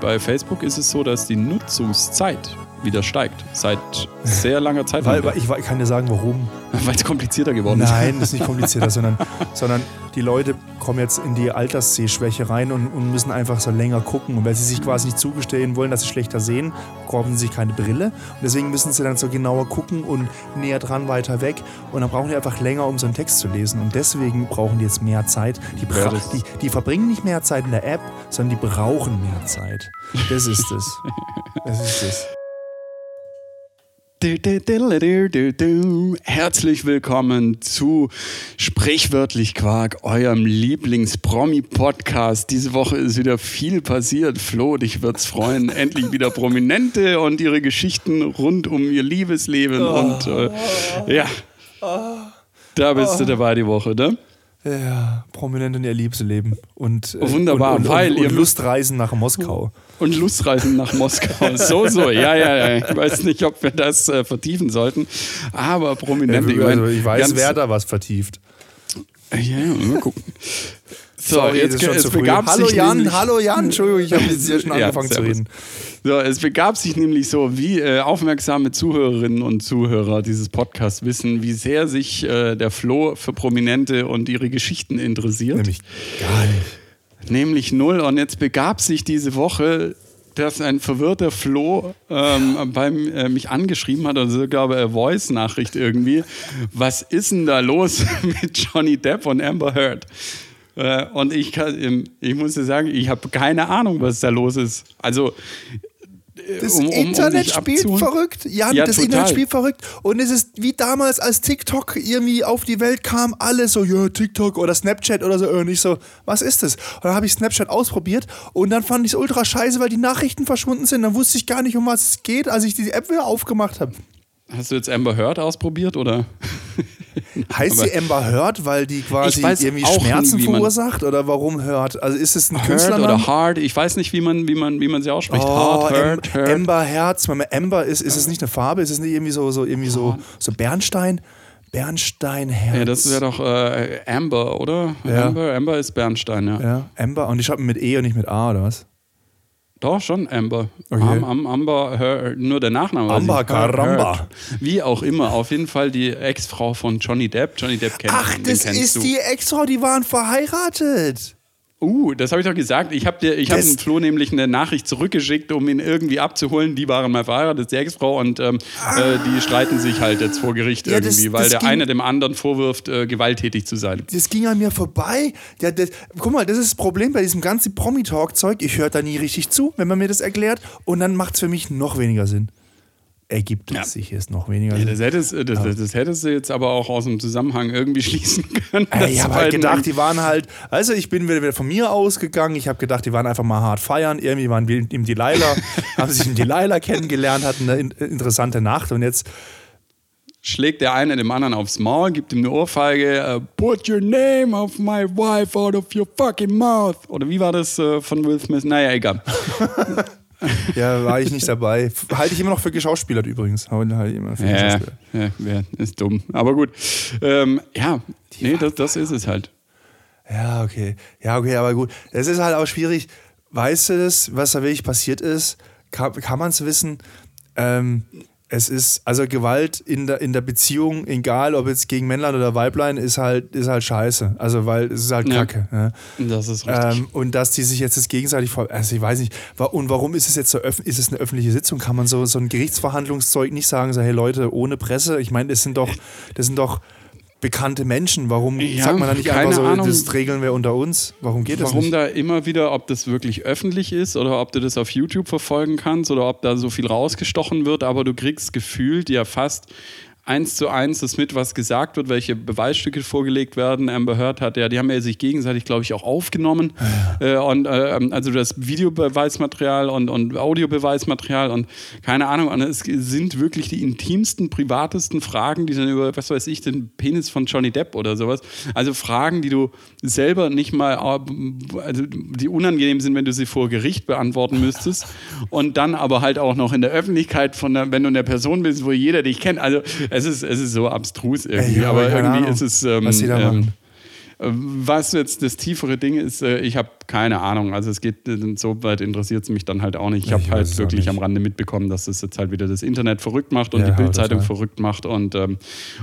Bei 0.00 0.18
Facebook 0.18 0.62
ist 0.62 0.78
es 0.78 0.90
so, 0.90 1.02
dass 1.02 1.26
die 1.26 1.36
Nutzungszeit 1.36 2.56
wieder 2.82 3.02
steigt. 3.02 3.44
Seit 3.52 3.78
sehr 4.24 4.60
langer 4.60 4.86
Zeit. 4.86 5.04
Weil, 5.04 5.22
ich, 5.36 5.48
kann 5.64 5.78
dir 5.78 5.86
sagen, 5.86 6.08
warum. 6.10 6.48
Weil 6.84 6.94
es 6.94 7.04
komplizierter 7.04 7.54
geworden 7.54 7.80
ist. 7.80 7.90
Nein, 7.90 8.20
das 8.20 8.28
ist 8.28 8.34
nicht 8.34 8.46
komplizierter, 8.46 8.90
sondern, 8.90 9.18
sondern 9.54 9.82
die 10.14 10.20
Leute 10.20 10.54
kommen 10.78 10.98
jetzt 10.98 11.18
in 11.18 11.34
die 11.34 11.50
Alterssehschwäche 11.50 12.48
rein 12.48 12.72
und, 12.72 12.88
und, 12.88 13.12
müssen 13.12 13.30
einfach 13.30 13.60
so 13.60 13.70
länger 13.70 14.00
gucken. 14.00 14.36
Und 14.36 14.44
weil 14.44 14.54
sie 14.54 14.64
sich 14.64 14.82
quasi 14.82 15.06
nicht 15.06 15.18
zugestehen 15.18 15.76
wollen, 15.76 15.90
dass 15.90 16.02
sie 16.02 16.08
schlechter 16.08 16.40
sehen, 16.40 16.72
kaufen 17.08 17.36
sie 17.36 17.46
sich 17.46 17.50
keine 17.50 17.72
Brille. 17.72 18.06
Und 18.06 18.42
deswegen 18.42 18.70
müssen 18.70 18.92
sie 18.92 19.02
dann 19.02 19.16
so 19.16 19.28
genauer 19.28 19.68
gucken 19.68 20.04
und 20.04 20.28
näher 20.56 20.78
dran, 20.78 21.08
weiter 21.08 21.40
weg. 21.40 21.56
Und 21.92 22.00
dann 22.00 22.10
brauchen 22.10 22.28
die 22.28 22.36
einfach 22.36 22.60
länger, 22.60 22.86
um 22.86 22.98
so 22.98 23.06
einen 23.06 23.14
Text 23.14 23.38
zu 23.38 23.48
lesen. 23.48 23.80
Und 23.80 23.94
deswegen 23.94 24.46
brauchen 24.46 24.78
die 24.78 24.84
jetzt 24.84 25.02
mehr 25.02 25.26
Zeit. 25.26 25.60
Die, 25.80 25.86
die, 25.86 26.42
die 26.62 26.68
verbringen 26.68 27.08
nicht 27.08 27.24
mehr 27.24 27.42
Zeit 27.42 27.64
in 27.64 27.70
der 27.70 27.86
App, 27.86 28.00
sondern 28.30 28.58
die 28.58 28.66
brauchen 28.66 29.20
mehr 29.20 29.46
Zeit. 29.46 29.90
Das 30.28 30.46
ist 30.46 30.70
es. 30.70 30.98
Das 31.64 31.80
ist 31.80 32.02
es. 32.02 32.37
Herzlich 36.24 36.84
willkommen 36.84 37.60
zu 37.60 38.08
Sprichwörtlich 38.56 39.54
Quark, 39.54 39.98
eurem 40.02 40.44
Lieblings-Promi-Podcast. 40.44 42.50
Diese 42.50 42.72
Woche 42.72 42.96
ist 42.96 43.16
wieder 43.16 43.38
viel 43.38 43.80
passiert. 43.80 44.38
Flo, 44.38 44.76
dich 44.76 45.02
wird's 45.02 45.24
freuen. 45.24 45.68
Endlich 45.74 46.10
wieder 46.10 46.30
Prominente 46.30 47.20
und 47.20 47.40
ihre 47.40 47.60
Geschichten 47.60 48.22
rund 48.22 48.66
um 48.66 48.90
ihr 48.90 49.04
Liebesleben. 49.04 49.82
Oh. 49.82 50.00
Und 50.00 50.26
äh, 50.26 50.50
ja, 51.14 51.26
da 52.74 52.94
bist 52.94 53.20
du 53.20 53.24
dabei 53.24 53.54
die 53.54 53.66
Woche, 53.66 53.94
ne? 53.94 54.18
Ja, 54.68 55.24
prominent 55.32 55.76
in 55.76 55.84
ihr 55.84 55.94
Liebesleben. 55.94 56.56
Und, 56.74 57.16
äh, 57.20 57.30
Wunderbar, 57.30 57.76
und, 57.76 57.82
und, 57.82 57.88
weil 57.88 58.12
und, 58.12 58.22
ihr 58.22 58.30
Lustreisen 58.30 58.96
nach 58.96 59.12
Moskau. 59.12 59.72
Und 59.98 60.16
Lustreisen 60.16 60.76
nach 60.76 60.92
Moskau. 60.92 61.28
So, 61.56 61.88
so, 61.88 62.10
ja, 62.10 62.34
ja, 62.34 62.56
ja. 62.56 62.76
Ich 62.76 62.96
weiß 62.96 63.22
nicht, 63.24 63.42
ob 63.42 63.62
wir 63.62 63.70
das 63.70 64.08
äh, 64.08 64.24
vertiefen 64.24 64.70
sollten. 64.70 65.06
Aber 65.52 65.96
prominent. 65.96 66.50
Ja, 66.50 66.66
also 66.66 66.86
ich 66.86 67.04
weiß, 67.04 67.34
wer 67.34 67.54
da 67.54 67.68
was 67.68 67.84
vertieft. 67.84 68.40
Ja, 69.32 69.38
ja, 69.38 69.74
mal 69.74 70.00
gucken. 70.00 70.22
So, 71.28 71.36
Sorry, 71.36 71.58
jetzt, 71.58 71.82
jetzt 71.82 72.06
es 72.06 72.10
begab 72.10 72.46
Hallo 72.46 72.66
sich 72.66 72.76
Jan, 72.76 72.96
nämlich, 72.96 73.12
hallo 73.12 73.38
Jan, 73.38 73.66
Entschuldigung, 73.66 74.00
ich 74.00 74.14
habe 74.14 74.24
jetzt 74.24 74.46
hier 74.46 74.60
schon 74.60 74.72
angefangen 74.72 75.08
ja, 75.10 75.14
zu 75.14 75.20
reden. 75.20 75.48
So, 76.02 76.18
es 76.20 76.38
begab 76.38 76.78
sich 76.78 76.96
nämlich 76.96 77.28
so, 77.28 77.58
wie 77.58 77.80
äh, 77.80 78.00
aufmerksame 78.00 78.70
Zuhörerinnen 78.70 79.42
und 79.42 79.60
Zuhörer 79.62 80.22
dieses 80.22 80.48
Podcasts 80.48 81.04
wissen, 81.04 81.42
wie 81.42 81.52
sehr 81.52 81.86
sich 81.86 82.24
äh, 82.24 82.56
der 82.56 82.70
Flo 82.70 83.14
für 83.14 83.34
Prominente 83.34 84.06
und 84.06 84.30
ihre 84.30 84.48
Geschichten 84.48 84.98
interessiert. 84.98 85.58
Nämlich 85.58 85.80
gar 86.18 86.46
nicht. 86.46 87.30
Nämlich 87.30 87.72
null. 87.72 88.00
Und 88.00 88.16
jetzt 88.16 88.38
begab 88.38 88.80
sich 88.80 89.04
diese 89.04 89.34
Woche 89.34 89.94
dass 90.34 90.60
ein 90.60 90.78
verwirrter 90.78 91.32
Flo 91.32 91.94
ähm, 92.08 92.72
beim, 92.72 93.12
äh, 93.12 93.28
mich 93.28 93.50
angeschrieben 93.50 94.06
hat, 94.06 94.16
also 94.16 94.46
glaube 94.46 94.76
eine 94.76 94.90
Voice-Nachricht 94.90 95.74
irgendwie. 95.74 96.22
Was 96.72 97.02
ist 97.02 97.32
denn 97.32 97.44
da 97.44 97.58
los 97.58 98.04
mit 98.22 98.56
Johnny 98.56 98.96
Depp 98.96 99.26
und 99.26 99.42
Amber 99.42 99.74
Heard? 99.74 100.06
Äh, 100.78 101.06
und 101.12 101.32
ich, 101.32 101.50
kann, 101.50 102.04
ich 102.20 102.34
muss 102.36 102.54
dir 102.54 102.62
sagen, 102.62 102.86
ich 102.86 103.08
habe 103.08 103.28
keine 103.30 103.68
Ahnung, 103.68 104.00
was 104.00 104.20
da 104.20 104.28
los 104.28 104.56
ist. 104.56 104.84
Also 105.02 105.34
das 106.60 106.74
um, 106.74 106.86
um, 106.86 106.92
Internet 106.92 107.48
um 107.48 107.52
spielt 107.62 107.98
verrückt. 107.98 108.44
Jan, 108.44 108.76
ja, 108.76 108.84
das 108.86 108.94
total. 108.94 109.06
Internet 109.06 109.30
spielt 109.30 109.50
verrückt. 109.50 109.80
Und 110.02 110.20
es 110.20 110.30
ist 110.30 110.50
wie 110.62 110.72
damals, 110.72 111.18
als 111.18 111.40
TikTok 111.40 111.96
irgendwie 111.96 112.44
auf 112.44 112.64
die 112.64 112.78
Welt 112.78 113.02
kam, 113.02 113.34
alle 113.40 113.66
so, 113.66 113.82
ja, 113.82 114.08
TikTok 114.08 114.56
oder 114.56 114.72
Snapchat 114.72 115.24
oder 115.24 115.40
so. 115.40 115.48
Und 115.48 115.66
ich 115.66 115.80
so, 115.80 115.98
was 116.26 116.42
ist 116.42 116.62
das? 116.62 116.76
Und 116.76 117.04
dann 117.04 117.14
habe 117.14 117.26
ich 117.26 117.32
Snapchat 117.32 117.68
ausprobiert 117.68 118.28
und 118.52 118.70
dann 118.70 118.84
fand 118.84 119.04
ich 119.04 119.12
es 119.12 119.16
ultra 119.16 119.44
scheiße, 119.44 119.80
weil 119.80 119.88
die 119.88 119.96
Nachrichten 119.96 120.46
verschwunden 120.46 120.86
sind. 120.86 121.02
Dann 121.02 121.14
wusste 121.14 121.38
ich 121.38 121.46
gar 121.46 121.62
nicht, 121.62 121.76
um 121.76 121.86
was 121.86 122.10
es 122.10 122.22
geht, 122.22 122.48
als 122.48 122.62
ich 122.62 122.74
die 122.74 122.92
App 122.92 123.10
wieder 123.10 123.24
aufgemacht 123.24 123.80
habe. 123.80 123.92
Hast 124.56 124.70
du 124.70 124.76
jetzt 124.76 124.88
Amber 124.88 125.16
Heard 125.16 125.38
ausprobiert 125.38 125.96
oder? 125.96 126.24
Heißt 127.52 127.78
sie 127.78 127.94
Amber 127.96 128.24
Heard, 128.24 128.64
weil 128.64 128.86
die 128.86 129.02
quasi 129.02 129.42
irgendwie 129.42 129.84
Schmerzen 129.84 130.38
verursacht 130.38 131.02
oder 131.02 131.26
warum 131.26 131.60
Heard? 131.60 132.02
Also 132.02 132.16
ist 132.16 132.34
es 132.34 132.50
ein 132.50 132.60
Künstler 132.62 133.02
oder 133.02 133.26
Hard? 133.26 133.58
Ich 133.58 133.74
weiß 133.76 133.96
nicht, 133.96 134.12
wie 134.12 134.20
man, 134.20 134.48
wie 134.48 134.54
man, 134.54 134.80
wie 134.80 134.88
man 134.88 135.02
sie 135.02 135.10
ausspricht. 135.10 135.44
Oh, 135.44 135.48
Hard, 135.48 135.92
Heard, 135.92 136.34
Heard. 136.34 136.48
Amber 136.48 136.82
Herz. 136.82 137.28
Amber 137.28 137.84
ist, 137.84 138.00
ist 138.00 138.16
es 138.16 138.26
nicht 138.26 138.42
eine 138.42 138.48
Farbe? 138.48 138.82
Ist 138.82 138.90
es 138.90 138.98
nicht 138.98 139.12
irgendwie 139.12 139.32
so, 139.32 139.50
so 139.50 139.64
irgendwie 139.64 139.90
so, 139.90 140.16
so 140.38 140.52
Bernstein? 140.52 141.20
Bernsteinherz. 141.70 142.76
Ja, 142.76 142.84
das 142.86 143.10
wäre 143.10 143.20
doch 143.20 143.40
äh, 143.40 144.00
Amber, 144.06 144.58
oder? 144.60 144.96
Ja. 145.04 145.26
Amber, 145.26 145.54
Amber 145.54 145.78
ist 145.78 145.92
Bernstein, 145.92 146.46
ja. 146.46 146.60
Ja, 146.60 146.90
Amber. 146.96 147.28
Und 147.28 147.38
ich 147.38 147.46
schreibe 147.46 147.62
mit 147.62 147.76
E 147.76 147.98
und 147.98 148.04
nicht 148.04 148.16
mit 148.16 148.26
A, 148.26 148.50
oder 148.50 148.62
was? 148.62 148.86
Doch, 149.80 150.00
schon 150.00 150.28
Amber. 150.28 150.68
Okay. 150.90 151.02
Am, 151.02 151.24
am, 151.24 151.46
Amber, 151.46 151.96
her, 151.98 152.34
nur 152.36 152.58
der 152.58 152.70
Nachname. 152.70 153.12
Amber 153.12 153.44
Caramba. 153.44 154.28
Wie 154.60 154.82
auch 154.82 155.02
immer, 155.02 155.32
auf 155.32 155.52
jeden 155.52 155.68
Fall 155.68 155.90
die 155.90 156.10
Ex-Frau 156.10 156.74
von 156.74 156.98
Johnny 156.98 157.28
Depp. 157.28 157.52
Johnny 157.56 157.76
Depp 157.76 157.98
kennt 157.98 158.12
Ach, 158.14 158.36
das 158.42 158.64
ist 158.64 158.96
du. 158.96 159.00
die 159.00 159.18
Ex-Frau, 159.18 159.66
die 159.66 159.80
waren 159.80 160.02
verheiratet. 160.02 161.36
Uh, 161.80 162.12
das 162.14 162.32
habe 162.32 162.40
ich 162.40 162.46
doch 162.46 162.54
gesagt. 162.54 162.92
Ich 162.92 163.06
habe 163.06 163.18
hab 163.24 163.60
dem 163.60 163.78
Flo 163.78 164.00
nämlich 164.00 164.32
eine 164.32 164.48
Nachricht 164.48 164.88
zurückgeschickt, 164.88 165.52
um 165.52 165.68
ihn 165.68 165.78
irgendwie 165.78 166.18
abzuholen. 166.18 166.74
Die 166.74 166.88
waren 166.88 167.12
mal 167.12 167.24
verheiratet, 167.24 167.70
die 167.70 167.76
Ex-Frau, 167.76 168.18
und 168.18 168.40
ähm, 168.40 168.58
ah. 168.84 168.98
äh, 168.98 169.18
die 169.24 169.40
streiten 169.40 169.78
sich 169.78 170.00
halt 170.00 170.20
jetzt 170.20 170.40
vor 170.40 170.54
Gericht 170.54 170.88
ja, 170.88 170.94
irgendwie, 170.94 171.24
das, 171.26 171.32
weil 171.32 171.42
das 171.42 171.50
der 171.50 171.58
ging, 171.60 171.68
eine 171.68 171.86
dem 171.86 172.00
anderen 172.00 172.34
vorwirft, 172.34 172.88
äh, 172.88 173.06
gewalttätig 173.06 173.64
zu 173.64 173.76
sein. 173.76 174.02
Das 174.10 174.28
ging 174.28 174.48
an 174.48 174.58
mir 174.58 174.72
vorbei. 174.72 175.32
Ja, 175.60 175.70
das, 175.70 175.90
guck 176.18 176.32
mal, 176.32 176.44
das 176.44 176.58
ist 176.58 176.72
das 176.72 176.74
Problem 176.74 177.12
bei 177.12 177.22
diesem 177.22 177.40
ganzen 177.40 177.76
Promi-Talk-Zeug. 177.76 178.60
Ich 178.60 178.76
höre 178.76 178.90
da 178.90 179.00
nie 179.00 179.16
richtig 179.16 179.50
zu, 179.50 179.72
wenn 179.76 179.86
man 179.86 179.98
mir 179.98 180.08
das 180.08 180.20
erklärt. 180.20 180.60
Und 180.84 180.98
dann 180.98 181.14
macht 181.14 181.34
es 181.34 181.40
für 181.40 181.48
mich 181.48 181.70
noch 181.70 181.96
weniger 181.96 182.26
Sinn 182.26 182.48
ergibt 183.28 183.70
ja. 183.70 183.84
sich 183.84 184.10
jetzt 184.10 184.30
noch 184.30 184.48
weniger. 184.48 184.76
Ja, 184.76 184.84
das, 184.86 185.00
hättest, 185.00 185.34
das, 185.34 185.62
das, 185.62 185.76
das, 185.76 185.94
hättest 185.94 186.24
du 186.24 186.32
jetzt 186.32 186.50
aber 186.50 186.70
auch 186.70 186.88
aus 186.88 187.04
dem 187.04 187.20
Zusammenhang 187.20 187.70
irgendwie 187.70 188.02
schließen 188.08 188.44
können. 188.70 188.88
Äh, 188.90 189.10
ich 189.10 189.22
habe 189.22 189.34
halt 189.34 189.52
gedacht, 189.52 189.84
die 189.84 189.96
waren 189.96 190.20
halt, 190.20 190.46
also 190.70 190.94
ich 190.94 191.10
bin 191.10 191.28
wieder 191.28 191.52
von 191.52 191.68
mir 191.68 191.92
ausgegangen, 191.92 192.56
ich 192.56 192.68
habe 192.68 192.78
gedacht, 192.78 193.04
die 193.04 193.12
waren 193.12 193.26
einfach 193.26 193.44
mal 193.44 193.60
hart 193.60 193.80
feiern, 193.80 194.18
irgendwie 194.18 194.48
waren 194.48 194.66
wir 194.66 194.78
im 194.90 195.04
Delilah, 195.04 195.56
haben 195.98 196.10
sich 196.10 196.26
im 196.26 196.34
Delilah 196.34 196.80
kennengelernt, 196.80 197.44
hatten 197.44 197.68
eine 197.68 197.80
interessante 197.80 198.62
Nacht 198.62 198.92
und 198.92 199.02
jetzt 199.02 199.28
schlägt 200.40 200.80
der 200.80 200.94
eine 200.94 201.14
dem 201.16 201.30
anderen 201.30 201.52
aufs 201.52 201.78
Maul, 201.78 202.12
gibt 202.12 202.32
ihm 202.32 202.38
eine 202.38 202.50
Ohrfeige, 202.50 203.36
uh, 203.36 203.40
put 203.56 203.90
your 203.90 204.00
name 204.00 204.56
of 204.56 204.78
my 204.78 205.04
wife 205.04 205.58
out 205.58 205.74
of 205.74 205.84
your 205.94 206.06
fucking 206.16 206.56
mouth. 206.56 206.96
Oder 207.08 207.28
wie 207.28 207.38
war 207.38 207.52
das 207.52 207.78
uh, 207.78 208.00
von 208.00 208.24
Will 208.24 208.40
Smith? 208.40 208.64
Naja, 208.64 208.92
egal. 208.92 209.22
ja, 210.74 211.04
war 211.04 211.20
ich 211.20 211.30
nicht 211.30 211.48
dabei. 211.48 211.90
Halte 212.12 212.34
ich 212.34 212.40
immer 212.40 212.50
noch 212.50 212.60
für 212.60 212.70
geschauspielert 212.70 213.26
übrigens. 213.26 213.70
Halte 213.70 214.10
ich 214.10 214.16
immer 214.16 214.36
für 214.36 214.46
ja, 214.46 214.80
ja, 215.12 215.62
ist 215.78 216.00
dumm. 216.00 216.22
Aber 216.32 216.54
gut. 216.54 216.70
Ähm, 217.22 217.60
ja, 217.74 218.00
Die 218.34 218.44
nee, 218.44 218.56
das, 218.56 218.74
das 218.74 218.96
ist 218.96 219.10
es 219.10 219.26
halt. 219.26 219.50
Ja, 220.30 220.62
okay. 220.62 220.96
Ja, 221.22 221.38
okay, 221.38 221.56
aber 221.56 221.74
gut. 221.74 221.90
Es 222.12 222.26
ist 222.26 222.38
halt 222.38 222.54
auch 222.54 222.66
schwierig. 222.66 223.08
Weißt 223.50 223.88
du 223.88 223.98
das, 223.98 224.34
was 224.36 224.52
da 224.52 224.62
wirklich 224.62 224.84
passiert 224.84 225.20
ist? 225.20 225.56
Kann, 225.90 226.12
kann 226.12 226.38
man 226.38 226.50
es 226.50 226.64
wissen? 226.64 226.98
Ähm, 227.56 228.04
es 228.50 228.70
ist, 228.70 229.02
also 229.04 229.26
Gewalt 229.26 229.80
in 229.80 230.06
der, 230.06 230.22
in 230.22 230.32
der 230.32 230.40
Beziehung, 230.40 231.06
egal 231.06 231.54
ob 231.54 231.68
jetzt 231.68 231.88
gegen 231.88 232.06
Männlein 232.06 232.34
oder 232.34 232.54
Weiblein, 232.54 232.96
ist 232.96 233.18
halt, 233.18 233.54
ist 233.54 233.68
halt 233.68 233.84
scheiße. 233.84 234.36
Also, 234.38 234.64
weil 234.64 234.90
es 234.90 235.04
ist 235.04 235.12
halt 235.12 235.28
Kacke. 235.28 235.68
Ja. 235.70 235.92
Das 236.18 236.48
ist 236.48 236.66
richtig. 236.66 236.98
Ähm, 236.98 237.08
und 237.12 237.34
dass 237.34 237.50
die 237.50 237.62
sich 237.62 237.78
jetzt 237.78 237.98
das 237.98 238.08
gegenseitig 238.08 238.50
vor, 238.50 238.70
also 238.70 238.96
ich 238.96 239.02
weiß 239.02 239.20
nicht, 239.20 239.34
und 239.72 239.90
warum 239.90 240.14
ist 240.14 240.28
es 240.28 240.34
jetzt 240.34 240.50
so 240.50 240.58
öffentlich, 240.58 240.88
ist 240.88 240.98
es 240.98 241.08
eine 241.08 241.18
öffentliche 241.18 241.52
Sitzung? 241.52 241.78
Kann 241.78 241.94
man 241.94 242.06
so, 242.06 242.24
so 242.24 242.38
ein 242.38 242.48
Gerichtsverhandlungszeug 242.48 243.52
nicht 243.52 243.66
sagen, 243.66 243.92
so, 243.92 244.00
hey 244.00 244.12
Leute, 244.12 244.52
ohne 244.54 244.78
Presse? 244.78 245.20
Ich 245.20 245.30
meine, 245.30 245.50
das 245.50 245.62
sind 245.62 245.76
doch, 245.76 245.90
das 246.34 246.46
sind 246.46 246.58
doch 246.58 246.80
bekannte 247.40 247.84
Menschen. 247.84 248.30
Warum 248.30 248.60
ja, 248.60 248.84
sagt 248.84 248.98
man 248.98 249.08
da 249.08 249.14
nicht 249.14 249.30
einfach 249.30 249.52
so, 249.52 249.62
Ahnung, 249.62 249.86
das 249.86 250.12
regeln 250.12 250.42
wir 250.42 250.52
unter 250.52 250.74
uns? 250.74 251.14
Warum 251.20 251.44
geht 251.44 251.60
das 251.60 251.72
nicht? 251.72 251.92
Warum 251.92 251.92
da 251.92 252.06
immer 252.06 252.46
wieder, 252.46 252.72
ob 252.72 252.86
das 252.88 253.06
wirklich 253.06 253.44
öffentlich 253.44 253.92
ist 253.92 254.16
oder 254.16 254.40
ob 254.40 254.52
du 254.52 254.60
das 254.60 254.76
auf 254.76 254.90
YouTube 254.90 255.28
verfolgen 255.28 255.76
kannst 255.76 256.10
oder 256.10 256.28
ob 256.28 256.42
da 256.42 256.56
so 256.56 256.70
viel 256.70 256.86
rausgestochen 256.86 257.64
wird, 257.64 257.84
aber 257.84 258.04
du 258.04 258.14
kriegst 258.14 258.52
gefühlt 258.52 259.08
ja 259.08 259.24
fast 259.24 259.66
eins 260.28 260.56
zu 260.56 260.68
eins 260.68 261.00
das 261.00 261.16
mit, 261.16 261.34
was 261.34 261.54
gesagt 261.54 261.96
wird, 261.96 262.10
welche 262.10 262.36
Beweisstücke 262.36 263.02
vorgelegt 263.02 263.56
werden. 263.56 263.88
Amber 263.88 264.18
Heard 264.18 264.42
hat 264.42 264.58
ja, 264.58 264.68
die 264.68 264.78
haben 264.78 264.90
ja 264.90 265.00
sich 265.00 265.16
gegenseitig, 265.16 265.64
glaube 265.64 265.82
ich, 265.82 265.94
auch 265.94 266.02
aufgenommen. 266.02 266.74
Äh, 267.20 267.36
und 267.36 267.66
äh, 267.66 267.98
also 268.10 268.30
das 268.30 268.54
Videobeweismaterial 268.58 269.88
und, 269.88 270.10
und 270.10 270.36
Audiobeweismaterial 270.36 271.50
und 271.50 271.66
keine 272.02 272.28
Ahnung. 272.28 272.48
Und 272.48 272.60
es 272.60 272.80
sind 272.80 273.40
wirklich 273.40 273.68
die 273.68 273.82
intimsten, 273.82 274.50
privatesten 274.50 275.20
Fragen, 275.20 275.66
die 275.66 275.74
dann 275.74 275.88
über, 275.88 276.14
was 276.14 276.30
weiß 276.30 276.46
ich, 276.46 276.60
den 276.60 276.90
Penis 276.96 277.30
von 277.30 277.46
Johnny 277.46 277.70
Depp 277.70 277.94
oder 277.94 278.16
sowas. 278.16 278.40
Also 278.74 278.94
Fragen, 278.94 279.40
die 279.42 279.48
du 279.48 279.70
selber 280.02 280.50
nicht 280.50 280.72
mal, 280.72 280.96
also 280.96 282.02
die 282.06 282.48
unangenehm 282.48 283.00
sind, 283.00 283.14
wenn 283.14 283.24
du 283.24 283.32
sie 283.32 283.46
vor 283.46 283.68
Gericht 283.68 284.06
beantworten 284.06 284.60
müsstest. 284.60 285.06
Und 285.50 285.76
dann 285.78 285.94
aber 285.94 286.20
halt 286.20 286.38
auch 286.38 286.54
noch 286.54 286.72
in 286.72 286.82
der 286.82 286.90
Öffentlichkeit 286.90 287.56
von 287.56 287.72
der, 287.74 287.90
wenn 287.90 288.02
du 288.02 288.08
in 288.08 288.14
der 288.14 288.22
Person 288.22 288.62
bist, 288.62 288.84
wo 288.84 288.92
jeder 288.92 289.22
dich 289.22 289.40
kennt. 289.40 289.58
Also 289.58 289.80
es 290.18 290.24
ist, 290.26 290.42
es 290.42 290.60
ist 290.60 290.72
so 290.72 290.88
abstrus 290.88 291.46
irgendwie, 291.46 291.80
ja, 291.80 291.90
aber 291.90 292.10
irgendwie 292.10 292.50
ist 292.50 292.60
es. 292.60 292.82
Ähm, 292.82 293.04
was 293.04 293.18
sie 293.18 293.26
da 293.26 293.52
ähm, 293.52 293.68
Was 294.40 295.12
jetzt 295.12 295.42
das 295.42 295.56
tiefere 295.56 295.98
Ding 295.98 296.14
ist, 296.14 296.42
äh, 296.42 296.60
ich 296.60 296.76
habe 296.76 296.90
keine 297.08 297.40
Ahnung. 297.40 297.74
Also 297.74 297.90
es 297.90 298.00
geht, 298.00 298.28
äh, 298.28 298.38
so 298.56 298.82
weit 298.84 299.00
interessiert 299.00 299.42
es 299.42 299.50
mich 299.50 299.64
dann 299.64 299.82
halt 299.82 299.96
auch 299.96 300.10
nicht. 300.10 300.26
Ich 300.26 300.32
habe 300.32 300.44
halt 300.48 300.78
wirklich 300.78 301.08
am 301.08 301.18
Rande 301.18 301.40
mitbekommen, 301.40 301.88
dass 301.88 302.06
es 302.06 302.20
jetzt 302.20 302.38
halt 302.38 302.52
wieder 302.52 302.68
das 302.68 302.82
Internet 302.82 303.20
verrückt 303.20 303.50
macht 303.50 303.74
und 303.74 303.80
ja, 303.80 303.90
die 303.90 303.96
Bildzeitung 304.00 304.42
verrückt 304.42 304.78
macht. 304.78 305.06
Und, 305.06 305.34
ähm, 305.34 305.58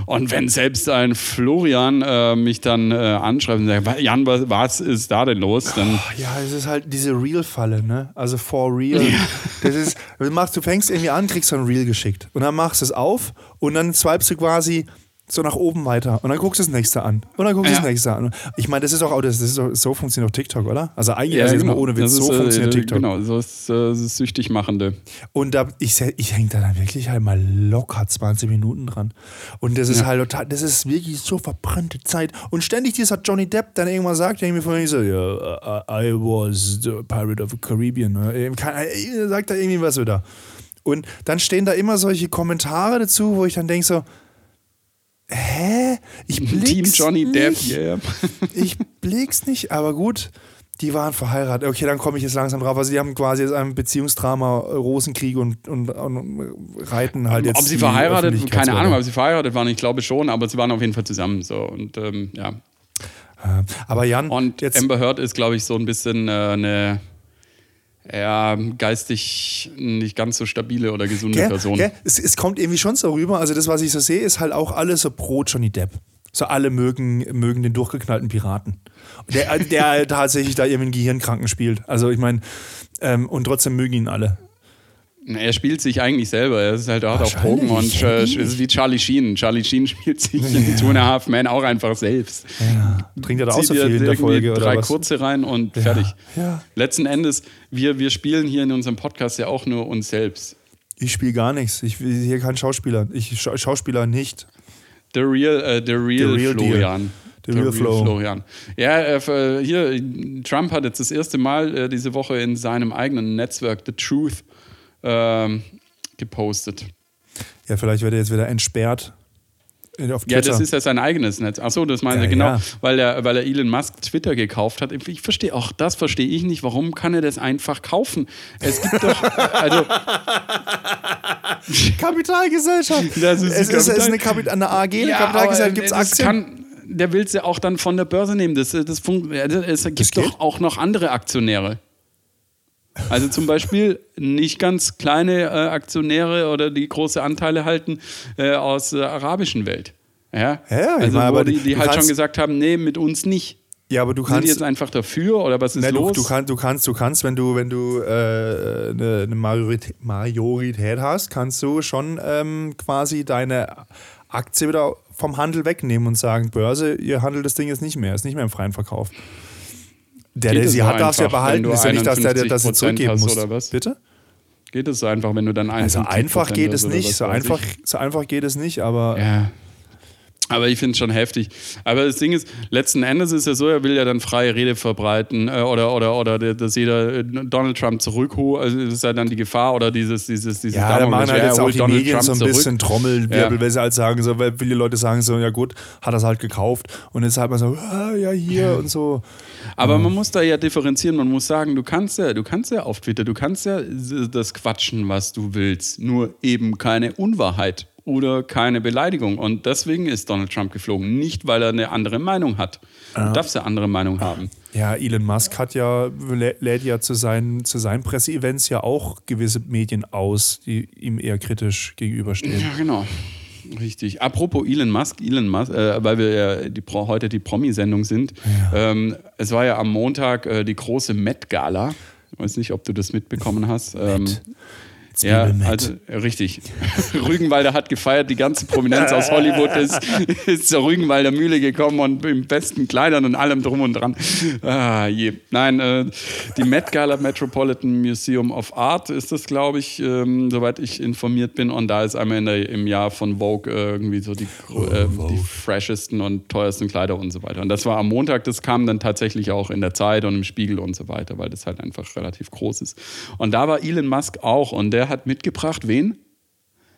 und 0.05 0.31
wenn 0.31 0.49
selbst 0.49 0.89
ein 0.89 1.15
Florian 1.15 2.01
äh, 2.01 2.35
mich 2.35 2.59
dann 2.59 2.91
äh, 2.91 2.95
anschreibt 2.95 3.61
und 3.61 3.67
sagt, 3.67 4.01
Jan, 4.01 4.25
was, 4.25 4.49
was 4.49 4.81
ist 4.81 5.11
da 5.11 5.23
denn 5.23 5.37
los? 5.37 5.73
Dann 5.73 5.95
oh, 5.95 6.21
ja, 6.21 6.37
es 6.43 6.51
ist 6.51 6.67
halt 6.67 6.91
diese 6.91 7.11
Real-Falle, 7.11 7.83
ne? 7.83 8.09
Also 8.15 8.37
for 8.37 8.75
real. 8.75 9.01
Ja. 9.01 9.27
Das 9.63 9.75
ist, 9.75 9.97
du, 10.19 10.29
machst, 10.29 10.57
du 10.57 10.61
fängst 10.61 10.89
irgendwie 10.89 11.09
an, 11.09 11.27
kriegst 11.27 11.49
so 11.49 11.55
ein 11.55 11.63
Reel 11.63 11.85
geschickt. 11.85 12.27
Und 12.33 12.41
dann 12.41 12.55
machst 12.55 12.81
du 12.81 12.85
es 12.85 12.91
auf 12.91 13.33
und 13.59 13.75
dann 13.75 13.93
swipest 13.93 14.31
du 14.31 14.35
quasi 14.35 14.85
so 15.27 15.41
nach 15.41 15.55
oben 15.55 15.85
weiter 15.85 16.23
und 16.23 16.29
dann 16.29 16.37
guckst 16.37 16.59
du 16.59 16.63
das 16.63 16.71
nächste 16.71 17.01
an 17.01 17.21
und 17.35 17.45
dann 17.45 17.55
guckst 17.55 17.71
du 17.71 17.73
ja. 17.73 17.79
das 17.79 17.87
nächste 17.87 18.13
an. 18.13 18.31
Ich 18.57 18.67
meine, 18.67 18.81
das 18.81 18.93
ist 18.93 19.01
auch, 19.01 19.21
das 19.21 19.41
ist 19.41 19.57
auch, 19.57 19.69
so 19.73 19.95
funktioniert 19.95 20.31
auch 20.31 20.35
TikTok, 20.35 20.67
oder? 20.67 20.91
Also 20.95 21.13
eigentlich 21.13 21.39
ja, 21.39 21.45
also 21.45 21.57
genau. 21.57 21.75
ohne 21.75 21.97
Witz, 21.97 22.11
so 22.11 22.23
ist, 22.23 22.29
äh, 22.29 22.37
funktioniert 22.37 22.73
TikTok. 22.73 22.97
Genau, 22.97 23.19
so 23.21 23.39
ist 23.39 23.69
äh, 23.69 23.89
das 23.89 24.17
süchtig 24.17 24.51
machende. 24.51 24.93
Und 25.33 25.55
da, 25.55 25.67
ich, 25.79 25.99
ich 26.17 26.33
hänge 26.33 26.49
da 26.49 26.59
dann 26.59 26.77
wirklich 26.77 27.09
halt 27.09 27.21
mal 27.21 27.41
locker 27.41 28.05
20 28.05 28.49
Minuten 28.49 28.85
dran. 28.85 29.13
Und 29.59 29.77
das 29.77 29.89
ist 29.89 30.01
ja. 30.01 30.05
halt 30.05 30.19
total, 30.19 30.45
das 30.45 30.61
ist 30.61 30.87
wirklich 30.87 31.19
so 31.19 31.39
verbrannte 31.39 31.99
Zeit. 32.03 32.31
Und 32.51 32.63
ständig 32.63 32.93
dieser 32.93 33.19
Johnny 33.19 33.47
Depp 33.47 33.73
dann 33.73 33.87
irgendwann 33.87 34.15
sagt, 34.15 34.43
irgendwie 34.43 34.61
von 34.61 34.85
so, 34.85 35.01
ja, 35.01 35.83
I 35.89 36.13
was 36.13 36.79
the 36.83 37.01
Pirate 37.07 37.41
of 37.41 37.49
the 37.49 37.57
Caribbean. 37.57 38.13
Ne? 38.13 38.51
Sagt 39.27 39.49
da 39.49 39.55
irgendwie 39.55 39.81
was 39.81 39.99
wieder. 39.99 40.23
Und 40.83 41.07
dann 41.25 41.39
stehen 41.39 41.65
da 41.65 41.71
immer 41.71 41.97
solche 41.97 42.29
Kommentare 42.29 42.99
dazu, 42.99 43.35
wo 43.35 43.45
ich 43.45 43.55
dann 43.55 43.67
denke 43.67 43.85
so, 43.85 44.03
hä? 45.29 45.97
Ich 46.27 46.37
blick's 46.37 46.71
Team 46.71 46.85
Johnny 46.85 47.25
nicht. 47.25 47.71
Depp, 47.71 47.77
yeah. 47.77 47.99
ich 48.53 48.77
blick's 49.01 49.45
nicht, 49.45 49.71
aber 49.71 49.93
gut. 49.93 50.31
Die 50.81 50.93
waren 50.93 51.13
verheiratet. 51.13 51.69
Okay, 51.69 51.85
dann 51.85 51.97
komme 51.97 52.17
ich 52.17 52.23
jetzt 52.23 52.33
langsam 52.33 52.59
drauf. 52.59 52.77
Also 52.77 52.91
die 52.91 52.99
haben 52.99 53.15
quasi 53.15 53.43
jetzt 53.43 53.53
ein 53.53 53.75
Beziehungsdrama, 53.75 54.57
Rosenkrieg 54.57 55.37
und, 55.37 55.69
und, 55.69 55.89
und 55.89 56.53
reiten 56.91 57.29
halt 57.29 57.45
jetzt. 57.45 57.57
Ob 57.57 57.63
sie 57.63 57.77
verheiratet, 57.77 58.51
keine 58.51 58.73
Ahnung, 58.73 58.93
ob 58.93 59.01
sie 59.01 59.11
verheiratet 59.11 59.53
waren, 59.53 59.69
ich 59.69 59.77
glaube 59.77 60.01
schon, 60.01 60.29
aber 60.29 60.49
sie 60.49 60.57
waren 60.57 60.71
auf 60.71 60.81
jeden 60.81 60.91
Fall 60.91 61.05
zusammen. 61.05 61.43
So 61.43 61.61
und 61.61 61.97
ähm, 61.97 62.31
ja. 62.33 62.49
Äh, 62.49 63.63
aber 63.87 64.03
Jan. 64.03 64.29
Und 64.29 64.61
jetzt 64.61 64.77
Amber 64.77 64.99
Heard 64.99 65.19
ist, 65.19 65.33
glaube 65.33 65.55
ich, 65.55 65.63
so 65.63 65.75
ein 65.75 65.85
bisschen 65.85 66.27
äh, 66.27 66.31
eine 66.31 66.99
ja, 68.11 68.55
geistig 68.77 69.71
nicht 69.77 70.15
ganz 70.15 70.37
so 70.37 70.45
stabile 70.45 70.91
oder 70.91 71.07
gesunde 71.07 71.39
gell, 71.39 71.49
Person. 71.49 71.77
Gell? 71.77 71.91
Es, 72.03 72.19
es, 72.19 72.37
kommt 72.37 72.59
irgendwie 72.59 72.77
schon 72.77 72.95
so 72.95 73.13
rüber. 73.13 73.39
Also 73.39 73.53
das, 73.53 73.67
was 73.67 73.81
ich 73.81 73.91
so 73.91 73.99
sehe, 73.99 74.21
ist 74.21 74.39
halt 74.39 74.53
auch 74.53 74.71
alles 74.71 75.01
so 75.01 75.11
pro 75.11 75.43
Johnny 75.43 75.69
Depp. 75.69 75.91
So 76.31 76.45
alle 76.45 76.69
mögen, 76.69 77.19
mögen 77.31 77.63
den 77.63 77.73
durchgeknallten 77.73 78.27
Piraten. 78.27 78.81
Der, 79.33 79.57
der 79.57 80.07
tatsächlich 80.07 80.55
da 80.55 80.65
irgendwie 80.65 80.83
einen 80.83 80.91
Gehirnkranken 80.91 81.47
spielt. 81.47 81.87
Also 81.87 82.09
ich 82.09 82.17
meine, 82.17 82.41
ähm, 83.01 83.29
und 83.29 83.45
trotzdem 83.45 83.75
mögen 83.75 83.93
ihn 83.93 84.07
alle. 84.07 84.37
Er 85.27 85.53
spielt 85.53 85.81
sich 85.81 86.01
eigentlich 86.01 86.29
selber. 86.29 86.61
Er 86.61 86.73
ist 86.73 86.87
halt 86.87 87.03
auch 87.03 87.19
auf 87.19 87.33
Drogen 87.35 87.69
und 87.69 88.03
äh, 88.03 88.23
ist 88.23 88.59
wie 88.59 88.67
Charlie 88.67 88.99
Sheen. 88.99 89.35
Charlie 89.35 89.63
Sheen 89.63 89.87
spielt 89.87 90.21
sich 90.21 90.41
ja. 90.41 90.47
in 90.59 90.77
Two 90.77 90.89
and 90.89 90.97
a 90.99 91.05
Half 91.05 91.27
Men 91.27 91.47
auch 91.47 91.63
einfach 91.63 91.95
selbst. 91.95 92.45
Ja. 92.59 92.97
Trinkt 93.21 93.39
er 93.39 93.47
da 93.47 93.53
auch 93.53 93.63
so 93.63 93.73
viel 93.73 93.95
in 93.95 94.03
der 94.03 94.15
Folge? 94.15 94.53
Drei 94.53 94.73
oder 94.73 94.77
was? 94.77 94.87
kurze 94.87 95.19
rein 95.19 95.43
und 95.43 95.75
ja. 95.75 95.81
fertig. 95.81 96.13
Ja. 96.35 96.63
Letzten 96.75 97.07
Endes, 97.07 97.41
wir, 97.71 97.97
wir 97.97 98.11
spielen 98.11 98.45
hier 98.45 98.63
in 98.63 98.71
unserem 98.71 98.97
Podcast 98.97 99.39
ja 99.39 99.47
auch 99.47 99.65
nur 99.65 99.87
uns 99.87 100.09
selbst. 100.09 100.57
Ich 100.97 101.11
spiele 101.11 101.33
gar 101.33 101.53
nichts. 101.53 101.81
Ich 101.81 101.97
bin 101.97 102.21
hier 102.21 102.39
kein 102.39 102.55
Schauspieler. 102.55 103.07
Ich 103.11 103.41
Scha 103.41 103.57
Schauspieler 103.57 104.05
nicht. 104.05 104.45
The 105.15 105.21
real, 105.21 105.57
uh, 105.57 105.83
the 105.83 105.93
real, 105.93 106.37
the 106.37 106.45
real 106.45 106.53
Florian. 106.53 107.11
The 107.45 107.51
real, 107.51 107.69
real 107.69 107.73
Florian. 107.73 108.43
Ja, 108.77 109.01
äh, 109.01 109.63
hier, 109.63 110.01
Trump 110.43 110.71
hat 110.71 110.83
jetzt 110.83 110.99
das 110.99 111.09
erste 111.09 111.37
Mal 111.37 111.75
äh, 111.75 111.89
diese 111.89 112.13
Woche 112.13 112.37
in 112.37 112.55
seinem 112.55 112.93
eigenen 112.93 113.35
Netzwerk 113.35 113.83
The 113.85 113.91
Truth 113.91 114.43
ähm, 115.05 115.63
gepostet. 116.17 116.85
Ja, 117.67 117.77
vielleicht 117.77 118.03
wird 118.03 118.13
er 118.13 118.19
jetzt 118.19 118.31
wieder 118.31 118.47
entsperrt. 118.47 119.13
Ja, 119.97 120.41
das 120.41 120.59
ist 120.59 120.73
ja 120.73 120.81
sein 120.81 120.99
eigenes 120.99 121.39
Netz. 121.39 121.57
Achso, 121.57 121.85
das 121.85 122.01
meine 122.01 122.23
ja, 122.23 122.29
genau, 122.29 122.45
ja. 122.45 122.59
weil 122.81 122.99
er, 122.99 123.23
weil 123.23 123.37
er 123.37 123.45
Elon 123.45 123.69
Musk 123.69 124.01
Twitter 124.01 124.35
gekauft 124.35 124.81
hat. 124.81 124.91
Ich 124.91 125.21
verstehe 125.21 125.53
auch 125.53 125.71
das 125.71 125.95
verstehe 125.95 126.27
ich 126.27 126.43
nicht. 126.43 126.63
Warum 126.63 126.93
kann 126.93 127.13
er 127.13 127.21
das 127.21 127.37
einfach 127.37 127.81
kaufen? 127.81 128.27
Es 128.59 128.81
gibt 128.81 129.01
doch 129.01 129.23
also 129.53 129.85
Kapitalgesellschaft. 131.97 133.11
Das 133.21 133.41
ist 133.41 133.53
es 133.53 133.69
ist, 133.69 133.87
ist 133.87 134.07
eine, 134.07 134.17
Kapit 134.17 134.49
eine 134.49 134.69
AG, 134.69 134.93
eine 134.93 135.11
ja, 135.11 135.17
Kapitalgesellschaft. 135.17 135.75
Gibt 135.75 135.87
es 135.87 135.93
Aktien? 135.93 136.25
Kann, 136.25 136.65
der 136.83 137.13
will 137.13 137.23
es 137.23 137.31
ja 137.31 137.45
auch 137.45 137.59
dann 137.59 137.77
von 137.77 137.95
der 137.95 138.05
Börse 138.05 138.35
nehmen. 138.35 138.55
Das, 138.55 138.71
das, 138.71 138.85
das, 138.85 138.99
es 138.99 139.85
gibt 139.85 139.99
das 139.99 140.11
doch 140.11 140.41
auch 140.41 140.59
noch 140.59 140.77
andere 140.77 141.11
Aktionäre. 141.11 141.79
Also 143.09 143.27
zum 143.27 143.45
Beispiel 143.45 143.99
nicht 144.15 144.57
ganz 144.57 144.97
kleine 144.97 145.43
äh, 145.43 145.47
Aktionäre 145.47 146.49
oder 146.49 146.71
die 146.71 146.87
große 146.87 147.21
Anteile 147.21 147.65
halten 147.65 147.99
äh, 148.37 148.53
aus 148.53 148.91
der 148.91 149.11
arabischen 149.11 149.65
Welt. 149.65 149.93
Ja, 150.33 150.61
ja 150.69 150.97
also 150.97 151.17
meine, 151.17 151.35
wo 151.35 151.43
die, 151.43 151.57
die 151.57 151.77
halt 151.77 151.93
schon 151.93 152.07
gesagt 152.07 152.37
haben, 152.37 152.57
nee, 152.57 152.77
mit 152.77 152.97
uns 152.97 153.25
nicht. 153.25 153.59
Ja, 153.89 154.01
aber 154.01 154.13
du 154.13 154.23
kannst. 154.23 154.35
Sind 154.35 154.43
die 154.45 154.49
jetzt 154.49 154.63
einfach 154.63 154.89
dafür 154.89 155.37
oder 155.37 155.61
was 155.61 155.75
ist 155.75 155.83
ne, 155.83 155.91
los? 155.91 156.13
Du, 156.13 156.21
du, 156.21 156.27
kann, 156.27 156.45
du, 156.45 156.55
kannst, 156.55 156.87
du 156.87 156.93
kannst, 156.93 157.23
wenn 157.23 157.35
du, 157.35 157.55
wenn 157.55 157.69
du 157.69 158.01
äh, 158.01 158.89
eine, 158.89 159.21
eine 159.23 159.35
Majorität, 159.35 159.95
Majorität, 160.03 160.99
hast, 160.99 161.29
kannst 161.29 161.61
du 161.61 161.81
schon 161.81 162.19
ähm, 162.23 162.73
quasi 162.77 163.25
deine 163.25 163.85
Aktie 164.27 164.67
wieder 164.67 164.95
vom 165.13 165.37
Handel 165.37 165.65
wegnehmen 165.65 166.07
und 166.07 166.15
sagen, 166.15 166.49
Börse, 166.49 166.95
ihr 166.95 167.21
handelt 167.21 167.45
das 167.45 167.53
Ding 167.53 167.67
jetzt 167.67 167.81
nicht 167.81 167.95
mehr, 167.95 168.15
ist 168.15 168.25
nicht 168.25 168.35
mehr 168.35 168.43
im 168.43 168.49
freien 168.49 168.73
Verkauf. 168.73 169.11
Der, 170.35 170.53
der 170.53 170.67
sie 170.67 170.83
hat, 170.83 170.99
darfst 170.99 171.19
du 171.19 171.23
ja 171.23 171.29
behalten. 171.29 171.65
Ist 171.71 171.85
ja 171.85 171.91
nicht, 171.93 172.05
dass 172.05 172.19
der 172.19 172.33
das 172.33 172.63
zurückgeben 172.73 173.19
muss. 173.19 173.37
Oder 173.37 173.49
was? 173.49 173.69
Bitte? 173.69 173.97
Geht 174.71 174.89
es 174.89 174.99
so 174.99 175.07
einfach, 175.07 175.33
wenn 175.33 175.45
du 175.45 175.53
dann 175.53 175.69
Also 175.69 176.01
einfach 176.01 176.51
geht 176.51 176.73
es 176.73 176.85
nicht. 176.85 177.15
So 177.15 177.25
einfach, 177.25 177.59
so 177.83 177.97
einfach 177.97 178.27
geht 178.27 178.43
es 178.43 178.55
nicht, 178.55 178.81
aber. 178.81 179.17
Ja. 179.17 179.51
Aber 180.47 180.67
ich 180.67 180.77
finde 180.77 180.91
es 180.91 180.99
schon 180.99 181.09
heftig. 181.09 181.49
Aber 181.85 182.05
das 182.05 182.17
Ding 182.17 182.31
ist, 182.31 182.47
letzten 182.69 183.01
Endes 183.01 183.31
ist 183.31 183.47
ja 183.47 183.55
so, 183.55 183.67
er 183.67 183.83
will 183.83 183.95
ja 183.95 184.05
dann 184.05 184.19
freie 184.19 184.53
Rede 184.53 184.75
verbreiten 184.75 185.47
äh, 185.47 185.61
oder, 185.61 185.91
oder, 185.91 186.15
oder 186.15 186.37
dass 186.37 186.75
jeder 186.75 187.15
äh, 187.15 187.23
Donald 187.23 187.77
Trump 187.77 188.01
zurückholt. 188.01 188.61
Also 188.61 188.85
das 188.85 188.93
ist 188.95 189.03
ja 189.03 189.13
dann 189.13 189.27
die 189.27 189.35
Gefahr 189.35 189.73
oder 189.73 189.89
dieses, 189.89 190.27
dieses, 190.27 190.61
dieses 190.61 190.77
Ja, 190.77 190.99
da 190.99 191.07
machen 191.07 191.31
halt 191.31 191.43
jetzt 191.43 191.59
auch 191.59 191.71
die 191.71 191.79
Donald 191.79 191.97
Medien 191.97 192.13
Trump 192.13 192.25
so 192.25 192.31
ein 192.33 192.37
zurück. 192.37 192.53
bisschen 192.53 192.77
Trommelwirbel, 192.77 193.57
ja. 193.57 193.61
weil 193.61 193.71
sie 193.71 193.79
halt 193.79 193.93
sagen, 193.93 194.21
so, 194.21 194.37
weil 194.37 194.53
viele 194.55 194.75
Leute 194.75 194.97
sagen 194.97 195.23
so, 195.23 195.39
ja 195.39 195.49
gut, 195.49 195.73
hat 196.01 196.13
er 196.13 196.17
es 196.17 196.23
halt 196.23 196.39
gekauft. 196.39 196.87
Und 197.11 197.23
jetzt 197.23 197.37
halt 197.37 197.49
man 197.49 197.57
so, 197.57 197.75
ah, 197.75 198.13
ja, 198.15 198.29
hier 198.29 198.61
ja. 198.61 198.73
und 198.73 198.89
so. 198.89 199.23
Aber 199.75 199.97
man 199.97 200.13
muss 200.13 200.31
da 200.31 200.41
ja 200.41 200.57
differenzieren. 200.57 201.17
Man 201.17 201.29
muss 201.29 201.47
sagen, 201.47 201.75
du 201.75 201.83
kannst 201.83 202.17
ja, 202.17 202.33
du 202.33 202.43
kannst 202.43 202.71
ja 202.71 202.83
auf 202.83 203.01
Twitter, 203.01 203.23
du 203.23 203.33
kannst 203.33 203.65
ja 203.65 203.81
das 203.81 204.53
quatschen, 204.53 205.07
was 205.09 205.33
du 205.33 205.53
willst. 205.53 205.99
Nur 205.99 206.33
eben 206.41 206.77
keine 206.77 207.13
Unwahrheit 207.13 207.87
oder 208.05 208.43
keine 208.43 208.81
Beleidigung. 208.81 209.37
Und 209.37 209.65
deswegen 209.65 210.05
ist 210.05 210.29
Donald 210.29 210.53
Trump 210.53 210.71
geflogen. 210.71 211.17
Nicht, 211.17 211.47
weil 211.47 211.61
er 211.61 211.69
eine 211.69 211.91
andere 211.91 212.19
Meinung 212.19 212.57
hat. 212.57 212.79
Du 213.15 213.33
darfst 213.33 213.55
ja 213.55 213.63
andere 213.63 213.87
Meinung 213.87 214.19
haben. 214.19 214.49
Ja, 214.73 214.93
Elon 214.93 215.23
Musk 215.23 215.57
hat 215.57 215.73
ja, 215.73 216.09
lädt 216.59 216.83
ja 216.83 216.99
zu 216.99 217.13
seinen, 217.13 217.63
zu 217.65 217.77
seinen 217.77 218.03
Presseevents 218.03 218.69
ja 218.69 218.83
auch 218.83 219.17
gewisse 219.25 219.61
Medien 219.65 220.05
aus, 220.05 220.59
die 220.65 220.89
ihm 220.99 221.17
eher 221.19 221.37
kritisch 221.37 221.95
gegenüberstehen. 221.95 222.59
Ja, 222.59 222.75
genau. 222.77 223.05
Richtig. 223.79 224.21
Apropos 224.21 224.67
Elon 224.67 224.89
Musk, 224.89 225.21
Elon 225.21 225.47
Musk, 225.47 225.73
äh, 225.73 226.03
weil 226.03 226.17
wir 226.17 226.29
ja 226.33 226.69
die 226.69 226.81
Pro, 226.81 227.07
heute 227.07 227.29
die 227.29 227.39
Promi-Sendung 227.39 228.03
sind. 228.03 228.33
Ja. 228.71 228.91
Ähm, 228.91 229.15
es 229.37 229.51
war 229.51 229.65
ja 229.65 229.77
am 229.77 229.89
Montag 229.89 230.45
äh, 230.45 230.63
die 230.63 230.75
große 230.75 231.13
Met-Gala. 231.13 231.93
Ich 232.31 232.39
weiß 232.39 232.57
nicht, 232.57 232.71
ob 232.71 232.83
du 232.83 232.93
das 232.93 233.13
mitbekommen 233.13 233.67
hast. 233.67 233.95
Ähm, 233.95 234.25
ja, 235.23 235.51
also 235.65 235.93
richtig. 236.09 236.61
Rügenwalder 237.13 237.73
hat 237.73 237.89
gefeiert, 237.89 238.29
die 238.29 238.35
ganze 238.35 238.65
Prominenz 238.65 239.11
aus 239.11 239.31
Hollywood 239.31 239.75
ist, 239.75 239.99
ist 240.47 240.67
zur 240.69 240.85
Rügenwalder 240.85 241.31
Mühle 241.31 241.59
gekommen 241.59 241.99
und 241.99 242.25
im 242.25 242.45
besten 242.47 242.87
Kleidern 242.87 243.25
und 243.25 243.35
allem 243.35 243.61
drum 243.61 243.81
und 243.81 243.93
dran. 243.93 244.15
Ah, 244.61 245.07
je. 245.07 245.33
Nein, 245.51 245.79
äh, 245.79 246.05
die 246.57 246.63
Met 246.63 246.91
Gala 246.91 247.17
Metropolitan 247.17 248.01
Museum 248.01 248.51
of 248.51 248.75
Art 248.77 249.09
ist 249.09 249.31
das, 249.31 249.45
glaube 249.45 249.79
ich, 249.79 249.99
ähm, 249.99 250.51
soweit 250.51 250.79
ich 250.79 251.01
informiert 251.01 251.55
bin. 251.55 251.69
Und 251.69 251.87
da 251.87 252.03
ist 252.03 252.15
einmal 252.15 252.43
der, 252.43 252.69
im 252.69 252.87
Jahr 252.87 253.11
von 253.11 253.37
Vogue 253.39 253.71
äh, 253.71 253.91
irgendwie 253.91 254.19
so 254.19 254.33
die, 254.33 254.47
oh, 254.73 254.83
äh, 254.83 255.07
die 255.29 255.37
freshesten 255.37 256.21
und 256.21 256.49
teuersten 256.49 256.87
Kleider 256.87 257.17
und 257.17 257.31
so 257.31 257.43
weiter. 257.43 257.61
Und 257.61 257.69
das 257.69 257.85
war 257.85 257.97
am 257.97 258.09
Montag, 258.09 258.43
das 258.43 258.61
kam 258.61 258.85
dann 258.85 258.99
tatsächlich 258.99 259.51
auch 259.51 259.69
in 259.69 259.81
der 259.81 259.93
Zeit 259.93 260.25
und 260.25 260.35
im 260.35 260.43
Spiegel 260.43 260.79
und 260.79 260.95
so 260.95 261.07
weiter, 261.07 261.37
weil 261.37 261.49
das 261.49 261.65
halt 261.65 261.79
einfach 261.79 262.03
relativ 262.15 262.51
groß 262.51 262.81
ist. 262.81 262.99
Und 263.37 263.51
da 263.51 263.67
war 263.67 263.83
Elon 263.83 264.07
Musk 264.07 264.39
auch 264.41 264.71
und 264.71 264.91
der 264.91 265.04
hat 265.09 265.27
mitgebracht, 265.27 265.87
wen? 265.87 266.17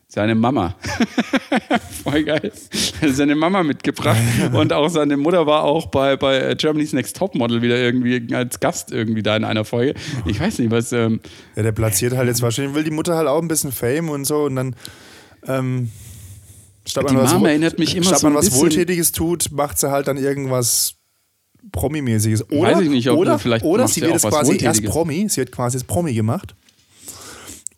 Seine 0.10 0.36
Mama. 0.36 0.76
Voll 2.04 2.24
geil. 2.24 2.52
Seine 3.06 3.36
Mama 3.36 3.64
mitgebracht. 3.64 4.18
Und 4.54 4.72
auch 4.72 4.88
seine 4.88 5.18
Mutter 5.18 5.46
war 5.46 5.64
auch 5.64 5.88
bei, 5.88 6.16
bei 6.16 6.56
Germany's 6.56 6.94
Next 6.94 7.18
Topmodel 7.18 7.62
wieder 7.62 7.78
irgendwie 7.78 8.34
als 8.34 8.62
Gast 8.62 8.94
irgendwie 8.94 9.22
da 9.22 9.36
in 9.36 9.44
einer 9.44 9.66
Folge. 9.66 9.96
Ich 10.26 10.40
weiß 10.40 10.60
nicht, 10.60 10.72
was. 10.72 10.94
Ähm 10.94 11.20
ja, 11.58 11.64
der 11.64 11.74
platziert 11.74 12.16
halt 12.16 12.30
jetzt 12.30 12.42
wahrscheinlich, 12.42 12.74
will 12.74 12.86
die 12.86 12.92
Mutter 12.92 13.18
halt 13.18 13.28
auch 13.28 13.42
ein 13.42 13.50
bisschen 13.50 13.74
Fame 13.74 14.10
und 14.10 14.24
so 14.24 14.44
und 14.44 14.56
dann. 14.56 14.76
Ähm, 15.46 15.92
statt 16.86 17.10
die 17.10 17.14
man 17.14 17.26
Mama 17.26 17.42
was, 17.42 17.50
erinnert 17.50 17.78
mich 17.78 17.94
immer 17.94 18.06
statt 18.06 18.20
so 18.20 18.28
man 18.28 18.38
was 18.38 18.54
Wohltätiges 18.54 19.12
tut, 19.12 19.52
macht 19.52 19.78
sie 19.78 19.92
halt 19.92 20.08
dann 20.08 20.16
irgendwas 20.16 20.96
Promi-mäßiges. 21.74 22.50
Oder, 22.50 22.76
Weiß 22.76 22.80
ich 22.80 22.90
nicht, 22.90 23.10
ob 23.10 23.18
oder, 23.18 23.40
vielleicht 23.40 23.66
oder 23.66 23.90
sie 23.90 24.02
wird 24.02 24.14
jetzt 24.14 24.28
quasi 24.28 24.58
erst. 24.58 24.84
Promi, 24.86 25.28
sie 25.28 25.42
hat 25.42 25.52
quasi 25.52 25.78
jetzt 25.78 25.88
Promi 25.88 26.14
gemacht. 26.14 26.56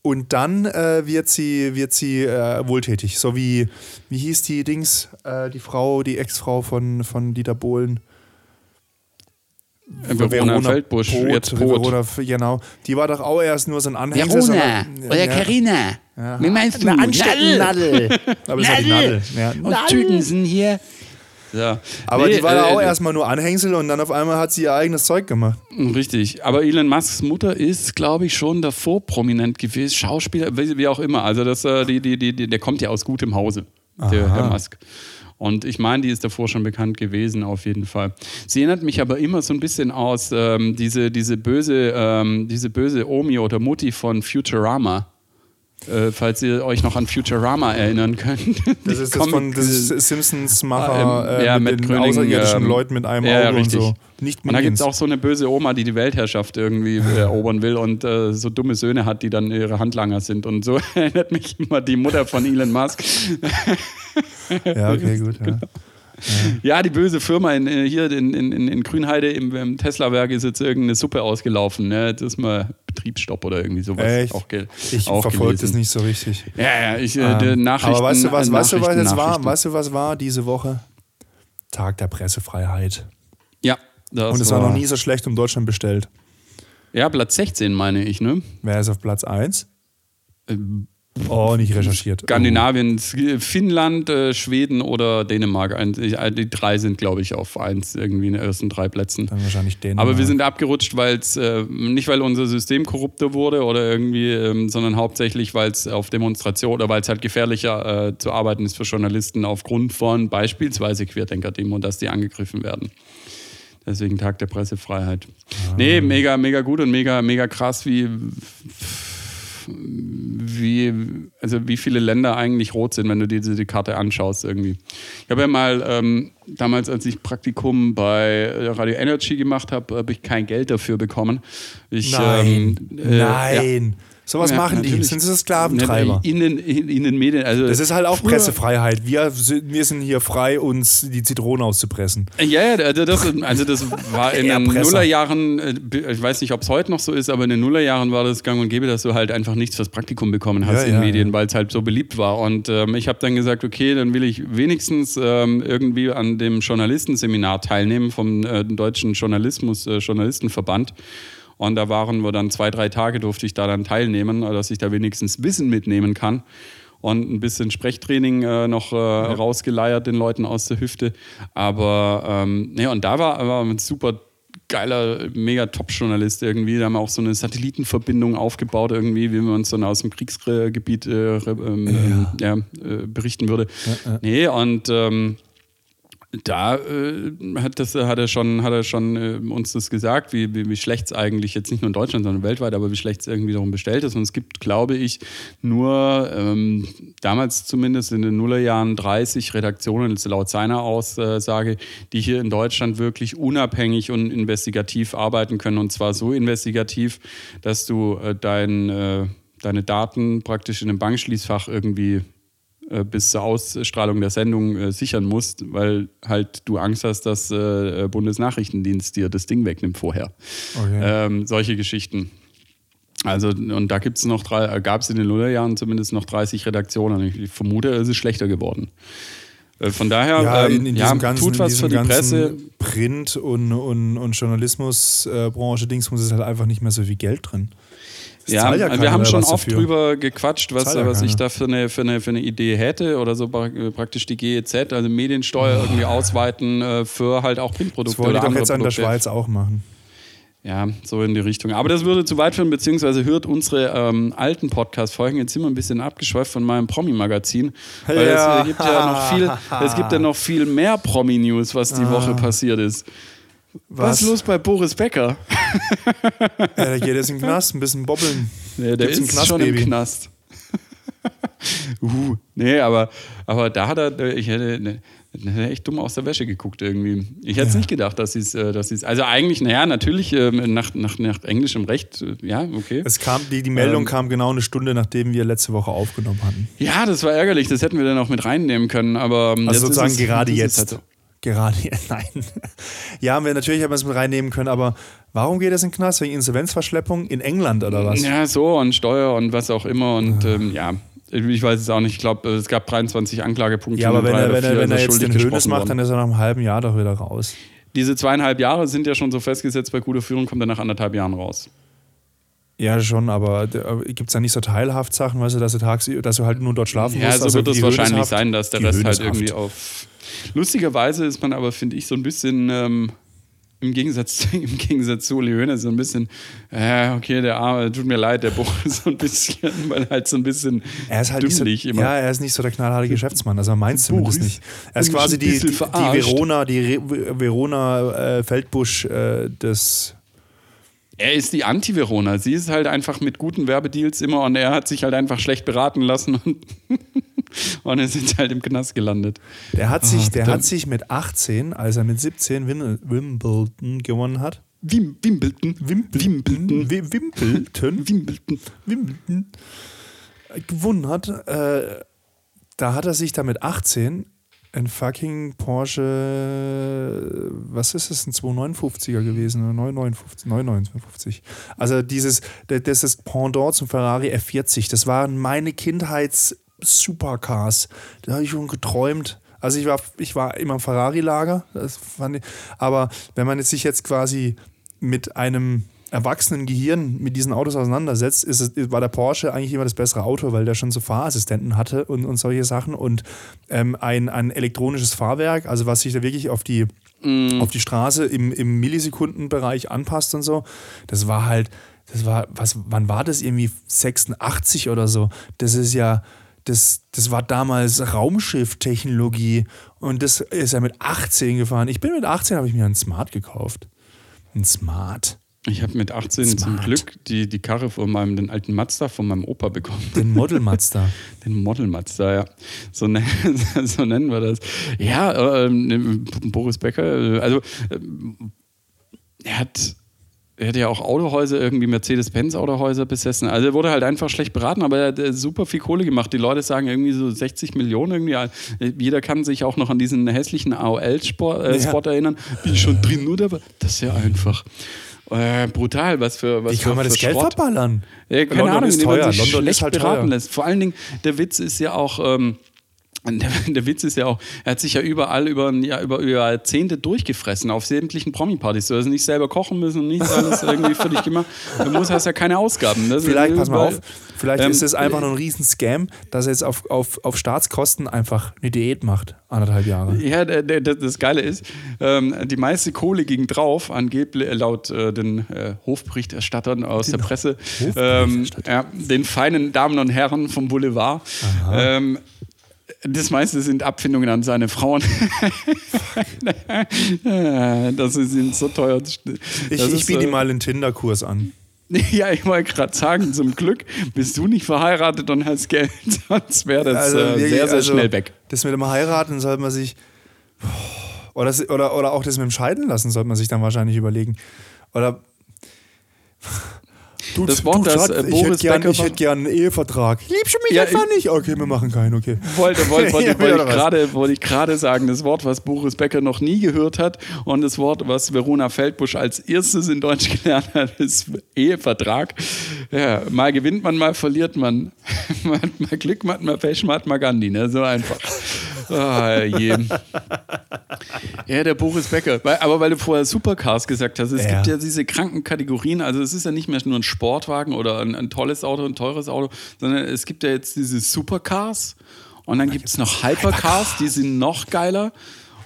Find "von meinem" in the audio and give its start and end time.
256.51-256.85, 417.89-418.35, 419.09-419.43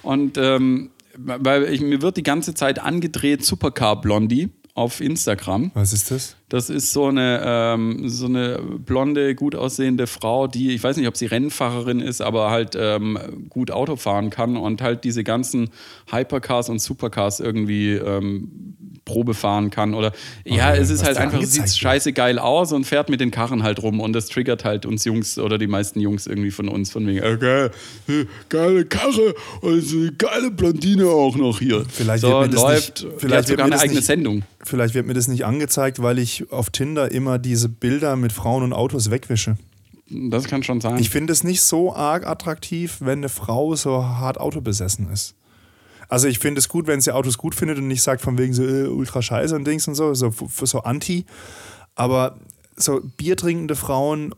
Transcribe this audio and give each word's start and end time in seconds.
Und 0.02 0.38
ähm, 0.38 0.90
weil 1.16 1.64
ich, 1.64 1.80
mir 1.80 2.02
wird 2.02 2.16
die 2.16 2.22
ganze 2.22 2.54
Zeit 2.54 2.78
angedreht 2.78 3.44
Supercar 3.44 4.00
Blondie 4.00 4.50
auf 4.74 5.00
Instagram. 5.00 5.70
Was 5.74 5.92
ist 5.92 6.10
das? 6.10 6.36
Das 6.54 6.70
ist 6.70 6.92
so 6.92 7.06
eine, 7.06 7.42
ähm, 7.44 8.08
so 8.08 8.26
eine 8.26 8.60
blonde, 8.86 9.34
gut 9.34 9.56
aussehende 9.56 10.06
Frau, 10.06 10.46
die, 10.46 10.72
ich 10.72 10.84
weiß 10.84 10.96
nicht, 10.96 11.08
ob 11.08 11.16
sie 11.16 11.26
Rennfahrerin 11.26 11.98
ist, 11.98 12.20
aber 12.20 12.52
halt 12.52 12.76
ähm, 12.78 13.18
gut 13.48 13.72
Auto 13.72 13.96
fahren 13.96 14.30
kann 14.30 14.56
und 14.56 14.80
halt 14.80 15.02
diese 15.02 15.24
ganzen 15.24 15.70
Hypercars 16.12 16.68
und 16.68 16.78
Supercars 16.80 17.40
irgendwie 17.40 17.94
ähm, 17.94 18.76
Probe 19.04 19.34
fahren 19.34 19.70
kann. 19.70 19.94
Oder 19.94 20.12
ja, 20.44 20.74
es 20.76 20.90
ist 20.90 21.04
halt 21.04 21.16
einfach, 21.18 21.42
sieht 21.42 21.68
scheiße 21.68 22.12
geil 22.12 22.38
aus 22.38 22.72
und 22.72 22.84
fährt 22.86 23.10
mit 23.10 23.20
den 23.20 23.32
Karren 23.32 23.64
halt 23.64 23.82
rum 23.82 23.98
und 23.98 24.12
das 24.12 24.28
triggert 24.28 24.64
halt 24.64 24.86
uns 24.86 25.04
Jungs 25.04 25.38
oder 25.40 25.58
die 25.58 25.66
meisten 25.66 25.98
Jungs 26.00 26.26
irgendwie 26.28 26.52
von 26.52 26.68
uns 26.68 26.92
von 26.92 27.04
wegen, 27.06 27.18
äh, 27.18 27.36
geil, 27.36 27.70
äh, 28.08 28.24
geile 28.48 28.84
Karre 28.84 29.34
und 29.60 29.92
eine 29.92 30.12
geile 30.12 30.50
Blondine 30.52 31.06
auch 31.08 31.36
noch 31.36 31.58
hier. 31.58 31.84
Vielleicht 31.88 32.22
so, 32.22 32.28
wird 32.28 32.40
mir 32.42 32.48
das 32.54 32.62
läuft, 32.62 33.02
nicht- 33.02 33.14
vielleicht 33.18 33.48
wird 33.48 33.58
sogar 33.58 33.66
mir 33.66 33.72
eine 33.72 33.72
das 33.72 33.82
eigene 33.82 33.98
nicht- 33.98 34.06
Sendung. 34.06 34.42
Vielleicht 34.66 34.94
wird 34.94 35.06
mir 35.06 35.12
das 35.12 35.28
nicht 35.28 35.44
angezeigt, 35.44 36.00
weil 36.00 36.18
ich 36.18 36.43
auf 36.50 36.70
Tinder 36.70 37.10
immer 37.12 37.38
diese 37.38 37.68
Bilder 37.68 38.16
mit 38.16 38.32
Frauen 38.32 38.62
und 38.62 38.72
Autos 38.72 39.10
wegwische. 39.10 39.56
Das 40.10 40.44
kann 40.44 40.62
schon 40.62 40.80
sein. 40.80 40.98
Ich 40.98 41.08
finde 41.10 41.32
es 41.32 41.44
nicht 41.44 41.62
so 41.62 41.94
arg 41.94 42.26
attraktiv, 42.26 42.98
wenn 43.00 43.18
eine 43.20 43.28
Frau 43.28 43.74
so 43.74 44.04
hart 44.04 44.38
autobesessen 44.38 45.10
ist. 45.10 45.34
Also 46.08 46.28
ich 46.28 46.38
finde 46.38 46.58
es 46.58 46.68
gut, 46.68 46.86
wenn 46.86 47.00
sie 47.00 47.12
Autos 47.12 47.38
gut 47.38 47.54
findet 47.54 47.78
und 47.78 47.88
nicht 47.88 48.02
sagt 48.02 48.20
von 48.20 48.36
wegen 48.36 48.52
so 48.52 48.62
äh, 48.62 48.86
ultra 48.86 49.22
scheiße 49.22 49.56
und 49.56 49.66
Dings 49.66 49.88
und 49.88 49.94
so, 49.94 50.12
so 50.14 50.30
für 50.30 50.66
so 50.66 50.80
anti. 50.82 51.24
Aber 51.94 52.36
so 52.76 53.00
biertrinkende 53.16 53.74
Frauen, 53.76 54.34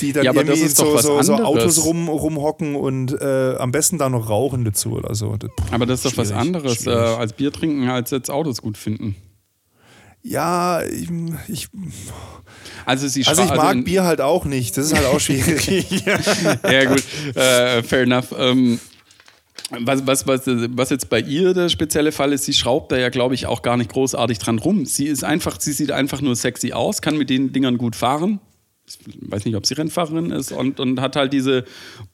die 0.00 0.12
dann 0.12 0.24
Ja, 0.24 0.32
irgendwie 0.32 0.66
so, 0.68 0.96
so, 0.96 1.20
so. 1.20 1.34
Autos 1.34 1.84
rum, 1.84 2.08
rumhocken 2.08 2.76
und 2.76 3.12
äh, 3.20 3.56
am 3.58 3.70
besten 3.72 3.98
da 3.98 4.08
noch 4.08 4.30
rauchen 4.30 4.64
dazu 4.64 4.92
oder 4.92 5.14
so. 5.14 5.36
Das- 5.36 5.50
Aber 5.72 5.84
das 5.84 6.04
ist 6.04 6.12
doch 6.12 6.16
was 6.16 6.32
anderes 6.32 6.86
äh, 6.86 6.90
als 6.90 7.34
Bier 7.34 7.52
trinken, 7.52 7.88
als 7.88 8.10
jetzt 8.10 8.30
Autos 8.30 8.62
gut 8.62 8.78
finden. 8.78 9.16
Ja, 10.22 10.82
ich, 10.82 11.08
ich, 11.48 11.68
Also, 12.84 13.08
sie 13.08 13.24
also 13.26 13.42
ich 13.42 13.54
mag 13.54 13.74
in- 13.74 13.84
Bier 13.84 14.04
halt 14.04 14.20
auch 14.20 14.44
nicht. 14.44 14.76
Das 14.76 14.86
ist 14.86 14.94
halt 14.94 15.06
auch 15.06 15.20
schwierig. 15.20 15.66
Ja, 16.06 16.84
gut, 16.84 17.02
äh, 17.34 17.82
fair 17.82 18.02
enough. 18.02 18.34
Ähm, 18.38 18.78
was, 19.70 20.06
was, 20.06 20.26
was, 20.26 20.42
was 20.46 20.90
jetzt 20.90 21.08
bei 21.08 21.20
ihr 21.20 21.54
der 21.54 21.68
spezielle 21.68 22.12
Fall 22.12 22.32
ist, 22.32 22.44
sie 22.44 22.52
schraubt 22.52 22.90
da 22.92 22.98
ja, 22.98 23.08
glaube 23.08 23.34
ich, 23.34 23.46
auch 23.46 23.62
gar 23.62 23.76
nicht 23.76 23.92
großartig 23.92 24.38
dran 24.38 24.58
rum. 24.58 24.84
Sie 24.84 25.06
ist 25.06 25.22
einfach, 25.24 25.60
sie 25.60 25.72
sieht 25.72 25.92
einfach 25.92 26.20
nur 26.20 26.34
sexy 26.36 26.72
aus, 26.72 27.00
kann 27.02 27.16
mit 27.16 27.30
den 27.30 27.52
Dingern 27.52 27.78
gut 27.78 27.94
fahren. 27.96 28.40
Ich 28.86 28.98
weiß 29.30 29.44
nicht, 29.44 29.54
ob 29.54 29.66
sie 29.66 29.74
Rennfahrerin 29.74 30.32
ist 30.32 30.50
und, 30.50 30.80
und 30.80 31.00
hat 31.00 31.14
halt 31.14 31.32
diese 31.32 31.64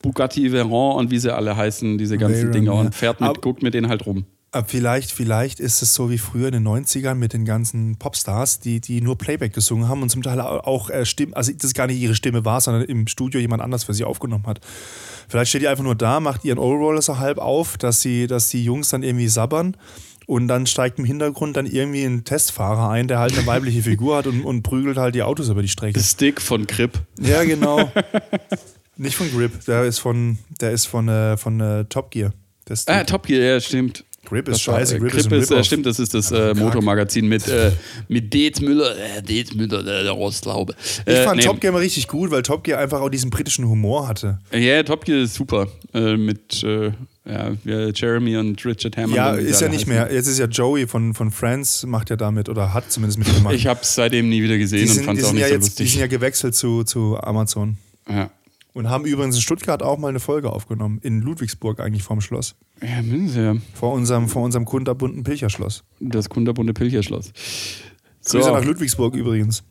Bugatti 0.02 0.52
Veyron 0.52 0.96
und 0.96 1.10
wie 1.10 1.18
sie 1.18 1.34
alle 1.34 1.56
heißen, 1.56 1.96
diese 1.96 2.18
ganzen 2.18 2.40
Veyron, 2.48 2.52
Dinger 2.52 2.74
und 2.74 2.94
fährt 2.94 3.20
mit, 3.22 3.40
guckt 3.40 3.62
mit 3.62 3.72
denen 3.72 3.88
halt 3.88 4.04
rum. 4.04 4.26
Aber 4.56 4.66
vielleicht, 4.66 5.12
vielleicht 5.12 5.60
ist 5.60 5.82
es 5.82 5.92
so 5.92 6.08
wie 6.08 6.16
früher 6.16 6.48
in 6.48 6.54
den 6.54 6.66
90ern 6.66 7.14
mit 7.14 7.34
den 7.34 7.44
ganzen 7.44 7.96
Popstars, 7.96 8.58
die, 8.58 8.80
die 8.80 9.02
nur 9.02 9.18
Playback 9.18 9.52
gesungen 9.52 9.86
haben 9.86 10.00
und 10.00 10.08
zum 10.08 10.22
Teil 10.22 10.40
auch 10.40 10.88
äh, 10.88 11.04
Stimmen, 11.04 11.34
also 11.34 11.52
das 11.52 11.74
gar 11.74 11.86
nicht 11.88 12.00
ihre 12.00 12.14
Stimme 12.14 12.46
war, 12.46 12.62
sondern 12.62 12.84
im 12.84 13.06
Studio 13.06 13.38
jemand 13.38 13.62
anders 13.62 13.84
für 13.84 13.92
sie 13.92 14.04
aufgenommen 14.04 14.46
hat. 14.46 14.60
Vielleicht 15.28 15.50
steht 15.50 15.60
die 15.60 15.68
einfach 15.68 15.84
nur 15.84 15.94
da, 15.94 16.20
macht 16.20 16.42
ihren 16.46 16.58
Allroller 16.58 17.02
so 17.02 17.18
halb 17.18 17.36
auf, 17.36 17.76
dass, 17.76 18.00
sie, 18.00 18.26
dass 18.26 18.48
die 18.48 18.64
Jungs 18.64 18.88
dann 18.88 19.02
irgendwie 19.02 19.28
sabbern 19.28 19.76
und 20.24 20.48
dann 20.48 20.66
steigt 20.66 20.98
im 20.98 21.04
Hintergrund 21.04 21.58
dann 21.58 21.66
irgendwie 21.66 22.04
ein 22.04 22.24
Testfahrer 22.24 22.88
ein, 22.88 23.08
der 23.08 23.18
halt 23.18 23.36
eine 23.36 23.46
weibliche 23.46 23.82
Figur 23.82 24.16
hat 24.16 24.26
und, 24.26 24.42
und 24.42 24.62
prügelt 24.62 24.96
halt 24.96 25.14
die 25.14 25.22
Autos 25.22 25.50
über 25.50 25.60
die 25.60 25.68
Strecke. 25.68 26.00
Stick 26.00 26.40
von 26.40 26.66
Grip. 26.66 26.98
Ja, 27.20 27.44
genau. 27.44 27.92
nicht 28.96 29.16
von 29.16 29.30
Grip, 29.30 29.66
der 29.66 29.84
ist 29.84 29.98
von, 29.98 30.38
der 30.62 30.70
ist 30.70 30.86
von, 30.86 31.08
äh, 31.10 31.36
von 31.36 31.60
äh, 31.60 31.84
Top 31.84 32.10
Gear. 32.10 32.32
Ah, 32.86 33.04
Top 33.04 33.26
Gear, 33.26 33.42
ja, 33.42 33.60
stimmt. 33.60 34.04
Grip 34.26 34.48
ist 34.48 34.66
war- 34.66 34.78
scheiße, 34.78 34.96
äh, 34.96 34.98
Grip, 34.98 35.12
Grip 35.12 35.32
ist 35.32 35.42
ist, 35.42 35.50
äh, 35.50 35.64
stimmt, 35.64 35.86
das 35.86 35.98
ist 35.98 36.12
das 36.14 36.30
äh, 36.30 36.52
Motormagazin 36.54 37.26
mit, 37.26 37.48
äh, 37.48 37.72
mit 38.08 38.32
Deet 38.34 38.60
Müller, 38.60 38.94
äh, 38.96 39.22
Deet 39.22 39.54
Müller, 39.54 39.82
der, 39.82 40.02
der 40.02 40.12
Rostlaube. 40.12 40.74
Ich 41.06 41.12
Äh, 41.12 41.24
fand 41.24 41.38
nee, 41.38 41.44
Top 41.44 41.60
Gear 41.60 41.70
immer 41.72 41.80
richtig 41.80 42.08
gut, 42.08 42.30
weil 42.30 42.42
Top 42.42 42.64
Gear 42.64 42.78
einfach 42.78 43.00
auch 43.00 43.08
diesen 43.08 43.30
britischen 43.30 43.66
Humor 43.68 44.08
hatte. 44.08 44.38
Ja, 44.52 44.82
Top 44.82 45.04
Gear 45.04 45.20
ist 45.22 45.34
super. 45.34 45.68
Mit 45.92 46.62
ja, 46.62 47.90
Jeremy 47.92 48.36
und 48.36 48.64
Richard 48.64 48.96
Hammond. 48.96 49.16
Ja, 49.16 49.34
ist 49.34 49.60
ja 49.60 49.68
nicht 49.68 49.80
heißen. 49.80 49.92
mehr. 49.92 50.12
Jetzt 50.12 50.28
ist 50.28 50.38
ja 50.38 50.46
Joey 50.46 50.86
von, 50.86 51.12
von 51.12 51.32
Friends, 51.32 51.84
macht 51.84 52.08
ja 52.10 52.14
damit 52.16 52.48
oder 52.48 52.72
hat 52.72 52.92
zumindest 52.92 53.18
mitgemacht. 53.18 53.52
Ich 53.54 53.66
habe 53.66 53.80
es 53.82 53.94
seitdem 53.96 54.28
nie 54.28 54.42
wieder 54.44 54.58
gesehen 54.58 54.84
die 54.84 54.88
und 54.90 54.94
sind, 54.94 55.04
fand 55.06 55.18
die 55.18 55.22
es 55.22 55.26
auch 55.26 55.30
sind 55.30 55.36
nicht 55.38 55.42
ja 55.42 55.48
so 55.48 55.54
jetzt, 55.54 55.64
die 55.78 55.82
lustig. 55.82 55.90
sind 55.92 56.00
ja 56.02 56.06
gewechselt 56.06 56.54
zu, 56.54 56.84
zu 56.84 57.18
Amazon. 57.20 57.78
ja. 58.08 58.30
Und 58.76 58.90
haben 58.90 59.06
übrigens 59.06 59.36
in 59.36 59.40
Stuttgart 59.40 59.82
auch 59.82 59.96
mal 59.96 60.08
eine 60.08 60.20
Folge 60.20 60.52
aufgenommen. 60.52 60.98
In 61.02 61.22
Ludwigsburg 61.22 61.80
eigentlich 61.80 62.02
vorm 62.02 62.20
Schloss. 62.20 62.56
ja, 62.82 63.00
müssen 63.00 63.28
sie 63.30 63.40
ja. 63.40 63.54
Vor 63.72 63.92
unserem, 63.94 64.28
vor 64.28 64.42
unserem 64.42 64.66
kunterbunten 64.66 65.24
Pilcherschloss. 65.24 65.82
Das 65.98 66.28
kunterbunte 66.28 66.74
Pilcherschloss. 66.74 67.32
So. 68.20 68.36
Grüße 68.36 68.52
nach 68.52 68.62
Ludwigsburg 68.62 69.14
übrigens. 69.14 69.64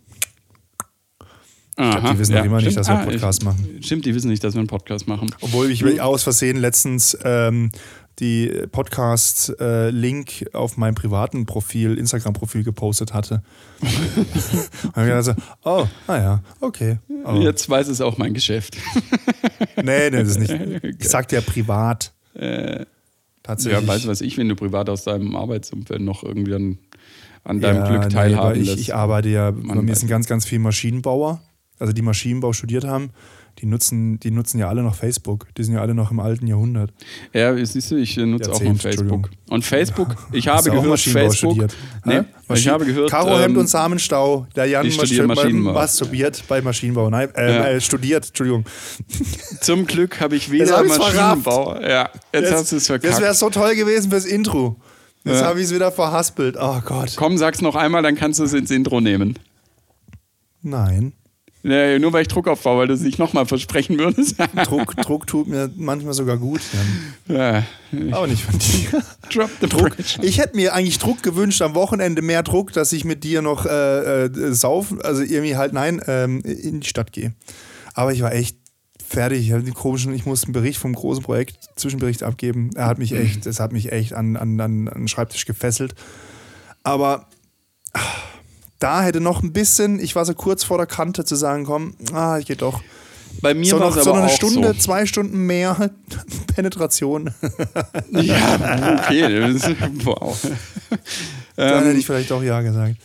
Aha, 1.77 2.13
die 2.13 2.19
wissen 2.19 2.33
noch 2.33 2.45
immer 2.45 2.55
nicht, 2.57 2.71
stimmt. 2.71 2.77
dass 2.79 2.87
wir 2.87 2.99
Ah, 2.99 3.05
Podcast 3.05 3.41
ich- 3.41 3.45
machen. 3.45 3.79
Stimmt, 3.81 4.05
die 4.05 4.15
wissen 4.15 4.29
nicht, 4.29 4.43
dass 4.43 4.55
wir 4.55 4.59
einen 4.59 4.67
Podcast 4.67 5.07
machen. 5.07 5.29
Obwohl 5.41 5.69
ich 5.69 6.01
aus 6.01 6.23
Versehen 6.23 6.57
letztens 6.57 7.15
ähm, 7.23 7.69
die 8.19 8.49
Podcast-Link 8.71 10.49
auf 10.53 10.77
meinem 10.77 10.95
privaten 10.95 11.45
Profil, 11.45 11.97
Instagram-Profil 11.97 12.63
gepostet 12.63 13.13
hatte. 13.13 13.43
Und 13.81 15.03
ich 15.03 15.09
dachte, 15.09 15.35
oh, 15.63 15.85
naja, 16.07 16.41
okay. 16.61 16.99
Aber, 17.23 17.39
Jetzt 17.39 17.69
weiß 17.69 17.87
es 17.87 18.01
auch 18.01 18.17
mein 18.17 18.33
Geschäft. 18.33 18.77
Nee, 19.77 20.09
nee, 20.09 20.23
das 20.23 20.29
ist 20.29 20.39
nicht. 20.39 20.53
Ich 20.99 21.09
sagte 21.09 21.35
ja 21.35 21.41
privat. 21.41 22.13
Äh, 22.33 22.85
Tatsächlich. 23.43 23.81
ja, 23.81 23.87
weißt 23.87 24.05
du 24.05 24.09
was 24.09 24.21
ich, 24.21 24.37
wenn 24.37 24.49
du 24.49 24.55
privat 24.55 24.89
aus 24.89 25.03
deinem 25.03 25.35
Arbeitsumfeld 25.35 26.01
noch 26.01 26.23
irgendwie 26.23 26.55
an, 26.55 26.77
an 27.43 27.59
deinem 27.59 27.83
Ja, 27.83 27.89
Glück 27.89 28.03
nee, 28.03 28.09
teilhaben 28.09 28.49
weil 28.51 28.61
ich, 28.61 28.75
ich 28.77 28.95
arbeite 28.95 29.29
ja, 29.29 29.51
bei 29.51 29.81
mir 29.81 29.95
sind 29.95 30.07
ganz, 30.07 30.27
ganz 30.27 30.45
viele 30.45 30.61
Maschinenbauer, 30.61 31.41
also 31.77 31.93
die 31.93 32.01
Maschinenbau 32.01 32.53
studiert 32.53 32.85
haben, 32.85 33.11
die 33.59 33.65
nutzen, 33.65 34.19
die 34.19 34.31
nutzen 34.31 34.59
ja 34.59 34.67
alle 34.67 34.83
noch 34.83 34.95
Facebook. 34.95 35.47
Die 35.55 35.63
sind 35.63 35.75
ja 35.75 35.81
alle 35.81 35.93
noch 35.93 36.11
im 36.11 36.19
alten 36.19 36.45
Jahrhundert. 36.47 36.91
Ja, 37.33 37.55
siehst 37.65 37.89
du, 37.91 37.95
ich 37.95 38.17
äh, 38.17 38.25
nutze 38.25 38.51
auch 38.51 38.61
noch 38.61 38.75
Facebook. 38.81 39.29
Und 39.49 39.63
Facebook, 39.63 40.15
ich 40.33 40.47
habe 40.47 40.69
gehört, 40.69 40.99
Facebook. 40.99 41.67
Nee, 42.03 42.21
ich 42.53 42.67
habe 42.67 42.85
gehört. 42.85 43.09
Karohemd 43.09 43.55
ähm, 43.55 43.57
und 43.61 43.67
Samenstau. 43.67 44.45
Der 44.55 44.65
Jan 44.65 44.87
masturbiert 45.61 46.43
bei 46.47 46.61
Maschinenbau. 46.61 47.09
Nein, 47.09 47.29
äh, 47.35 47.55
Ja. 47.55 47.67
äh, 47.69 47.81
studiert, 47.81 48.27
Entschuldigung. 48.27 48.65
Zum 49.61 49.85
Glück 49.85 50.19
habe 50.19 50.35
ich 50.35 50.47
Jetzt 50.47 50.51
weder 50.69 50.77
hab 50.77 50.85
Maschinenbau. 50.87 51.79
Ja, 51.81 52.09
jetzt 52.33 52.51
hast 52.51 52.71
du 52.71 52.75
es 52.77 52.83
das 52.83 52.87
verkackt. 52.87 53.21
wäre 53.21 53.33
so 53.33 53.49
toll 53.49 53.75
gewesen 53.75 54.11
fürs 54.11 54.25
Intro. 54.25 54.75
Jetzt 55.23 55.39
Ja. 55.41 55.47
habe 55.47 55.59
ich 55.59 55.65
es 55.67 55.73
wieder 55.73 55.91
verhaspelt. 55.91 56.55
Oh 56.59 56.79
Gott. 56.85 57.13
Komm, 57.15 57.37
sag's 57.37 57.61
noch 57.61 57.75
einmal, 57.75 58.03
dann 58.03 58.15
kannst 58.15 58.39
du 58.39 58.43
es 58.43 58.53
ins 58.53 58.69
Intro 58.69 59.01
nehmen. 59.01 59.39
Nein. 60.61 61.13
Nee, 61.67 61.97
nur 61.97 62.13
weil 62.13 62.21
ich 62.21 62.27
Druck 62.27 62.47
aufbaue, 62.47 62.77
weil 62.77 62.87
du 62.87 62.93
es 62.93 63.01
nicht 63.01 63.17
nochmal 63.17 63.47
versprechen 63.47 63.97
würdest. 63.97 64.35
Druck, 64.65 64.95
Druck 64.97 65.25
tut 65.25 65.47
mir 65.47 65.71
manchmal 65.75 66.13
sogar 66.13 66.37
gut. 66.37 66.61
Ja, 67.27 67.63
Aber 68.11 68.27
nicht 68.27 68.43
von 68.43 68.59
dir. 68.59 69.01
drop 69.33 69.49
the 69.59 69.67
Druck. 69.67 69.97
Ich 70.21 70.37
hätte 70.37 70.55
mir 70.55 70.75
eigentlich 70.75 70.99
Druck 70.99 71.23
gewünscht, 71.23 71.63
am 71.63 71.73
Wochenende 71.73 72.21
mehr 72.21 72.43
Druck, 72.43 72.71
dass 72.73 72.93
ich 72.93 73.03
mit 73.03 73.23
dir 73.23 73.41
noch 73.41 73.65
äh, 73.65 74.25
äh, 74.25 74.53
saufen, 74.53 75.01
also 75.01 75.23
irgendwie 75.23 75.55
halt, 75.55 75.73
nein, 75.73 76.03
ähm, 76.05 76.41
in 76.41 76.81
die 76.81 76.87
Stadt 76.87 77.11
gehe. 77.11 77.33
Aber 77.95 78.13
ich 78.13 78.21
war 78.21 78.31
echt 78.31 78.57
fertig. 79.03 79.39
Ich 79.39 79.51
hatte 79.51 79.63
den 79.63 79.73
komischen, 79.73 80.13
ich 80.13 80.27
musste 80.27 80.45
einen 80.45 80.53
Bericht 80.53 80.77
vom 80.77 80.93
großen 80.93 81.23
Projekt, 81.23 81.57
Zwischenbericht 81.77 82.21
abgeben. 82.21 82.69
Er 82.75 82.85
hat 82.85 82.99
mich 82.99 83.11
echt, 83.11 83.47
es 83.47 83.59
hat 83.59 83.71
mich 83.71 83.91
echt 83.91 84.13
an, 84.13 84.35
an, 84.35 84.61
an, 84.61 84.87
an 84.87 85.01
den 85.01 85.07
Schreibtisch 85.07 85.45
gefesselt. 85.45 85.95
Aber 86.83 87.27
ah, 87.93 88.01
da 88.79 89.01
hätte 89.03 89.21
noch 89.21 89.41
ein 89.43 89.53
bisschen, 89.53 89.99
ich 89.99 90.15
war 90.15 90.25
so 90.25 90.33
kurz 90.33 90.63
vor 90.63 90.77
der 90.77 90.87
Kante 90.87 91.25
zu 91.25 91.35
sagen, 91.35 91.65
komm, 91.65 91.95
ah, 92.13 92.37
ich 92.39 92.45
gehe 92.45 92.55
doch. 92.55 92.81
Bei 93.41 93.53
mir 93.53 93.65
So 93.69 93.79
war 93.79 93.89
noch, 93.89 93.97
es 93.97 94.03
so 94.03 94.09
aber 94.11 94.19
noch 94.19 94.25
eine 94.25 94.31
auch 94.33 94.35
Stunde, 94.37 94.67
so. 94.73 94.79
zwei 94.79 95.05
Stunden 95.05 95.45
mehr 95.45 95.91
Penetration. 96.55 97.31
Ja, 98.11 98.97
okay. 99.07 99.55
Wow. 100.03 100.39
Dann 101.57 101.79
Ähm, 101.81 101.85
hätte 101.87 101.99
ich 101.99 102.05
vielleicht 102.05 102.31
auch 102.31 102.43
Ja 102.43 102.61
gesagt. 102.61 102.95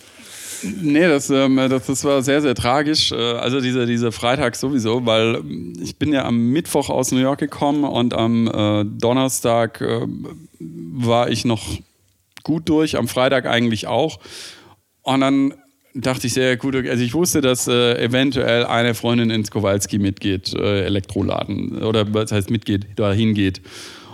Nee, 0.62 1.08
das, 1.08 1.30
ähm, 1.30 1.56
das, 1.56 1.86
das 1.86 2.04
war 2.04 2.22
sehr, 2.22 2.42
sehr 2.42 2.54
tragisch. 2.54 3.12
Äh, 3.12 3.16
Also 3.16 3.60
dieser, 3.60 3.86
dieser 3.86 4.12
Freitag 4.12 4.56
sowieso, 4.56 5.06
weil 5.06 5.36
ähm, 5.36 5.72
ich 5.82 5.96
bin 5.96 6.12
ja 6.12 6.24
am 6.24 6.36
Mittwoch 6.50 6.90
aus 6.90 7.12
New 7.12 7.18
York 7.18 7.40
gekommen 7.40 7.84
und 7.84 8.12
am 8.14 8.46
äh, 8.46 8.84
Donnerstag 8.84 9.82
war 10.60 11.28
ich 11.30 11.44
noch 11.44 11.62
gut 12.42 12.68
durch, 12.68 12.96
am 12.98 13.08
Freitag 13.08 13.46
eigentlich 13.46 13.86
auch. 13.86 14.18
Und 15.10 15.22
dann 15.22 15.54
dachte 15.92 16.28
ich 16.28 16.34
sehr 16.34 16.56
gut, 16.56 16.76
also 16.76 17.02
ich 17.02 17.14
wusste, 17.14 17.40
dass 17.40 17.66
äh, 17.66 18.00
eventuell 18.00 18.64
eine 18.64 18.94
Freundin 18.94 19.30
ins 19.30 19.50
Kowalski 19.50 19.98
mitgeht, 19.98 20.54
äh, 20.54 20.84
Elektroladen, 20.84 21.82
oder 21.82 22.14
was 22.14 22.30
heißt 22.30 22.48
mitgeht, 22.48 22.86
da 22.94 23.12
hingeht. 23.12 23.60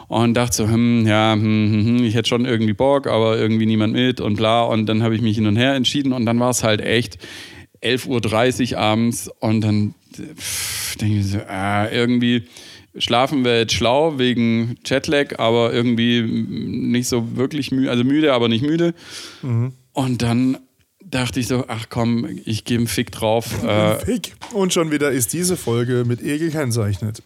Und 0.09 0.33
dachte 0.35 0.57
so, 0.57 0.67
hm, 0.67 1.07
ja, 1.07 1.35
hm, 1.35 1.43
hm, 1.43 1.87
hm, 1.99 2.05
ich 2.05 2.15
hätte 2.15 2.31
schon 2.31 2.47
irgendwie 2.47 2.73
Bock, 2.73 3.09
aber 3.09 3.37
irgendwie 3.37 3.67
niemand 3.67 3.93
mit 3.93 4.23
und 4.23 4.37
bla. 4.37 4.63
Und 4.63 4.87
dann 4.87 5.03
habe 5.03 5.15
ich 5.15 5.21
mich 5.21 5.37
hin 5.37 5.47
und 5.47 5.57
her 5.57 5.75
entschieden 5.75 6.15
und 6.15 6.25
dann 6.25 6.41
war 6.41 6.49
es 6.49 6.65
halt 6.65 6.81
echt 6.81 7.19
11.30 7.83 8.73
Uhr 8.73 8.79
abends 8.79 9.31
und 9.41 9.61
dann 9.61 9.95
pff, 10.15 10.97
denke 10.97 11.19
ich 11.19 11.27
so, 11.27 11.41
ah, 11.47 11.91
irgendwie 11.91 12.45
schlafen 12.97 13.45
wir 13.45 13.59
jetzt 13.59 13.75
schlau 13.75 14.19
wegen 14.19 14.77
Jetlag, 14.87 15.39
aber 15.39 15.75
irgendwie 15.75 16.23
nicht 16.23 17.07
so 17.07 17.37
wirklich 17.37 17.71
müde, 17.71 17.91
also 17.91 18.03
müde, 18.03 18.33
aber 18.33 18.49
nicht 18.49 18.63
müde. 18.63 18.95
Und 19.93 20.23
dann 20.23 20.57
dachte 21.11 21.41
ich 21.41 21.49
so, 21.49 21.65
ach 21.69 21.87
komm, 21.89 22.29
ich 22.45 22.65
gebe 22.65 22.81
einen 22.81 22.89
Fick 22.89 23.13
drauf. 23.13 23.63
Äh, 23.63 23.99
Fick. 24.01 24.35
Und 24.53 24.73
schon 24.73 24.91
wieder 24.91 25.11
ist 25.11 25.33
diese 25.33 25.57
Folge 25.57 26.05
mit 26.07 26.23
E 26.23 26.39
gekennzeichnet. 26.39 27.23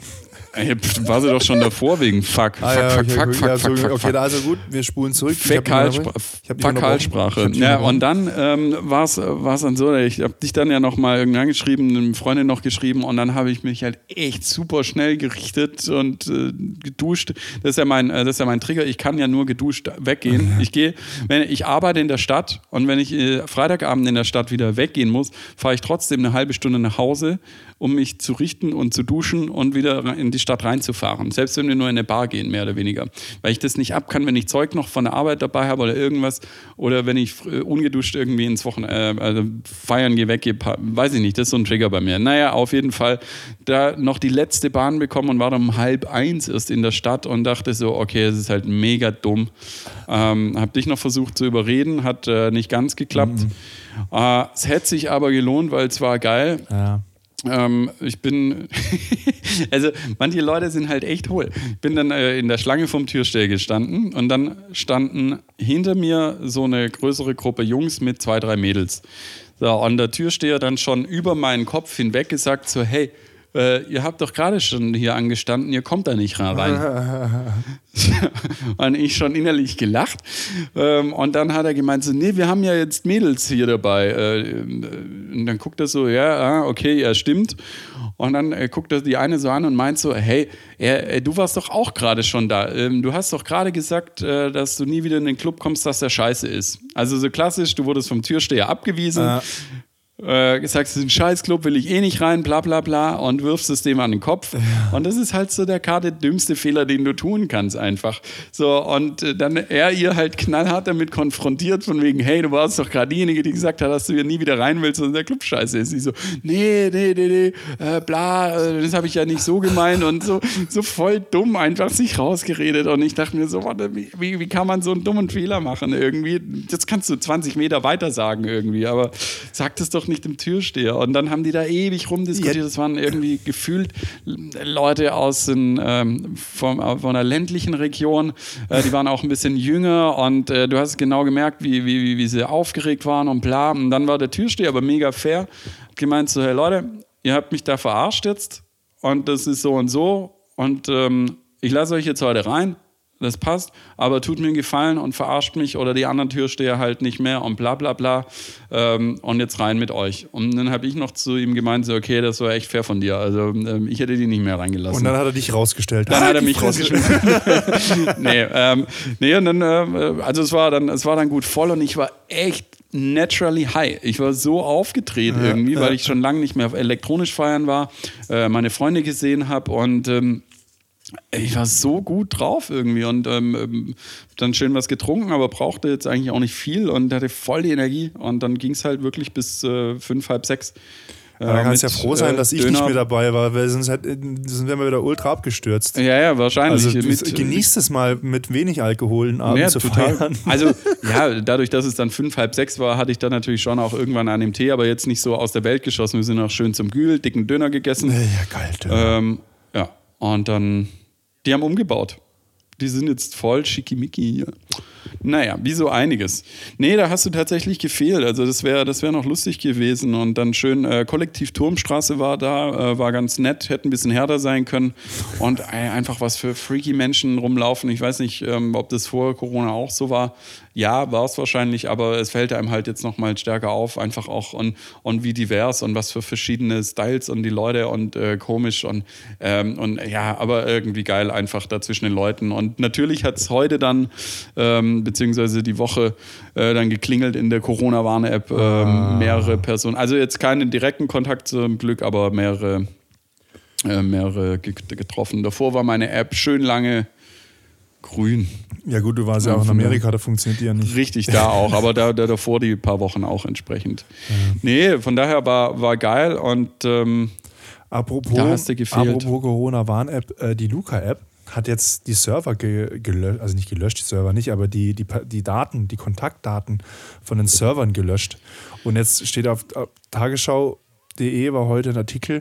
Ey, 0.52 0.74
war 1.06 1.20
sie 1.20 1.28
doch 1.28 1.42
schon 1.42 1.60
davor 1.60 2.00
wegen 2.00 2.22
Fuck, 2.22 2.56
fuck, 2.56 2.66
Ah, 2.66 2.74
ja, 2.74 2.90
fuck, 2.90 3.04
okay, 3.04 3.10
fuck, 3.10 3.34
fuck, 3.34 3.48
ja, 3.48 3.58
fuck, 3.58 3.76
so, 3.76 3.82
fuck, 3.82 3.90
okay, 3.92 4.06
fuck. 4.08 4.14
also 4.14 4.40
gut, 4.42 4.58
wir 4.68 4.82
spulen 4.82 5.12
zurück. 5.12 5.36
Fäkalsprache. 5.36 7.50
Ja, 7.54 7.78
und 7.78 8.00
dann 8.00 8.30
ähm, 8.36 8.76
war 8.80 9.04
es 9.04 9.14
dann 9.14 9.76
so, 9.76 9.94
ich 9.94 10.20
habe 10.20 10.34
dich 10.42 10.52
dann 10.52 10.70
ja 10.70 10.78
nochmal 10.78 11.18
irgendwie 11.18 11.38
angeschrieben, 11.38 11.96
eine 11.96 12.14
Freundin 12.14 12.46
noch 12.46 12.62
geschrieben 12.62 13.02
und 13.02 13.16
dann 13.16 13.34
habe 13.34 13.50
ich 13.50 13.62
mich 13.62 13.82
halt 13.82 13.98
echt 14.08 14.44
super 14.44 14.84
schnell 14.84 15.16
gerichtet 15.16 15.88
und 15.88 16.26
äh, 16.28 16.52
geduscht. 16.52 17.32
Das 17.62 17.70
ist, 17.70 17.78
ja 17.78 17.84
mein, 17.84 18.10
äh, 18.10 18.24
das 18.24 18.36
ist 18.36 18.40
ja 18.40 18.46
mein 18.46 18.60
Trigger. 18.60 18.86
Ich 18.86 18.98
kann 18.98 19.18
ja 19.18 19.26
nur 19.26 19.46
geduscht 19.46 19.88
weggehen. 19.98 20.58
Ich 20.60 20.72
gehe, 20.72 20.94
wenn 21.28 21.42
ich 21.42 21.66
arbeite 21.66 22.00
in 22.00 22.08
der 22.08 22.18
Stadt 22.18 22.60
und 22.70 22.86
wenn 22.86 22.98
ich 22.98 23.12
äh, 23.12 23.46
Freitag 23.46 23.70
Freitagabend 23.70 24.08
in 24.08 24.14
der 24.14 24.24
Stadt 24.24 24.50
wieder 24.50 24.76
weggehen 24.76 25.10
muss, 25.10 25.30
fahre 25.56 25.74
ich 25.74 25.80
trotzdem 25.80 26.20
eine 26.20 26.32
halbe 26.32 26.52
Stunde 26.52 26.78
nach 26.78 26.98
Hause, 26.98 27.38
um 27.80 27.94
mich 27.94 28.18
zu 28.18 28.34
richten 28.34 28.74
und 28.74 28.92
zu 28.92 29.02
duschen 29.02 29.48
und 29.48 29.74
wieder 29.74 30.14
in 30.14 30.30
die 30.30 30.38
Stadt 30.38 30.64
reinzufahren. 30.64 31.30
Selbst 31.30 31.56
wenn 31.56 31.66
wir 31.66 31.74
nur 31.74 31.88
in 31.88 31.96
eine 31.96 32.04
Bar 32.04 32.28
gehen, 32.28 32.50
mehr 32.50 32.64
oder 32.64 32.76
weniger. 32.76 33.06
Weil 33.40 33.52
ich 33.52 33.58
das 33.58 33.78
nicht 33.78 33.94
ab 33.94 34.10
kann, 34.10 34.26
wenn 34.26 34.36
ich 34.36 34.48
Zeug 34.48 34.74
noch 34.74 34.86
von 34.86 35.04
der 35.04 35.14
Arbeit 35.14 35.40
dabei 35.40 35.66
habe 35.66 35.84
oder 35.84 35.96
irgendwas. 35.96 36.42
Oder 36.76 37.06
wenn 37.06 37.16
ich 37.16 37.34
äh, 37.46 37.60
ungeduscht 37.62 38.16
irgendwie 38.16 38.44
ins 38.44 38.66
Wochen 38.66 38.84
äh, 38.84 39.14
also 39.18 39.44
feiern 39.64 40.14
gehe, 40.14 40.28
weggehe, 40.28 40.58
weiß 40.76 41.14
ich 41.14 41.22
nicht. 41.22 41.38
Das 41.38 41.48
ist 41.48 41.52
so 41.52 41.56
ein 41.56 41.64
Trigger 41.64 41.88
bei 41.88 42.02
mir. 42.02 42.18
Naja, 42.18 42.52
auf 42.52 42.74
jeden 42.74 42.92
Fall 42.92 43.18
da 43.64 43.96
noch 43.96 44.18
die 44.18 44.28
letzte 44.28 44.68
Bahn 44.68 44.98
bekommen 44.98 45.30
und 45.30 45.38
war 45.38 45.50
dann 45.50 45.62
um 45.62 45.76
halb 45.78 46.06
eins 46.12 46.48
erst 46.48 46.70
in 46.70 46.82
der 46.82 46.92
Stadt 46.92 47.24
und 47.24 47.44
dachte 47.44 47.72
so, 47.72 47.94
okay, 47.94 48.24
es 48.24 48.36
ist 48.36 48.50
halt 48.50 48.66
mega 48.66 49.10
dumm. 49.10 49.48
Ähm, 50.06 50.54
hab 50.60 50.74
dich 50.74 50.86
noch 50.86 50.98
versucht 50.98 51.38
zu 51.38 51.46
überreden, 51.46 52.04
hat 52.04 52.28
äh, 52.28 52.50
nicht 52.50 52.68
ganz 52.68 52.94
geklappt. 52.94 53.38
Mhm. 53.38 53.50
Äh, 54.12 54.44
es 54.54 54.68
hätte 54.68 54.86
sich 54.86 55.10
aber 55.10 55.30
gelohnt, 55.30 55.70
weil 55.70 55.86
es 55.86 56.02
war 56.02 56.18
geil. 56.18 56.60
Ja. 56.70 57.00
Ähm, 57.46 57.90
ich 58.00 58.20
bin, 58.20 58.68
also 59.70 59.90
manche 60.18 60.40
Leute 60.40 60.70
sind 60.70 60.88
halt 60.88 61.04
echt 61.04 61.28
hohl. 61.28 61.50
Ich 61.72 61.78
bin 61.78 61.96
dann 61.96 62.10
äh, 62.10 62.38
in 62.38 62.48
der 62.48 62.58
Schlange 62.58 62.88
vom 62.88 63.06
Türsteher 63.06 63.48
gestanden 63.48 64.12
und 64.14 64.28
dann 64.28 64.56
standen 64.72 65.38
hinter 65.58 65.94
mir 65.94 66.38
so 66.42 66.64
eine 66.64 66.88
größere 66.88 67.34
Gruppe 67.34 67.62
Jungs 67.62 68.00
mit 68.00 68.20
zwei, 68.20 68.40
drei 68.40 68.56
Mädels. 68.56 69.02
So, 69.58 69.72
und 69.72 69.96
der 69.96 70.10
Türsteher 70.10 70.58
dann 70.58 70.78
schon 70.78 71.04
über 71.04 71.34
meinen 71.34 71.66
Kopf 71.66 71.96
hinweg 71.96 72.28
gesagt 72.28 72.68
so, 72.68 72.82
hey, 72.82 73.10
äh, 73.54 73.82
ihr 73.84 74.02
habt 74.02 74.20
doch 74.20 74.32
gerade 74.32 74.60
schon 74.60 74.94
hier 74.94 75.14
angestanden, 75.14 75.72
ihr 75.72 75.82
kommt 75.82 76.06
da 76.06 76.14
nicht 76.14 76.38
rein. 76.38 77.52
und 78.76 78.94
ich 78.94 79.16
schon 79.16 79.34
innerlich 79.34 79.76
gelacht. 79.76 80.20
Ähm, 80.76 81.12
und 81.12 81.34
dann 81.34 81.52
hat 81.52 81.66
er 81.66 81.74
gemeint, 81.74 82.04
so, 82.04 82.12
nee, 82.12 82.36
wir 82.36 82.46
haben 82.46 82.62
ja 82.62 82.74
jetzt 82.74 83.06
Mädels 83.06 83.48
hier 83.48 83.66
dabei. 83.66 84.08
Äh, 84.08 84.62
und 84.62 85.46
dann 85.46 85.58
guckt 85.58 85.80
er 85.80 85.88
so, 85.88 86.08
ja, 86.08 86.38
ah, 86.38 86.66
okay, 86.66 87.00
ja, 87.00 87.14
stimmt. 87.14 87.56
Und 88.16 88.34
dann 88.34 88.52
äh, 88.52 88.68
guckt 88.70 88.92
er 88.92 89.00
die 89.00 89.16
eine 89.16 89.38
so 89.38 89.50
an 89.50 89.64
und 89.64 89.74
meint 89.74 89.98
so, 89.98 90.14
hey, 90.14 90.48
äh, 90.78 91.20
du 91.20 91.36
warst 91.36 91.56
doch 91.56 91.70
auch 91.70 91.94
gerade 91.94 92.22
schon 92.22 92.48
da. 92.48 92.72
Ähm, 92.72 93.02
du 93.02 93.12
hast 93.12 93.32
doch 93.32 93.42
gerade 93.42 93.72
gesagt, 93.72 94.22
äh, 94.22 94.52
dass 94.52 94.76
du 94.76 94.84
nie 94.84 95.02
wieder 95.02 95.16
in 95.16 95.24
den 95.24 95.36
Club 95.36 95.58
kommst, 95.58 95.86
dass 95.86 95.98
der 95.98 96.10
scheiße 96.10 96.46
ist. 96.46 96.78
Also 96.94 97.18
so 97.18 97.30
klassisch, 97.30 97.74
du 97.74 97.84
wurdest 97.84 98.08
vom 98.08 98.22
Türsteher 98.22 98.68
abgewiesen. 98.68 99.24
Ja 99.24 99.42
äh, 100.24 100.66
sagst, 100.66 100.92
es 100.92 100.96
ist 100.98 101.04
ein 101.04 101.10
Scheißclub, 101.10 101.64
will 101.64 101.76
ich 101.76 101.90
eh 101.90 102.00
nicht 102.00 102.20
rein, 102.20 102.42
bla 102.42 102.60
bla 102.60 102.80
bla 102.80 103.14
und 103.16 103.42
wirfst 103.42 103.70
es 103.70 103.82
dem 103.82 104.00
an 104.00 104.10
den 104.10 104.20
Kopf. 104.20 104.56
Und 104.92 105.04
das 105.04 105.16
ist 105.16 105.34
halt 105.34 105.50
so 105.50 105.64
der 105.64 105.80
gerade 105.80 106.12
dümmste 106.12 106.56
Fehler, 106.56 106.84
den 106.84 107.04
du 107.04 107.12
tun 107.12 107.48
kannst 107.48 107.76
einfach. 107.76 108.20
So, 108.52 108.84
und 108.84 109.22
äh, 109.22 109.34
dann 109.34 109.56
er 109.56 109.92
ihr 109.92 110.16
halt 110.16 110.36
knallhart 110.36 110.86
damit 110.86 111.10
konfrontiert, 111.10 111.84
von 111.84 112.02
wegen, 112.02 112.20
hey, 112.20 112.42
du 112.42 112.50
warst 112.50 112.78
doch 112.78 112.90
gerade 112.90 113.14
diejenige, 113.14 113.42
die 113.42 113.52
gesagt 113.52 113.80
hat, 113.80 113.90
dass 113.90 114.06
du 114.06 114.14
hier 114.14 114.24
nie 114.24 114.40
wieder 114.40 114.58
rein 114.58 114.82
willst 114.82 115.00
und 115.00 115.12
der 115.12 115.24
Club 115.24 115.42
scheiße 115.42 115.78
ist. 115.78 115.90
Sie 115.90 116.00
so, 116.00 116.12
nee, 116.42 116.90
nee, 116.92 117.14
nee, 117.16 117.28
nee, 117.28 117.52
äh, 117.84 118.00
bla, 118.00 118.56
äh, 118.60 118.82
das 118.82 118.94
habe 118.94 119.06
ich 119.06 119.14
ja 119.14 119.24
nicht 119.24 119.42
so 119.42 119.60
gemeint 119.60 120.04
und 120.04 120.22
so, 120.22 120.40
so 120.68 120.82
voll 120.82 121.20
dumm 121.20 121.56
einfach 121.56 121.90
sich 121.90 122.18
rausgeredet. 122.18 122.86
Und 122.86 123.02
ich 123.02 123.14
dachte 123.14 123.36
mir 123.36 123.48
so, 123.48 123.64
warte, 123.64 123.94
wie, 123.94 124.10
wie 124.18 124.48
kann 124.48 124.66
man 124.66 124.82
so 124.82 124.92
einen 124.92 125.04
dummen 125.04 125.30
Fehler 125.30 125.60
machen 125.60 125.92
irgendwie? 125.92 126.40
Das 126.68 126.86
kannst 126.86 127.08
du 127.10 127.16
20 127.16 127.56
Meter 127.56 127.82
weiter 127.84 128.10
sagen 128.10 128.44
irgendwie, 128.44 128.86
aber 128.86 129.10
sag 129.52 129.76
das 129.76 129.90
doch 129.90 130.06
nicht 130.10 130.26
dem 130.26 130.36
Türsteher. 130.36 130.96
Und 130.96 131.14
dann 131.14 131.30
haben 131.30 131.42
die 131.42 131.52
da 131.52 131.64
ewig 131.64 132.10
rumdiskutiert. 132.10 132.64
Das 132.64 132.76
waren 132.76 132.98
irgendwie 132.98 133.40
gefühlt 133.42 133.92
Leute 134.24 135.14
aus 135.14 135.46
den, 135.46 135.80
ähm, 135.82 136.36
von, 136.36 136.78
von 136.98 137.16
einer 137.16 137.24
ländlichen 137.24 137.72
Region. 137.72 138.34
Äh, 138.68 138.82
die 138.82 138.92
waren 138.92 139.08
auch 139.08 139.22
ein 139.22 139.30
bisschen 139.30 139.56
jünger 139.56 140.18
und 140.18 140.50
äh, 140.50 140.68
du 140.68 140.78
hast 140.78 140.98
genau 140.98 141.24
gemerkt, 141.24 141.64
wie, 141.64 141.86
wie, 141.86 142.18
wie 142.18 142.28
sie 142.28 142.46
aufgeregt 142.46 143.06
waren 143.06 143.28
und 143.28 143.40
bla. 143.40 143.70
Und 143.70 143.90
dann 143.90 144.06
war 144.06 144.18
der 144.18 144.30
Türsteher 144.30 144.68
aber 144.68 144.82
mega 144.82 145.12
fair. 145.12 145.40
Hat 145.40 145.96
gemeint 145.96 146.28
so, 146.28 146.42
hey 146.42 146.52
Leute, 146.52 146.84
ihr 147.22 147.34
habt 147.34 147.52
mich 147.52 147.64
da 147.64 147.78
verarscht 147.78 148.26
jetzt 148.26 148.62
und 149.00 149.28
das 149.28 149.46
ist 149.46 149.62
so 149.62 149.74
und 149.74 149.88
so 149.88 150.36
und 150.56 150.88
ähm, 150.88 151.38
ich 151.60 151.72
lasse 151.72 151.94
euch 151.94 152.04
jetzt 152.04 152.22
heute 152.22 152.44
rein 152.44 152.76
das 153.20 153.36
passt, 153.36 153.70
aber 153.96 154.20
tut 154.20 154.38
mir 154.38 154.46
einen 154.46 154.54
Gefallen 154.54 154.98
und 154.98 155.14
verarscht 155.14 155.54
mich 155.56 155.76
oder 155.76 155.92
die 155.92 156.06
anderen 156.06 156.30
Türsteher 156.30 156.78
halt 156.78 157.02
nicht 157.02 157.20
mehr 157.20 157.42
und 157.42 157.56
bla 157.56 157.74
bla 157.74 157.92
bla 157.92 158.26
ähm, 158.70 159.18
und 159.20 159.40
jetzt 159.40 159.60
rein 159.60 159.78
mit 159.78 159.90
euch. 159.90 160.28
Und 160.32 160.56
dann 160.56 160.70
habe 160.70 160.86
ich 160.86 160.94
noch 160.94 161.10
zu 161.10 161.36
ihm 161.36 161.54
gemeint, 161.54 161.84
so, 161.84 161.94
okay, 161.94 162.22
das 162.22 162.40
war 162.40 162.52
echt 162.52 162.66
fair 162.66 162.82
von 162.82 163.00
dir, 163.00 163.18
also 163.18 163.50
ähm, 163.50 163.88
ich 163.88 164.00
hätte 164.00 164.16
die 164.16 164.26
nicht 164.26 164.42
mehr 164.42 164.58
reingelassen. 164.58 164.98
Und 164.98 165.04
dann 165.04 165.16
hat 165.16 165.26
er 165.26 165.32
dich 165.32 165.52
rausgestellt. 165.52 166.10
Dann 166.10 166.24
hat 166.24 166.34
er 166.34 166.42
mich 166.42 166.60
rausgestellt. 166.60 167.02
nee, 168.18 168.46
ähm, 168.52 168.86
nee, 169.18 169.34
und 169.34 169.44
dann, 169.44 169.60
äh, 169.60 170.22
also 170.22 170.42
es 170.42 170.52
war 170.52 170.70
dann, 170.70 170.88
es 170.88 171.04
war 171.04 171.16
dann 171.16 171.28
gut 171.28 171.44
voll 171.44 171.70
und 171.70 171.82
ich 171.82 171.96
war 171.96 172.10
echt 172.28 172.80
naturally 172.92 173.64
high. 173.64 173.98
Ich 174.02 174.18
war 174.18 174.32
so 174.32 174.62
aufgedreht 174.62 175.36
ja, 175.36 175.48
irgendwie, 175.48 175.76
weil 175.76 175.94
ich 175.94 176.04
schon 176.04 176.20
lange 176.20 176.40
nicht 176.40 176.56
mehr 176.56 176.72
elektronisch 176.74 177.34
feiern 177.34 177.66
war, 177.66 177.90
äh, 178.28 178.48
meine 178.48 178.70
Freunde 178.70 179.02
gesehen 179.02 179.48
habe 179.48 179.70
und 179.70 180.08
ähm, 180.08 180.42
ich 181.30 181.56
war 181.56 181.66
so 181.66 182.02
gut 182.02 182.38
drauf 182.38 182.70
irgendwie 182.70 183.04
und 183.04 183.26
ähm, 183.26 183.54
ähm, 183.54 183.94
dann 184.36 184.54
schön 184.54 184.74
was 184.74 184.88
getrunken, 184.88 185.32
aber 185.32 185.48
brauchte 185.48 185.88
jetzt 185.88 186.06
eigentlich 186.06 186.30
auch 186.30 186.40
nicht 186.40 186.54
viel 186.54 186.88
und 186.88 187.12
hatte 187.12 187.28
voll 187.28 187.62
die 187.62 187.70
Energie. 187.70 188.10
Und 188.18 188.42
dann 188.42 188.58
ging 188.58 188.72
es 188.72 188.84
halt 188.84 189.02
wirklich 189.02 189.32
bis 189.32 189.64
äh, 189.64 189.98
fünf, 189.98 190.28
halb 190.28 190.46
sechs. 190.46 190.74
Äh, 191.40 191.46
ja, 191.46 191.52
da 191.54 191.62
kannst 191.62 191.82
ja 191.82 191.88
froh 191.88 192.14
sein, 192.16 192.36
dass 192.36 192.52
ich 192.52 192.60
Döner. 192.60 192.72
nicht 192.72 192.84
mehr 192.84 192.94
dabei 192.94 193.32
war, 193.32 193.54
weil 193.54 193.66
sonst, 193.68 193.88
halt, 193.88 194.04
sonst 194.04 194.66
wären 194.66 194.78
wir 194.78 194.86
wieder 194.86 195.02
ultra 195.02 195.32
abgestürzt. 195.32 195.96
Ja, 195.96 196.20
ja, 196.20 196.38
wahrscheinlich. 196.38 196.84
Also 196.84 196.98
mit, 196.98 197.34
genießt 197.34 197.78
es 197.78 197.88
mal 197.88 198.18
mit 198.20 198.52
wenig 198.52 198.82
Alkohol 198.82 199.30
einen 199.30 199.40
Abend 199.40 199.60
ja, 199.60 199.68
zu 199.68 199.78
total. 199.78 200.16
feiern. 200.16 200.38
Also 200.44 200.72
ja, 201.02 201.40
dadurch, 201.40 201.70
dass 201.70 201.86
es 201.86 201.94
dann 201.94 202.10
fünf, 202.10 202.36
halb 202.36 202.54
sechs 202.54 202.78
war, 202.78 202.98
hatte 202.98 203.10
ich 203.10 203.18
dann 203.18 203.30
natürlich 203.30 203.62
schon 203.62 203.78
auch 203.78 203.94
irgendwann 203.94 204.28
an 204.28 204.40
dem 204.40 204.52
Tee, 204.52 204.70
aber 204.70 204.86
jetzt 204.86 205.06
nicht 205.06 205.22
so 205.22 205.34
aus 205.34 205.52
der 205.52 205.64
Welt 205.64 205.82
geschossen. 205.82 206.18
Wir 206.18 206.24
sind 206.24 206.38
auch 206.40 206.50
schön 206.50 206.74
zum 206.74 206.90
Gül, 206.90 207.18
dicken 207.18 207.46
Döner 207.46 207.70
gegessen. 207.70 208.10
Ja, 208.10 208.18
geil, 208.50 208.72
Döner. 208.84 209.16
Ähm, 209.16 209.38
ja, 209.74 209.88
und 210.18 210.46
dann 210.48 210.88
die 211.46 211.52
haben 211.54 211.62
umgebaut. 211.62 212.18
Die 212.80 212.88
sind 212.88 213.08
jetzt 213.08 213.34
voll 213.34 213.66
schickimicki 213.66 214.32
hier. 214.32 214.46
Naja, 215.22 215.58
wie 215.62 215.72
so 215.72 215.88
einiges. 215.88 216.44
Nee, 216.78 216.96
da 216.96 217.10
hast 217.10 217.26
du 217.26 217.30
tatsächlich 217.30 217.78
gefehlt. 217.78 218.24
Also 218.24 218.46
das 218.46 218.62
wäre 218.62 218.84
das 218.86 219.02
wär 219.02 219.12
noch 219.12 219.26
lustig 219.26 219.58
gewesen. 219.58 220.14
Und 220.14 220.38
dann 220.38 220.54
schön, 220.54 220.84
äh, 220.84 221.04
Kollektiv 221.06 221.52
Turmstraße 221.52 222.18
war 222.18 222.38
da, 222.38 222.92
äh, 222.92 222.98
war 222.98 223.12
ganz 223.12 223.38
nett, 223.38 223.68
hätte 223.68 223.88
ein 223.88 223.90
bisschen 223.90 224.10
härter 224.10 224.38
sein 224.38 224.64
können. 224.64 224.94
Und 225.38 225.60
äh, 225.60 225.64
einfach 225.64 226.20
was 226.20 226.36
für 226.36 226.54
freaky 226.54 226.94
Menschen 226.94 227.38
rumlaufen. 227.38 227.90
Ich 227.90 228.00
weiß 228.00 228.20
nicht, 228.20 228.42
ähm, 228.42 228.74
ob 228.74 228.88
das 228.88 229.06
vor 229.06 229.36
Corona 229.36 229.70
auch 229.70 229.90
so 229.90 230.08
war. 230.08 230.34
Ja, 230.72 231.10
war 231.10 231.24
es 231.24 231.36
wahrscheinlich, 231.36 231.90
aber 231.90 232.20
es 232.20 232.30
fällt 232.30 232.52
einem 232.52 232.70
halt 232.70 232.86
jetzt 232.86 233.02
nochmal 233.02 233.36
stärker 233.36 233.70
auf, 233.70 233.98
einfach 233.98 234.28
auch 234.28 234.52
und, 234.52 234.76
und 235.02 235.24
wie 235.24 235.34
divers 235.34 235.82
und 235.82 235.96
was 235.96 236.12
für 236.12 236.22
verschiedene 236.22 236.84
Styles 236.84 237.28
und 237.28 237.42
die 237.42 237.50
Leute 237.50 237.88
und 237.88 238.14
äh, 238.14 238.36
komisch 238.36 238.84
und, 238.84 239.04
ähm, 239.40 239.78
und 239.78 240.00
ja, 240.06 240.38
aber 240.38 240.68
irgendwie 240.68 241.02
geil 241.02 241.32
einfach 241.32 241.66
da 241.66 241.80
zwischen 241.80 242.04
den 242.04 242.14
Leuten. 242.14 242.52
Und 242.52 242.78
natürlich 242.78 243.24
hat 243.24 243.36
es 243.36 243.50
heute 243.50 243.80
dann 243.80 244.10
ähm, 244.56 245.02
beziehungsweise 245.02 245.64
die 245.64 245.76
Woche 245.76 246.14
äh, 246.54 246.72
dann 246.72 246.88
geklingelt 246.88 247.34
in 247.34 247.50
der 247.50 247.60
Corona-Warn-App. 247.60 248.50
Ähm, 248.52 248.58
ah. 248.58 249.16
Mehrere 249.18 249.58
Personen, 249.58 249.96
also 249.96 250.16
jetzt 250.16 250.38
keinen 250.38 250.70
direkten 250.70 251.08
Kontakt 251.08 251.48
zum 251.48 251.78
Glück, 251.78 252.02
aber 252.02 252.30
mehrere, 252.30 252.86
äh, 253.84 254.02
mehrere 254.02 254.58
getroffen. 254.58 255.42
Davor 255.42 255.74
war 255.74 255.82
meine 255.82 256.10
App 256.10 256.34
schön 256.34 256.62
lange 256.62 257.08
grün. 258.02 258.48
Ja 258.86 259.00
gut, 259.00 259.18
du 259.18 259.26
warst 259.26 259.46
ja 259.46 259.54
auch 259.54 259.64
in 259.64 259.70
Amerika, 259.70 260.10
da 260.10 260.18
funktioniert 260.18 260.60
die 260.60 260.64
ja 260.66 260.74
nicht. 260.74 260.96
Richtig, 260.96 261.26
da 261.26 261.48
auch, 261.50 261.72
aber 261.72 261.94
da, 261.94 262.12
da 262.12 262.26
davor 262.26 262.60
die 262.60 262.76
paar 262.76 263.00
Wochen 263.00 263.24
auch 263.24 263.44
entsprechend. 263.44 264.04
Ja. 264.28 264.34
Nee, 264.62 264.98
von 264.98 265.16
daher 265.16 265.44
war, 265.44 265.80
war 265.80 265.96
geil 265.96 266.34
und 266.36 266.70
ähm, 266.84 267.30
apropos, 267.90 268.68
apropos 268.90 269.42
Corona-Warn-App, 269.42 270.42
äh, 270.42 270.56
die 270.56 270.66
Luca-App, 270.66 271.20
hat 271.50 271.68
jetzt 271.68 272.06
die 272.06 272.14
Server 272.14 272.54
ge 272.54 273.00
gelöscht, 273.00 273.40
also 273.40 273.54
nicht 273.54 273.68
gelöscht, 273.68 273.98
die 273.98 274.04
Server 274.04 274.32
nicht, 274.32 274.52
aber 274.52 274.68
die, 274.68 274.94
die, 274.94 275.06
die 275.26 275.42
Daten, 275.42 275.88
die 275.88 275.96
Kontaktdaten 275.96 276.82
von 277.22 277.38
den 277.38 277.46
Servern 277.46 277.92
gelöscht. 277.92 278.38
Und 278.84 278.96
jetzt 278.96 279.26
steht 279.26 279.48
auf, 279.48 279.64
auf 279.74 279.88
tagesschau.de 280.10 281.52
war 281.52 281.66
heute 281.66 281.90
ein 281.90 281.96
Artikel 281.96 282.40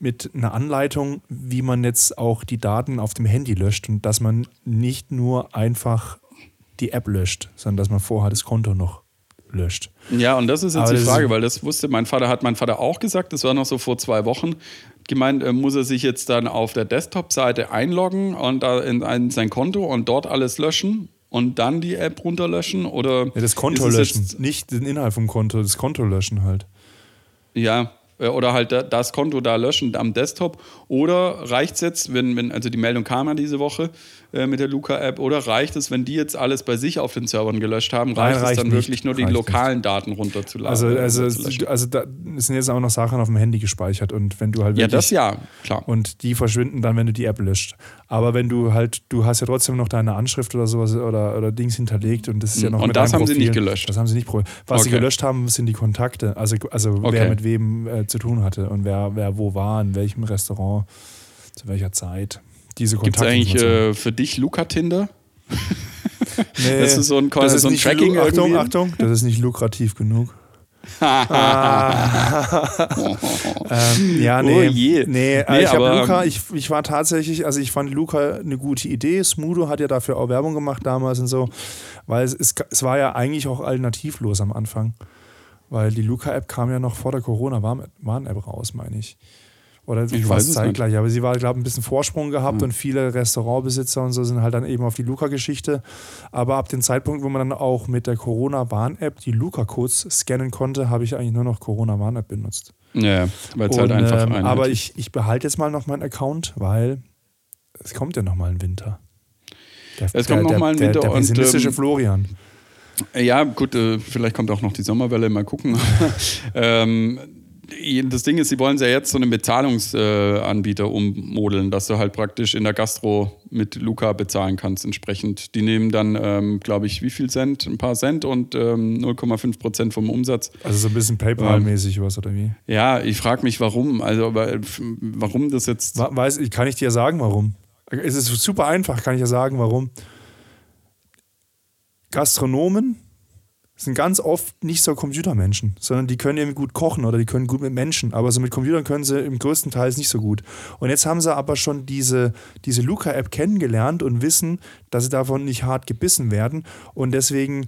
mit 0.00 0.30
einer 0.34 0.52
Anleitung, 0.54 1.22
wie 1.28 1.62
man 1.62 1.84
jetzt 1.84 2.18
auch 2.18 2.42
die 2.42 2.58
Daten 2.58 2.98
auf 2.98 3.14
dem 3.14 3.26
Handy 3.26 3.54
löscht 3.54 3.88
und 3.88 4.04
dass 4.04 4.20
man 4.20 4.46
nicht 4.64 5.12
nur 5.12 5.54
einfach 5.54 6.18
die 6.80 6.92
App 6.92 7.06
löscht, 7.06 7.50
sondern 7.54 7.76
dass 7.76 7.90
man 7.90 8.00
vorher 8.00 8.30
das 8.30 8.44
Konto 8.44 8.74
noch 8.74 9.02
löscht. 9.52 9.90
Ja, 10.10 10.38
und 10.38 10.46
das 10.46 10.62
ist 10.62 10.74
jetzt 10.74 10.88
Aber 10.88 10.94
die 10.94 11.04
Frage, 11.04 11.30
weil 11.30 11.40
das 11.40 11.62
wusste 11.62 11.88
mein 11.88 12.06
Vater, 12.06 12.28
hat 12.28 12.42
mein 12.42 12.56
Vater 12.56 12.80
auch 12.80 12.98
gesagt, 12.98 13.32
das 13.32 13.44
war 13.44 13.52
noch 13.52 13.66
so 13.66 13.78
vor 13.78 13.98
zwei 13.98 14.24
Wochen, 14.24 14.56
gemeint, 15.08 15.42
äh, 15.42 15.52
muss 15.52 15.74
er 15.74 15.84
sich 15.84 16.02
jetzt 16.02 16.28
dann 16.30 16.48
auf 16.48 16.72
der 16.72 16.84
Desktop-Seite 16.84 17.70
einloggen 17.70 18.34
und 18.34 18.62
da 18.62 18.80
in, 18.80 19.02
in 19.02 19.30
sein 19.30 19.50
Konto 19.50 19.84
und 19.84 20.08
dort 20.08 20.26
alles 20.26 20.58
löschen 20.58 21.08
und 21.28 21.58
dann 21.58 21.80
die 21.80 21.94
App 21.94 22.24
runterlöschen? 22.24 22.86
Oder 22.86 23.26
ja, 23.26 23.40
das 23.40 23.54
Konto 23.54 23.88
löschen, 23.88 24.28
nicht 24.38 24.70
den 24.70 24.86
Inhalt 24.86 25.12
vom 25.12 25.26
Konto, 25.26 25.60
das 25.60 25.76
Konto 25.76 26.04
löschen 26.04 26.44
halt. 26.44 26.66
Ja, 27.54 27.92
oder 28.28 28.52
halt 28.52 28.72
das 28.90 29.12
Konto 29.12 29.40
da 29.40 29.56
löschen 29.56 29.94
am 29.96 30.12
Desktop. 30.12 30.62
Oder 30.88 31.50
reicht 31.50 31.74
es 31.74 31.80
jetzt, 31.80 32.14
wenn, 32.14 32.36
wenn, 32.36 32.52
also 32.52 32.68
die 32.68 32.78
Meldung 32.78 33.04
kam 33.04 33.28
ja 33.28 33.34
diese 33.34 33.58
Woche 33.58 33.90
äh, 34.32 34.46
mit 34.46 34.60
der 34.60 34.68
Luca-App, 34.68 35.18
oder 35.18 35.38
reicht 35.38 35.76
es, 35.76 35.90
wenn 35.90 36.04
die 36.04 36.14
jetzt 36.14 36.36
alles 36.36 36.62
bei 36.62 36.76
sich 36.76 36.98
auf 36.98 37.14
den 37.14 37.26
Servern 37.26 37.60
gelöscht 37.60 37.92
haben, 37.92 38.12
reicht, 38.12 38.36
Nein, 38.36 38.44
reicht 38.44 38.52
es 38.52 38.56
dann 38.58 38.66
nicht. 38.68 38.76
wirklich 38.76 39.04
nur 39.04 39.14
die 39.14 39.24
lokalen 39.24 39.78
nicht. 39.78 39.86
Daten 39.86 40.12
runterzuladen? 40.12 40.70
Also, 40.70 40.86
also, 40.86 41.24
also, 41.24 41.66
also 41.66 41.86
da 41.86 42.04
sind 42.36 42.54
jetzt 42.54 42.70
auch 42.70 42.80
noch 42.80 42.90
Sachen 42.90 43.20
auf 43.20 43.28
dem 43.28 43.36
Handy 43.36 43.58
gespeichert 43.58 44.12
und 44.12 44.40
wenn 44.40 44.52
du 44.52 44.62
halt 44.62 44.78
Ja, 44.78 44.86
das 44.86 45.10
ja, 45.10 45.36
klar. 45.64 45.88
Und 45.88 46.22
die 46.22 46.34
verschwinden 46.34 46.82
dann, 46.82 46.96
wenn 46.96 47.06
du 47.06 47.12
die 47.12 47.24
App 47.24 47.40
löscht. 47.40 47.76
Aber 48.06 48.34
wenn 48.34 48.48
du 48.48 48.72
halt, 48.72 49.02
du 49.08 49.24
hast 49.24 49.40
ja 49.40 49.46
trotzdem 49.46 49.76
noch 49.76 49.88
deine 49.88 50.14
Anschrift 50.14 50.54
oder 50.54 50.66
sowas 50.66 50.94
oder, 50.94 51.36
oder 51.36 51.52
Dings 51.52 51.76
hinterlegt 51.76 52.28
und 52.28 52.42
das 52.42 52.56
ist 52.56 52.62
ja 52.62 52.70
noch 52.70 52.80
Und 52.80 52.88
mit 52.88 52.96
das 52.96 53.12
haben 53.12 53.20
Profil. 53.20 53.34
sie 53.34 53.40
nicht 53.40 53.52
gelöscht. 53.52 53.88
Das 53.88 53.96
haben 53.96 54.06
sie 54.06 54.14
nicht 54.14 54.28
Was 54.28 54.42
okay. 54.68 54.82
sie 54.82 54.90
gelöscht 54.90 55.22
haben, 55.22 55.48
sind 55.48 55.66
die 55.66 55.72
Kontakte. 55.72 56.36
Also, 56.36 56.56
also 56.70 56.90
okay. 56.90 57.10
wer 57.12 57.28
mit 57.28 57.44
wem 57.44 57.86
äh, 57.86 58.06
zu 58.10 58.18
tun 58.18 58.42
hatte 58.42 58.68
und 58.68 58.84
wer, 58.84 59.12
wer 59.14 59.38
wo 59.38 59.54
war, 59.54 59.80
in 59.80 59.94
welchem 59.94 60.24
Restaurant, 60.24 60.86
zu 61.54 61.68
welcher 61.68 61.92
Zeit. 61.92 62.40
Diese 62.78 62.96
Kontakte. 62.96 63.10
Gibt 63.34 63.56
es 63.56 63.62
eigentlich 63.62 63.62
äh, 63.62 63.94
für 63.94 64.12
dich 64.12 64.36
Luca 64.36 64.64
Tinder? 64.64 65.08
nee, 66.58 66.80
das 66.80 66.96
ist 66.96 67.06
so 67.06 67.18
ein, 67.18 67.30
das 67.30 67.54
ist 67.54 67.62
so 67.62 67.68
ein 67.68 67.76
Tracking. 67.76 68.18
Achtung, 68.18 68.56
Achtung, 68.56 68.92
das 68.98 69.10
ist 69.10 69.22
nicht 69.22 69.38
lukrativ 69.38 69.94
genug 69.94 70.34
ah. 71.00 72.68
ähm, 73.70 74.22
ja, 74.22 74.42
nee. 74.42 74.68
Oh. 74.68 74.72
Nee, 74.72 75.36
äh, 75.36 75.44
nee 75.48 75.64
ich, 75.64 75.72
Luca, 75.72 76.22
ähm, 76.22 76.28
ich, 76.28 76.40
ich 76.54 76.70
war 76.70 76.82
tatsächlich, 76.82 77.44
also 77.44 77.60
ich 77.60 77.70
fand 77.70 77.92
Luca 77.92 78.36
eine 78.36 78.56
gute 78.56 78.88
Idee. 78.88 79.22
Smudo 79.22 79.68
hat 79.68 79.80
ja 79.80 79.88
dafür 79.88 80.16
auch 80.16 80.28
Werbung 80.28 80.54
gemacht 80.54 80.84
damals 80.84 81.18
und 81.20 81.26
so, 81.26 81.48
weil 82.06 82.24
es, 82.24 82.34
es, 82.34 82.54
es 82.70 82.82
war 82.82 82.98
ja 82.98 83.14
eigentlich 83.14 83.46
auch 83.46 83.60
alternativlos 83.60 84.40
am 84.40 84.52
Anfang. 84.52 84.94
Weil 85.70 85.92
die 85.92 86.02
Luca-App 86.02 86.48
kam 86.48 86.70
ja 86.70 86.78
noch 86.78 86.96
vor 86.96 87.12
der 87.12 87.20
Corona-Warn-App 87.20 88.46
raus, 88.46 88.74
meine 88.74 88.98
ich. 88.98 89.16
Oder 89.86 90.04
ich 90.04 90.26
fast 90.26 90.52
zeitgleich. 90.52 90.96
Aber 90.96 91.08
sie 91.08 91.22
war, 91.22 91.36
glaube 91.36 91.58
ich, 91.58 91.62
ein 91.62 91.64
bisschen 91.64 91.82
Vorsprung 91.82 92.30
gehabt 92.30 92.58
mhm. 92.58 92.64
und 92.64 92.72
viele 92.72 93.14
Restaurantbesitzer 93.14 94.04
und 94.04 94.12
so 94.12 94.22
sind 94.24 94.42
halt 94.42 94.52
dann 94.54 94.66
eben 94.66 94.84
auf 94.84 94.94
die 94.94 95.02
Luca-Geschichte. 95.02 95.82
Aber 96.32 96.56
ab 96.56 96.68
dem 96.68 96.82
Zeitpunkt, 96.82 97.24
wo 97.24 97.28
man 97.28 97.48
dann 97.48 97.58
auch 97.58 97.88
mit 97.88 98.06
der 98.06 98.16
Corona-Warn-App 98.16 99.20
die 99.20 99.32
Luca-Codes 99.32 100.06
scannen 100.10 100.50
konnte, 100.50 100.90
habe 100.90 101.04
ich 101.04 101.16
eigentlich 101.16 101.32
nur 101.32 101.44
noch 101.44 101.60
Corona-Warn-App 101.60 102.28
benutzt. 102.28 102.74
Ja, 102.92 103.28
weil 103.56 103.70
es 103.70 103.78
halt 103.78 103.92
einfach 103.92 104.26
ähm, 104.26 104.44
Aber 104.44 104.68
ich, 104.68 104.92
ich 104.96 105.12
behalte 105.12 105.46
jetzt 105.46 105.56
mal 105.56 105.70
noch 105.70 105.86
meinen 105.86 106.02
Account, 106.02 106.52
weil 106.56 107.02
es 107.82 107.94
kommt 107.94 108.16
ja 108.16 108.22
noch 108.22 108.34
mal 108.34 108.50
ein 108.50 108.60
Winter. 108.60 109.00
Der, 109.98 110.08
es 110.12 110.26
kommt 110.26 110.42
noch 110.42 110.58
mal 110.58 110.72
ein 110.72 110.78
Winter. 110.78 111.00
Der, 111.00 111.10
der 111.10 111.16
pessimistische 111.16 111.68
ähm, 111.68 111.74
Florian. 111.74 112.28
Ja, 113.14 113.44
gut, 113.44 113.74
äh, 113.74 113.98
vielleicht 113.98 114.34
kommt 114.34 114.50
auch 114.50 114.62
noch 114.62 114.72
die 114.72 114.82
Sommerwelle, 114.82 115.28
mal 115.28 115.44
gucken. 115.44 115.76
ähm, 116.54 117.18
das 118.04 118.22
Ding 118.22 118.38
ist, 118.38 118.48
sie 118.48 118.58
wollen 118.58 118.76
ja 118.78 118.86
jetzt 118.86 119.10
so 119.10 119.18
einen 119.18 119.30
Bezahlungsanbieter 119.30 120.84
äh, 120.84 120.86
ummodeln, 120.86 121.70
dass 121.70 121.86
du 121.86 121.98
halt 121.98 122.12
praktisch 122.12 122.54
in 122.54 122.64
der 122.64 122.72
Gastro 122.72 123.40
mit 123.50 123.76
Luca 123.76 124.12
bezahlen 124.12 124.56
kannst 124.56 124.84
entsprechend. 124.84 125.54
Die 125.54 125.62
nehmen 125.62 125.90
dann, 125.90 126.18
ähm, 126.20 126.60
glaube 126.60 126.86
ich, 126.86 127.02
wie 127.02 127.10
viel 127.10 127.30
Cent? 127.30 127.66
Ein 127.66 127.78
paar 127.78 127.94
Cent 127.94 128.24
und 128.24 128.54
ähm, 128.54 128.98
0,5 128.98 129.58
Prozent 129.58 129.94
vom 129.94 130.10
Umsatz. 130.10 130.50
Also 130.64 130.78
so 130.78 130.88
ein 130.88 130.94
bisschen 130.94 131.18
PayPal-mäßig 131.18 131.96
ähm, 131.96 132.02
was 132.02 132.18
oder 132.18 132.34
wie? 132.34 132.50
Ja, 132.66 133.00
ich 133.00 133.16
frage 133.16 133.42
mich, 133.42 133.60
warum. 133.60 134.02
Also, 134.02 134.26
aber, 134.26 134.58
warum 135.00 135.50
das 135.50 135.66
jetzt. 135.66 135.98
Weiß, 135.98 136.38
kann 136.50 136.66
ich 136.66 136.76
dir 136.76 136.90
sagen, 136.90 137.20
warum? 137.20 137.54
Es 137.90 138.14
ist 138.14 138.26
super 138.26 138.66
einfach, 138.66 139.02
kann 139.02 139.14
ich 139.14 139.20
ja 139.20 139.26
sagen, 139.26 139.58
warum. 139.58 139.90
Gastronomen 142.10 142.96
sind 143.76 143.94
ganz 143.94 144.20
oft 144.20 144.62
nicht 144.62 144.82
so 144.82 144.94
Computermenschen, 144.94 145.74
sondern 145.80 146.06
die 146.06 146.18
können 146.18 146.36
irgendwie 146.36 146.56
gut 146.56 146.74
kochen 146.74 147.06
oder 147.06 147.16
die 147.16 147.24
können 147.24 147.46
gut 147.46 147.62
mit 147.62 147.72
Menschen, 147.72 148.12
aber 148.12 148.30
so 148.30 148.40
mit 148.40 148.50
Computern 148.50 148.84
können 148.84 149.04
sie 149.04 149.18
im 149.20 149.38
größten 149.38 149.72
Teil 149.72 149.90
nicht 149.96 150.10
so 150.10 150.20
gut. 150.20 150.42
Und 150.80 150.90
jetzt 150.90 151.06
haben 151.06 151.22
sie 151.22 151.34
aber 151.34 151.56
schon 151.56 151.86
diese, 151.86 152.34
diese 152.66 152.82
Luca-App 152.82 153.30
kennengelernt 153.30 154.02
und 154.02 154.20
wissen, 154.20 154.60
dass 154.90 155.04
sie 155.04 155.10
davon 155.10 155.46
nicht 155.46 155.62
hart 155.62 155.86
gebissen 155.86 156.30
werden 156.30 156.64
und 156.92 157.12
deswegen 157.12 157.66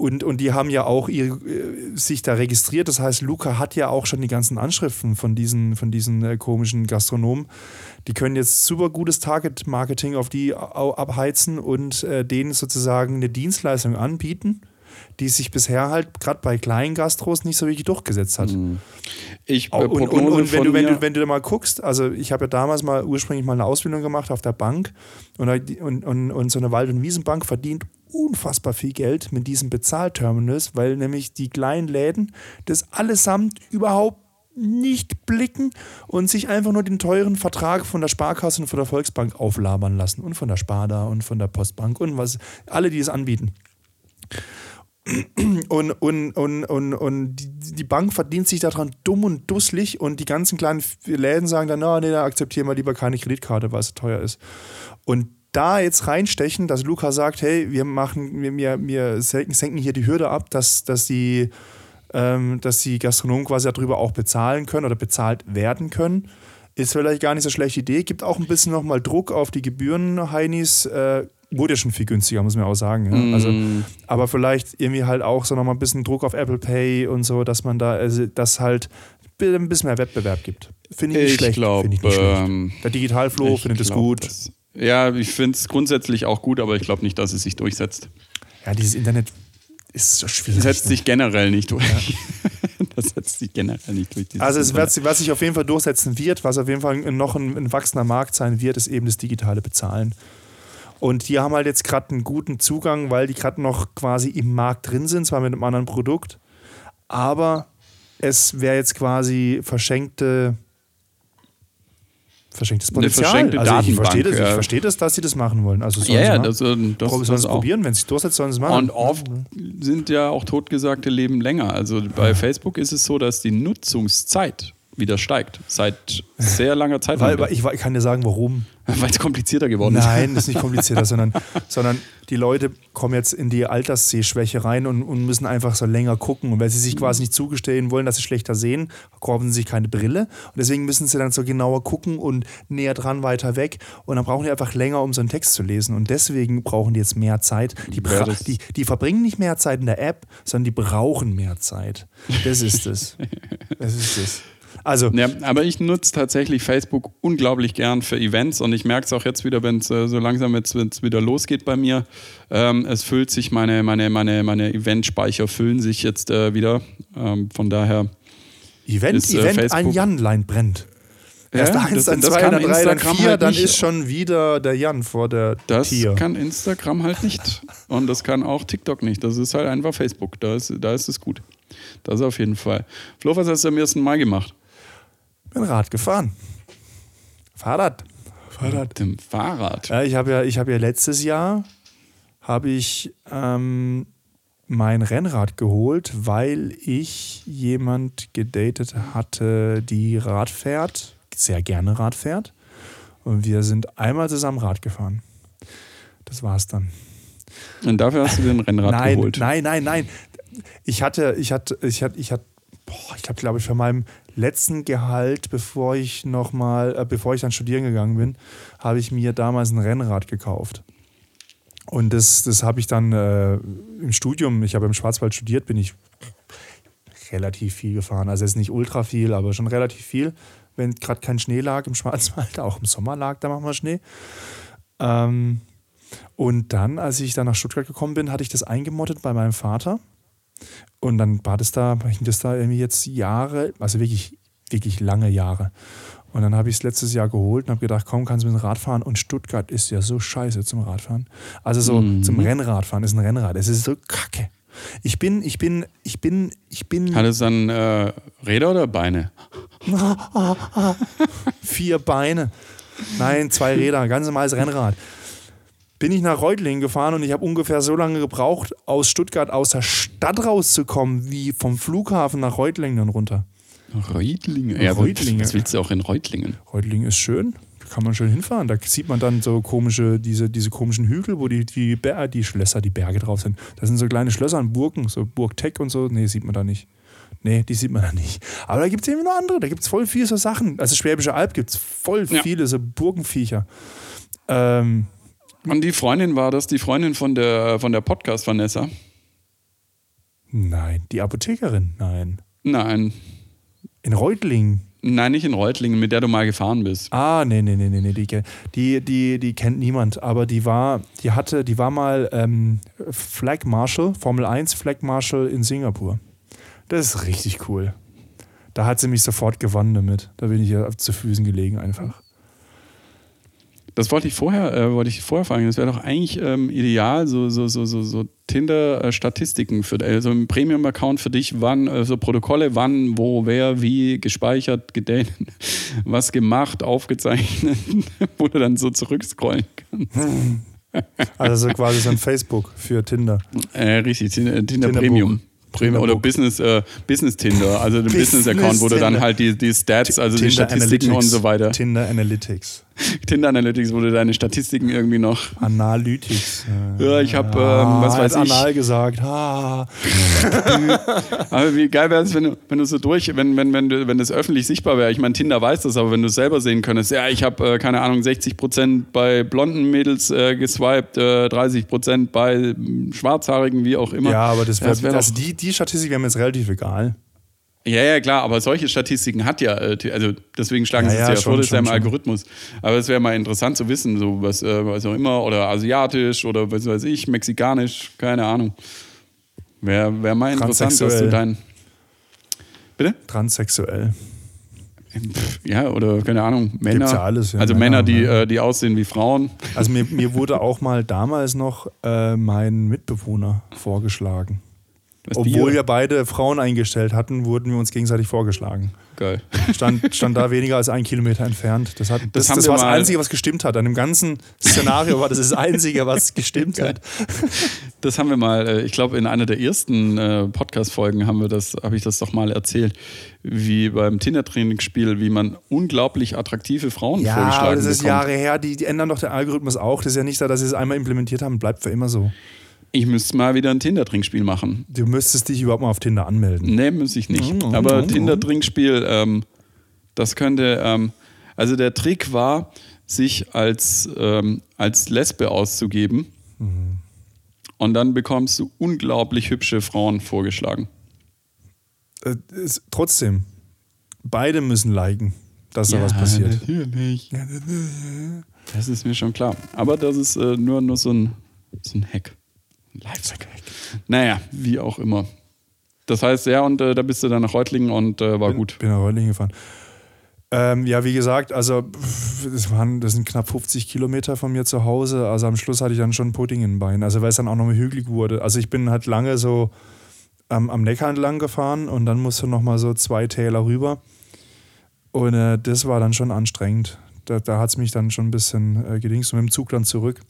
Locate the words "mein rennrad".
194.66-195.56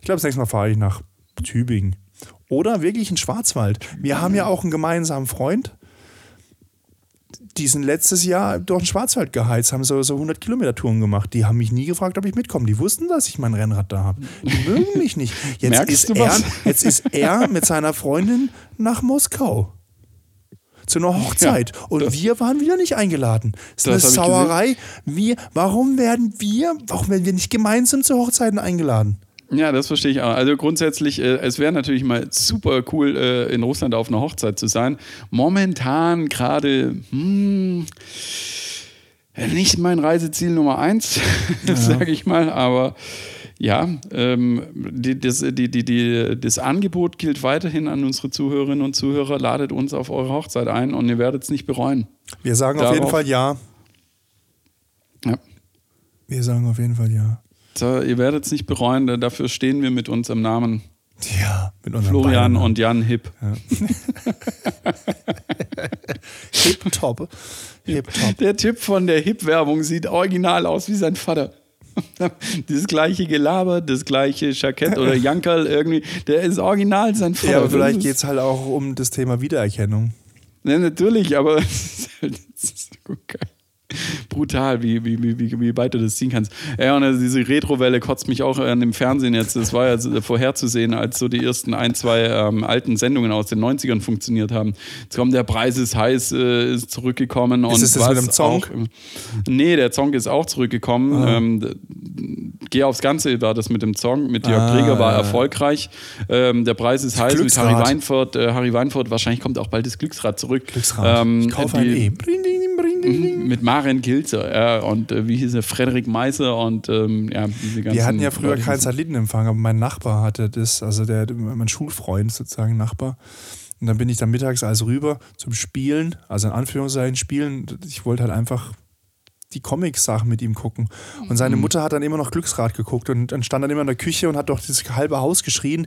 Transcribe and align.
Ich 0.00 0.04
glaube, 0.04 0.16
das 0.16 0.24
nächste 0.24 0.40
Mal 0.40 0.46
fahre 0.46 0.70
ich 0.70 0.76
nach 0.76 1.00
Tübingen. 1.42 1.96
Oder 2.48 2.82
wirklich 2.82 3.10
in 3.10 3.16
Schwarzwald. 3.16 3.80
Wir 3.98 4.20
haben 4.20 4.34
ja 4.34 4.46
auch 4.46 4.62
einen 4.62 4.70
gemeinsamen 4.70 5.26
Freund. 5.26 5.74
Die 7.56 7.68
sind 7.68 7.84
letztes 7.84 8.24
Jahr 8.24 8.58
durch 8.58 8.82
den 8.82 8.86
Schwarzwald 8.86 9.32
geheizt, 9.32 9.72
haben 9.72 9.84
so, 9.84 10.02
so 10.02 10.14
100 10.14 10.40
Kilometer 10.40 10.74
Touren 10.74 11.00
gemacht. 11.00 11.32
Die 11.34 11.44
haben 11.44 11.56
mich 11.56 11.70
nie 11.70 11.86
gefragt, 11.86 12.18
ob 12.18 12.26
ich 12.26 12.34
mitkomme. 12.34 12.66
Die 12.66 12.78
wussten, 12.78 13.08
dass 13.08 13.28
ich 13.28 13.38
mein 13.38 13.54
Rennrad 13.54 13.92
da 13.92 14.02
habe. 14.02 14.22
Die 14.42 14.68
mögen 14.68 14.98
mich 14.98 15.16
nicht. 15.16 15.34
Jetzt, 15.58 15.70
Merkst 15.70 16.10
ist 16.10 16.10
er, 16.10 16.40
jetzt 16.64 16.84
ist 16.84 17.04
er 17.12 17.48
mit 17.48 17.64
seiner 17.64 17.92
Freundin 17.92 18.50
nach 18.76 19.02
Moskau. 19.02 19.72
Zu 20.86 20.98
einer 20.98 21.14
Hochzeit. 21.14 21.72
Und 21.88 22.12
wir 22.12 22.40
waren 22.40 22.60
wieder 22.60 22.76
nicht 22.76 22.96
eingeladen. 22.96 23.52
Das 23.76 23.86
ist 23.86 23.86
Das 23.86 24.04
eine 24.04 24.12
Sauerei. 24.26 24.76
Wir, 25.04 25.36
warum 25.54 25.96
werden 25.96 26.34
wir, 26.38 26.74
warum 26.88 27.08
werden 27.08 27.24
wir 27.24 27.32
nicht 27.32 27.50
gemeinsam 27.50 28.02
zu 28.02 28.16
Hochzeiten 28.16 28.58
eingeladen? 28.58 29.18
Ja, 29.56 29.72
das 29.72 29.86
verstehe 29.86 30.10
ich 30.10 30.20
auch. 30.22 30.34
Also 30.34 30.56
grundsätzlich, 30.56 31.20
äh, 31.20 31.36
es 31.38 31.58
wäre 31.58 31.72
natürlich 31.72 32.04
mal 32.04 32.26
super 32.30 32.82
cool, 32.92 33.16
äh, 33.16 33.52
in 33.54 33.62
Russland 33.62 33.94
auf 33.94 34.08
einer 34.08 34.20
Hochzeit 34.20 34.58
zu 34.58 34.66
sein. 34.66 34.98
Momentan 35.30 36.28
gerade 36.28 36.96
hm, 37.10 37.86
nicht 39.52 39.78
mein 39.78 39.98
Reiseziel 39.98 40.50
Nummer 40.50 40.78
eins, 40.78 41.20
sage 41.74 42.10
ich 42.10 42.26
mal, 42.26 42.50
aber 42.50 42.94
ja, 43.58 43.88
ähm, 44.10 44.62
die, 44.74 45.18
das, 45.18 45.38
die, 45.46 45.68
die, 45.70 46.36
das 46.40 46.58
Angebot 46.58 47.18
gilt 47.18 47.42
weiterhin 47.42 47.86
an 47.86 48.02
unsere 48.04 48.30
Zuhörerinnen 48.30 48.82
und 48.84 48.96
Zuhörer. 48.96 49.38
Ladet 49.38 49.70
uns 49.70 49.94
auf 49.94 50.10
eure 50.10 50.30
Hochzeit 50.30 50.66
ein 50.66 50.92
und 50.92 51.08
ihr 51.08 51.18
werdet 51.18 51.44
es 51.44 51.50
nicht 51.50 51.64
bereuen. 51.64 52.08
Wir 52.42 52.56
sagen 52.56 52.80
auf 52.80 52.86
jeden 52.88 52.98
Darauf- 53.02 53.10
Fall 53.12 53.26
ja. 53.28 53.56
Ja. 55.24 55.38
Wir 56.26 56.42
sagen 56.42 56.66
auf 56.68 56.78
jeden 56.78 56.96
Fall 56.96 57.12
ja. 57.12 57.43
So, 57.76 58.00
ihr 58.00 58.18
werdet 58.18 58.44
es 58.46 58.52
nicht 58.52 58.66
bereuen, 58.66 59.06
da- 59.06 59.16
dafür 59.16 59.48
stehen 59.48 59.82
wir 59.82 59.90
mit 59.90 60.08
unserem 60.08 60.42
Namen. 60.42 60.82
Ja, 61.40 61.72
mit 61.84 61.94
unserem 61.94 62.10
Florian 62.12 62.54
Bayern. 62.54 62.56
und 62.64 62.78
Jan 62.78 63.02
Hipp. 63.02 63.30
Hip 66.52 66.92
Top. 66.92 67.28
Hip 67.84 68.06
Top. 68.12 68.36
Der 68.38 68.56
Typ 68.56 68.78
von 68.78 69.06
der 69.06 69.20
Hip-Werbung 69.20 69.82
sieht 69.82 70.06
original 70.06 70.66
aus 70.66 70.88
wie 70.88 70.94
sein 70.94 71.16
Vater. 71.16 71.52
Das 72.66 72.84
gleiche 72.88 73.24
Gelaber, 73.26 73.80
das 73.80 74.04
gleiche 74.04 74.50
Jackett 74.50 74.98
oder 74.98 75.14
Jankerl 75.14 75.66
irgendwie, 75.66 76.02
der 76.26 76.40
ist 76.42 76.58
original 76.58 77.14
sein 77.14 77.36
Vater. 77.36 77.52
Ja, 77.52 77.58
aber 77.58 77.70
vielleicht 77.70 77.98
Das 77.98 78.02
geht 78.04 78.16
es 78.16 78.24
halt 78.24 78.40
auch 78.40 78.66
um 78.66 78.96
das 78.96 79.10
Thema 79.10 79.40
Wiedererkennung. 79.40 80.12
Ja, 80.64 80.78
natürlich, 80.80 81.36
aber 81.38 81.58
es 81.58 82.08
ist 82.20 82.98
so 83.06 83.14
geil. 83.28 83.48
Brutal, 84.28 84.82
wie, 84.82 85.04
wie, 85.04 85.22
wie, 85.22 85.60
wie, 85.60 85.76
weit 85.76 85.94
du 85.94 85.98
das 85.98 86.16
ziehen 86.16 86.30
kannst. 86.30 86.52
Ja, 86.78 86.96
und 86.96 87.02
also 87.02 87.20
diese 87.20 87.46
Retrowelle 87.46 88.00
kotzt 88.00 88.28
mich 88.28 88.42
auch 88.42 88.58
an 88.58 88.80
dem 88.80 88.92
Fernsehen 88.92 89.34
jetzt. 89.34 89.56
Das 89.56 89.72
war 89.72 89.86
ja 89.88 89.98
so 89.98 90.20
vorherzusehen, 90.20 90.94
als 90.94 91.18
so 91.18 91.28
die 91.28 91.44
ersten 91.44 91.74
ein, 91.74 91.94
zwei 91.94 92.22
ähm, 92.24 92.64
alten 92.64 92.96
Sendungen 92.96 93.32
aus 93.32 93.46
den 93.46 93.60
90ern 93.60 94.00
funktioniert 94.00 94.52
haben. 94.52 94.74
Jetzt 95.02 95.16
kommt 95.16 95.34
der 95.34 95.44
Preis 95.44 95.76
ist 95.78 95.94
heiß, 95.96 96.32
äh, 96.32 96.74
ist 96.74 96.90
zurückgekommen. 96.90 97.64
und 97.64 97.82
es 97.82 97.92
das 97.92 98.08
mit 98.08 98.18
dem 98.18 98.30
Song? 98.30 98.64
Auch, 98.64 98.68
nee, 99.48 99.76
der 99.76 99.92
Song 99.92 100.12
ist 100.14 100.26
auch 100.26 100.46
zurückgekommen. 100.46 101.12
Ah. 101.14 101.36
Ähm, 101.36 101.74
Geh 102.70 102.82
aufs 102.82 103.00
Ganze 103.00 103.40
war 103.40 103.54
das 103.54 103.68
mit 103.68 103.82
dem 103.82 103.94
Song. 103.94 104.30
Mit 104.30 104.46
Jörg 104.46 104.58
Ah, 104.60 104.72
Träger 104.72 104.98
war 104.98 105.12
ja. 105.12 105.18
erfolgreich. 105.18 105.90
Ähm, 106.28 106.64
der 106.64 106.74
Preis 106.74 107.04
ist 107.04 107.20
heiß 107.20 107.36
mit 107.40 107.56
Harry. 107.56 107.74
Weinfurt. 107.74 108.36
Äh, 108.36 108.52
Harry 108.52 108.72
Weinfurt, 108.72 109.10
wahrscheinlich 109.10 109.40
kommt 109.40 109.58
auch 109.58 109.66
bald 109.68 109.86
das 109.86 109.98
Glücksrad 109.98 110.40
zurück. 110.40 110.66
Glücksrad. 110.66 111.22
Ähm, 111.22 111.40
ich 111.42 111.50
kaufe 111.50 111.76
ein 111.78 111.84
die- 111.84 112.06
E. 112.06 112.10
Ding. 113.04 113.48
mit 113.48 113.62
Maren 113.62 114.00
Gilzer 114.00 114.54
ja, 114.54 114.78
und 114.80 115.12
äh, 115.12 115.28
wie 115.28 115.36
hieß 115.36 115.54
er, 115.54 115.62
Frederik 115.62 116.06
Meiser 116.06 116.56
und 116.56 116.88
ähm, 116.88 117.30
ja, 117.32 117.46
diese 117.46 117.82
ganzen. 117.82 117.96
Wir 117.96 118.06
hatten 118.06 118.20
ja 118.20 118.30
früher 118.30 118.56
keinen 118.56 118.80
Satellitenempfang, 118.80 119.46
aber 119.46 119.56
mein 119.56 119.78
Nachbar 119.78 120.22
hatte 120.22 120.50
das, 120.50 120.82
also 120.82 121.04
der, 121.04 121.26
mein 121.32 121.68
Schulfreund 121.68 122.32
sozusagen, 122.32 122.76
Nachbar. 122.76 123.16
Und 123.80 123.88
dann 123.88 123.98
bin 123.98 124.08
ich 124.08 124.16
dann 124.16 124.30
mittags 124.30 124.62
also 124.62 124.86
rüber 124.86 125.18
zum 125.36 125.52
Spielen, 125.52 126.16
also 126.28 126.48
in 126.48 126.54
Anführungszeichen 126.54 127.16
Spielen. 127.16 127.66
Ich 127.84 128.06
wollte 128.06 128.22
halt 128.22 128.32
einfach 128.32 128.72
die 129.54 129.60
Comics-Sachen 129.60 130.28
mit 130.28 130.42
ihm 130.42 130.54
gucken. 130.54 130.88
Und 131.22 131.30
Mhm. 131.30 131.36
seine 131.36 131.56
Mutter 131.56 131.82
hat 131.82 131.92
dann 131.92 132.02
immer 132.02 132.16
noch 132.16 132.30
Glücksrad 132.30 132.74
geguckt 132.74 133.10
und 133.10 133.28
dann 133.32 133.42
stand 133.42 133.62
dann 133.62 133.70
immer 133.70 133.80
in 133.82 133.86
der 133.86 133.96
Küche 133.96 134.28
und 134.28 134.36
hat 134.36 134.48
doch 134.48 134.60
das 134.60 134.82
halbe 134.96 135.18
Haus 135.20 135.42
geschrien. 135.42 135.86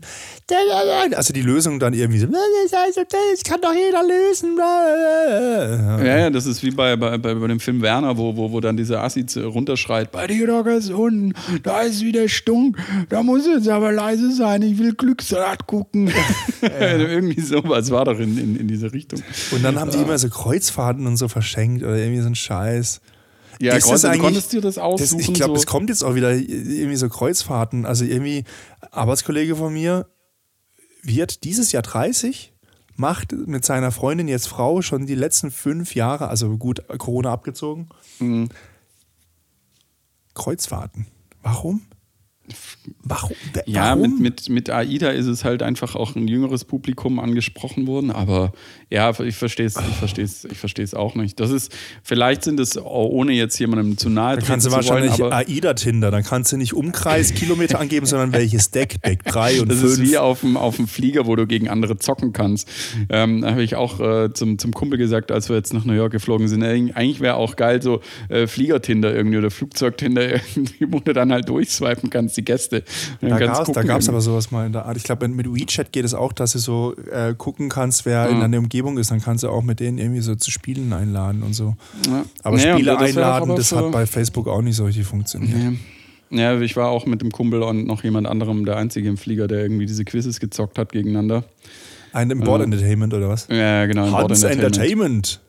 Also 1.15 1.33
die 1.33 1.41
Lösung 1.41 1.79
dann 1.79 1.93
irgendwie 1.93 2.19
so, 2.19 2.27
das 2.27 3.43
kann 3.43 3.61
doch 3.61 3.73
jeder 3.73 4.01
lösen. 4.03 4.57
Ja, 4.57 6.17
ja, 6.17 6.29
das 6.29 6.45
ist 6.45 6.63
wie 6.63 6.71
bei, 6.71 6.95
bei, 6.95 7.17
bei, 7.17 7.33
dem 7.47 7.59
Film 7.59 7.81
Werner, 7.81 8.17
wo, 8.17 8.35
wo, 8.35 8.51
wo 8.51 8.59
dann 8.59 8.77
dieser 8.77 9.03
Assi 9.03 9.25
zu- 9.25 9.45
runterschreit: 9.47 10.11
Bei 10.11 10.27
dir 10.27 10.47
doch 10.47 10.65
ist 10.65 10.89
unten, 10.91 11.33
da 11.63 11.81
ist 11.81 12.01
wieder 12.01 12.27
Stunk, 12.29 12.77
da 13.09 13.23
muss 13.23 13.45
jetzt 13.45 13.67
aber 13.67 13.91
leise 13.91 14.31
sein, 14.33 14.61
ich 14.61 14.77
will 14.77 14.93
Glücksrad 14.93 15.67
gucken. 15.67 16.11
Irgendwie 16.61 17.41
sowas 17.41 17.91
war 17.91 18.05
doch 18.05 18.19
in, 18.19 18.37
in, 18.37 18.55
in 18.57 18.67
diese 18.67 18.91
Richtung. 18.93 19.21
Und 19.51 19.63
dann 19.63 19.79
haben 19.79 19.91
die 19.91 19.97
immer 19.97 20.17
so 20.17 20.29
Kreuzfahrten 20.29 21.05
und 21.07 21.17
so 21.17 21.27
verschenkt 21.27 21.83
oder 21.83 21.95
irgendwie 21.97 22.21
so 22.21 22.27
ein 22.27 22.35
Scheiß. 22.35 23.01
Ja, 23.59 23.73
Ist 23.75 23.77
das 23.77 23.83
konntest, 23.85 24.03
du 24.03 24.07
eigentlich- 24.09 24.21
konntest 24.21 24.53
dir 24.53 24.61
das 24.61 24.75
Das, 24.75 24.83
aussuchen? 24.83 25.19
ich 25.19 25.33
glaube, 25.33 25.53
so? 25.55 25.59
es 25.61 25.65
kommt 25.65 25.89
jetzt 25.89 26.03
auch 26.03 26.15
wieder 26.15 26.31
irgendwie 26.33 26.95
so 26.95 27.09
Kreuzfahrten. 27.09 27.85
Also 27.85 28.05
irgendwie, 28.05 28.43
Arbeitskollege 28.91 29.55
von 29.55 29.73
mir 29.73 30.07
wird 31.01 31.43
dieses 31.43 31.71
Jahr 31.71 31.83
30, 31.83 32.53
macht 32.95 33.31
mit 33.31 33.65
seiner 33.65 33.91
Freundin, 33.91 34.27
jetzt 34.27 34.47
Frau, 34.47 34.81
schon 34.81 35.05
die 35.05 35.15
letzten 35.15 35.51
fünf 35.51 35.95
Jahre, 35.95 36.27
also 36.27 36.57
gut, 36.57 36.81
Corona 36.97 37.31
abgezogen, 37.31 37.89
Mhm. 38.19 38.49
Kreuzfahrten. 40.33 41.07
Warum? 41.41 41.81
Warum? 43.03 43.31
Ja, 43.65 43.95
mit, 43.95 44.19
mit, 44.19 44.49
mit 44.49 44.69
AIDA 44.69 45.09
ist 45.09 45.25
es 45.25 45.43
halt 45.43 45.61
einfach 45.61 45.95
auch 45.95 46.15
ein 46.15 46.27
jüngeres 46.27 46.63
Publikum 46.63 47.19
angesprochen 47.19 47.87
worden, 47.87 48.11
aber 48.11 48.53
ja, 48.89 49.11
ich 49.19 49.35
verstehe 49.35 49.65
es, 49.65 49.75
ich 49.75 49.95
verstehe 49.97 50.23
es, 50.23 50.45
ich 50.45 50.57
verstehe 50.57 50.85
es 50.85 50.93
auch 50.93 51.15
nicht. 51.15 51.39
Das 51.41 51.51
ist, 51.51 51.75
vielleicht 52.03 52.43
sind 52.45 52.59
es, 52.59 52.77
auch 52.77 53.09
ohne 53.09 53.33
jetzt 53.33 53.59
jemandem 53.59 53.97
zu 53.97 54.09
nahe 54.09 54.37
Dann 54.37 54.45
kannst 54.45 54.65
du 54.65 54.69
zu 54.69 54.75
wollen, 54.77 54.87
wahrscheinlich 54.87 55.21
aber 55.21 55.35
AIDA-Tinder, 55.35 56.11
dann 56.11 56.23
kannst 56.23 56.51
du 56.53 56.57
nicht 56.57 56.73
Umkreis, 56.73 57.33
Kilometer 57.33 57.79
angeben, 57.79 58.05
sondern 58.05 58.31
welches 58.31 58.71
Deck, 58.71 59.01
Deck 59.03 59.25
3 59.25 59.61
und 59.61 59.69
das 59.69 59.79
5. 59.79 59.91
ist 59.93 60.01
wie 60.01 60.17
auf 60.17 60.39
dem, 60.41 60.55
auf 60.55 60.77
dem 60.77 60.87
Flieger, 60.87 61.25
wo 61.27 61.35
du 61.35 61.45
gegen 61.47 61.67
andere 61.67 61.97
zocken 61.97 62.31
kannst. 62.31 62.69
Ähm, 63.09 63.41
da 63.41 63.51
habe 63.51 63.63
ich 63.63 63.75
auch 63.75 63.99
äh, 63.99 64.33
zum, 64.33 64.57
zum 64.57 64.71
Kumpel 64.73 64.97
gesagt, 64.97 65.31
als 65.33 65.49
wir 65.49 65.57
jetzt 65.57 65.73
nach 65.73 65.83
New 65.83 65.93
York 65.93 66.13
geflogen 66.13 66.47
sind, 66.47 66.63
eig- 66.63 66.93
eigentlich 66.93 67.19
wäre 67.19 67.35
auch 67.35 67.57
geil 67.57 67.81
so 67.81 67.99
äh, 68.29 68.47
Fliegertinder 68.47 69.13
irgendwie 69.13 69.37
oder 69.37 69.51
Flugzeugtinder 69.51 70.35
irgendwie, 70.55 70.85
wo 70.89 70.99
du 71.01 71.11
dann 71.11 71.31
halt 71.33 71.49
durchswipen 71.49 72.09
kannst, 72.09 72.36
die 72.37 72.45
Gäste. 72.45 72.83
Da 73.21 73.37
gab 73.39 73.99
es 73.99 74.07
aber 74.09 74.21
sowas 74.21 74.51
mal 74.51 74.65
in 74.65 74.73
der 74.73 74.85
Art. 74.85 74.95
Ich 74.97 75.03
glaube, 75.03 75.27
mit 75.27 75.53
WeChat 75.53 75.91
geht 75.91 76.05
es 76.05 76.13
auch, 76.13 76.31
dass 76.33 76.53
du 76.53 76.59
so 76.59 76.95
äh, 77.11 77.33
gucken 77.37 77.69
kannst, 77.69 78.05
wer 78.05 78.29
in 78.29 78.37
Mhm. 78.37 78.41
deiner 78.41 78.57
Umgebung 78.59 78.97
ist. 78.97 79.11
Dann 79.11 79.21
kannst 79.21 79.43
du 79.43 79.49
auch 79.49 79.63
mit 79.63 79.79
denen 79.79 79.97
irgendwie 79.97 80.21
so 80.21 80.35
zu 80.35 80.51
Spielen 80.51 80.93
einladen 80.93 81.43
und 81.43 81.53
so. 81.53 81.75
Ja. 82.07 82.23
Aber 82.43 82.55
Nee, 82.57 82.71
Spiele 82.73 82.93
das 82.93 83.01
einladen, 83.01 83.55
das 83.55 83.69
für- 83.69 83.77
hat 83.77 83.91
bei 83.91 84.05
Facebook 84.05 84.47
auch 84.47 84.61
nicht 84.61 84.75
so 84.75 84.85
richtig 84.85 85.05
funktioniert. 85.05 85.57
Nee. 85.57 85.77
Ja, 86.41 86.59
ich 86.59 86.75
war 86.75 86.89
auch 86.89 87.05
mit 87.05 87.21
dem 87.21 87.31
Kumpel 87.31 87.63
und 87.63 87.87
noch 87.87 88.03
jemand 88.03 88.27
anderem 88.27 88.65
der 88.65 88.75
Einzige 88.75 89.07
im 89.07 89.15
Flieger, 89.17 89.47
der 89.47 89.59
irgendwie 89.61 89.85
diese 89.85 90.03
Quizzes 90.03 90.39
gezockt 90.41 90.77
hat 90.77 90.91
gegeneinander. 90.91 91.45
Ein 92.13 92.37
Board 92.39 92.63
Entertainment 92.63 93.13
oder 93.13 93.29
was? 93.29 93.47
Ja, 93.49 93.85
genau. 93.85 94.07
im 94.07 94.13
Hans 94.13 94.43
Entertainment. 94.43 95.33
Ja, 95.33 95.46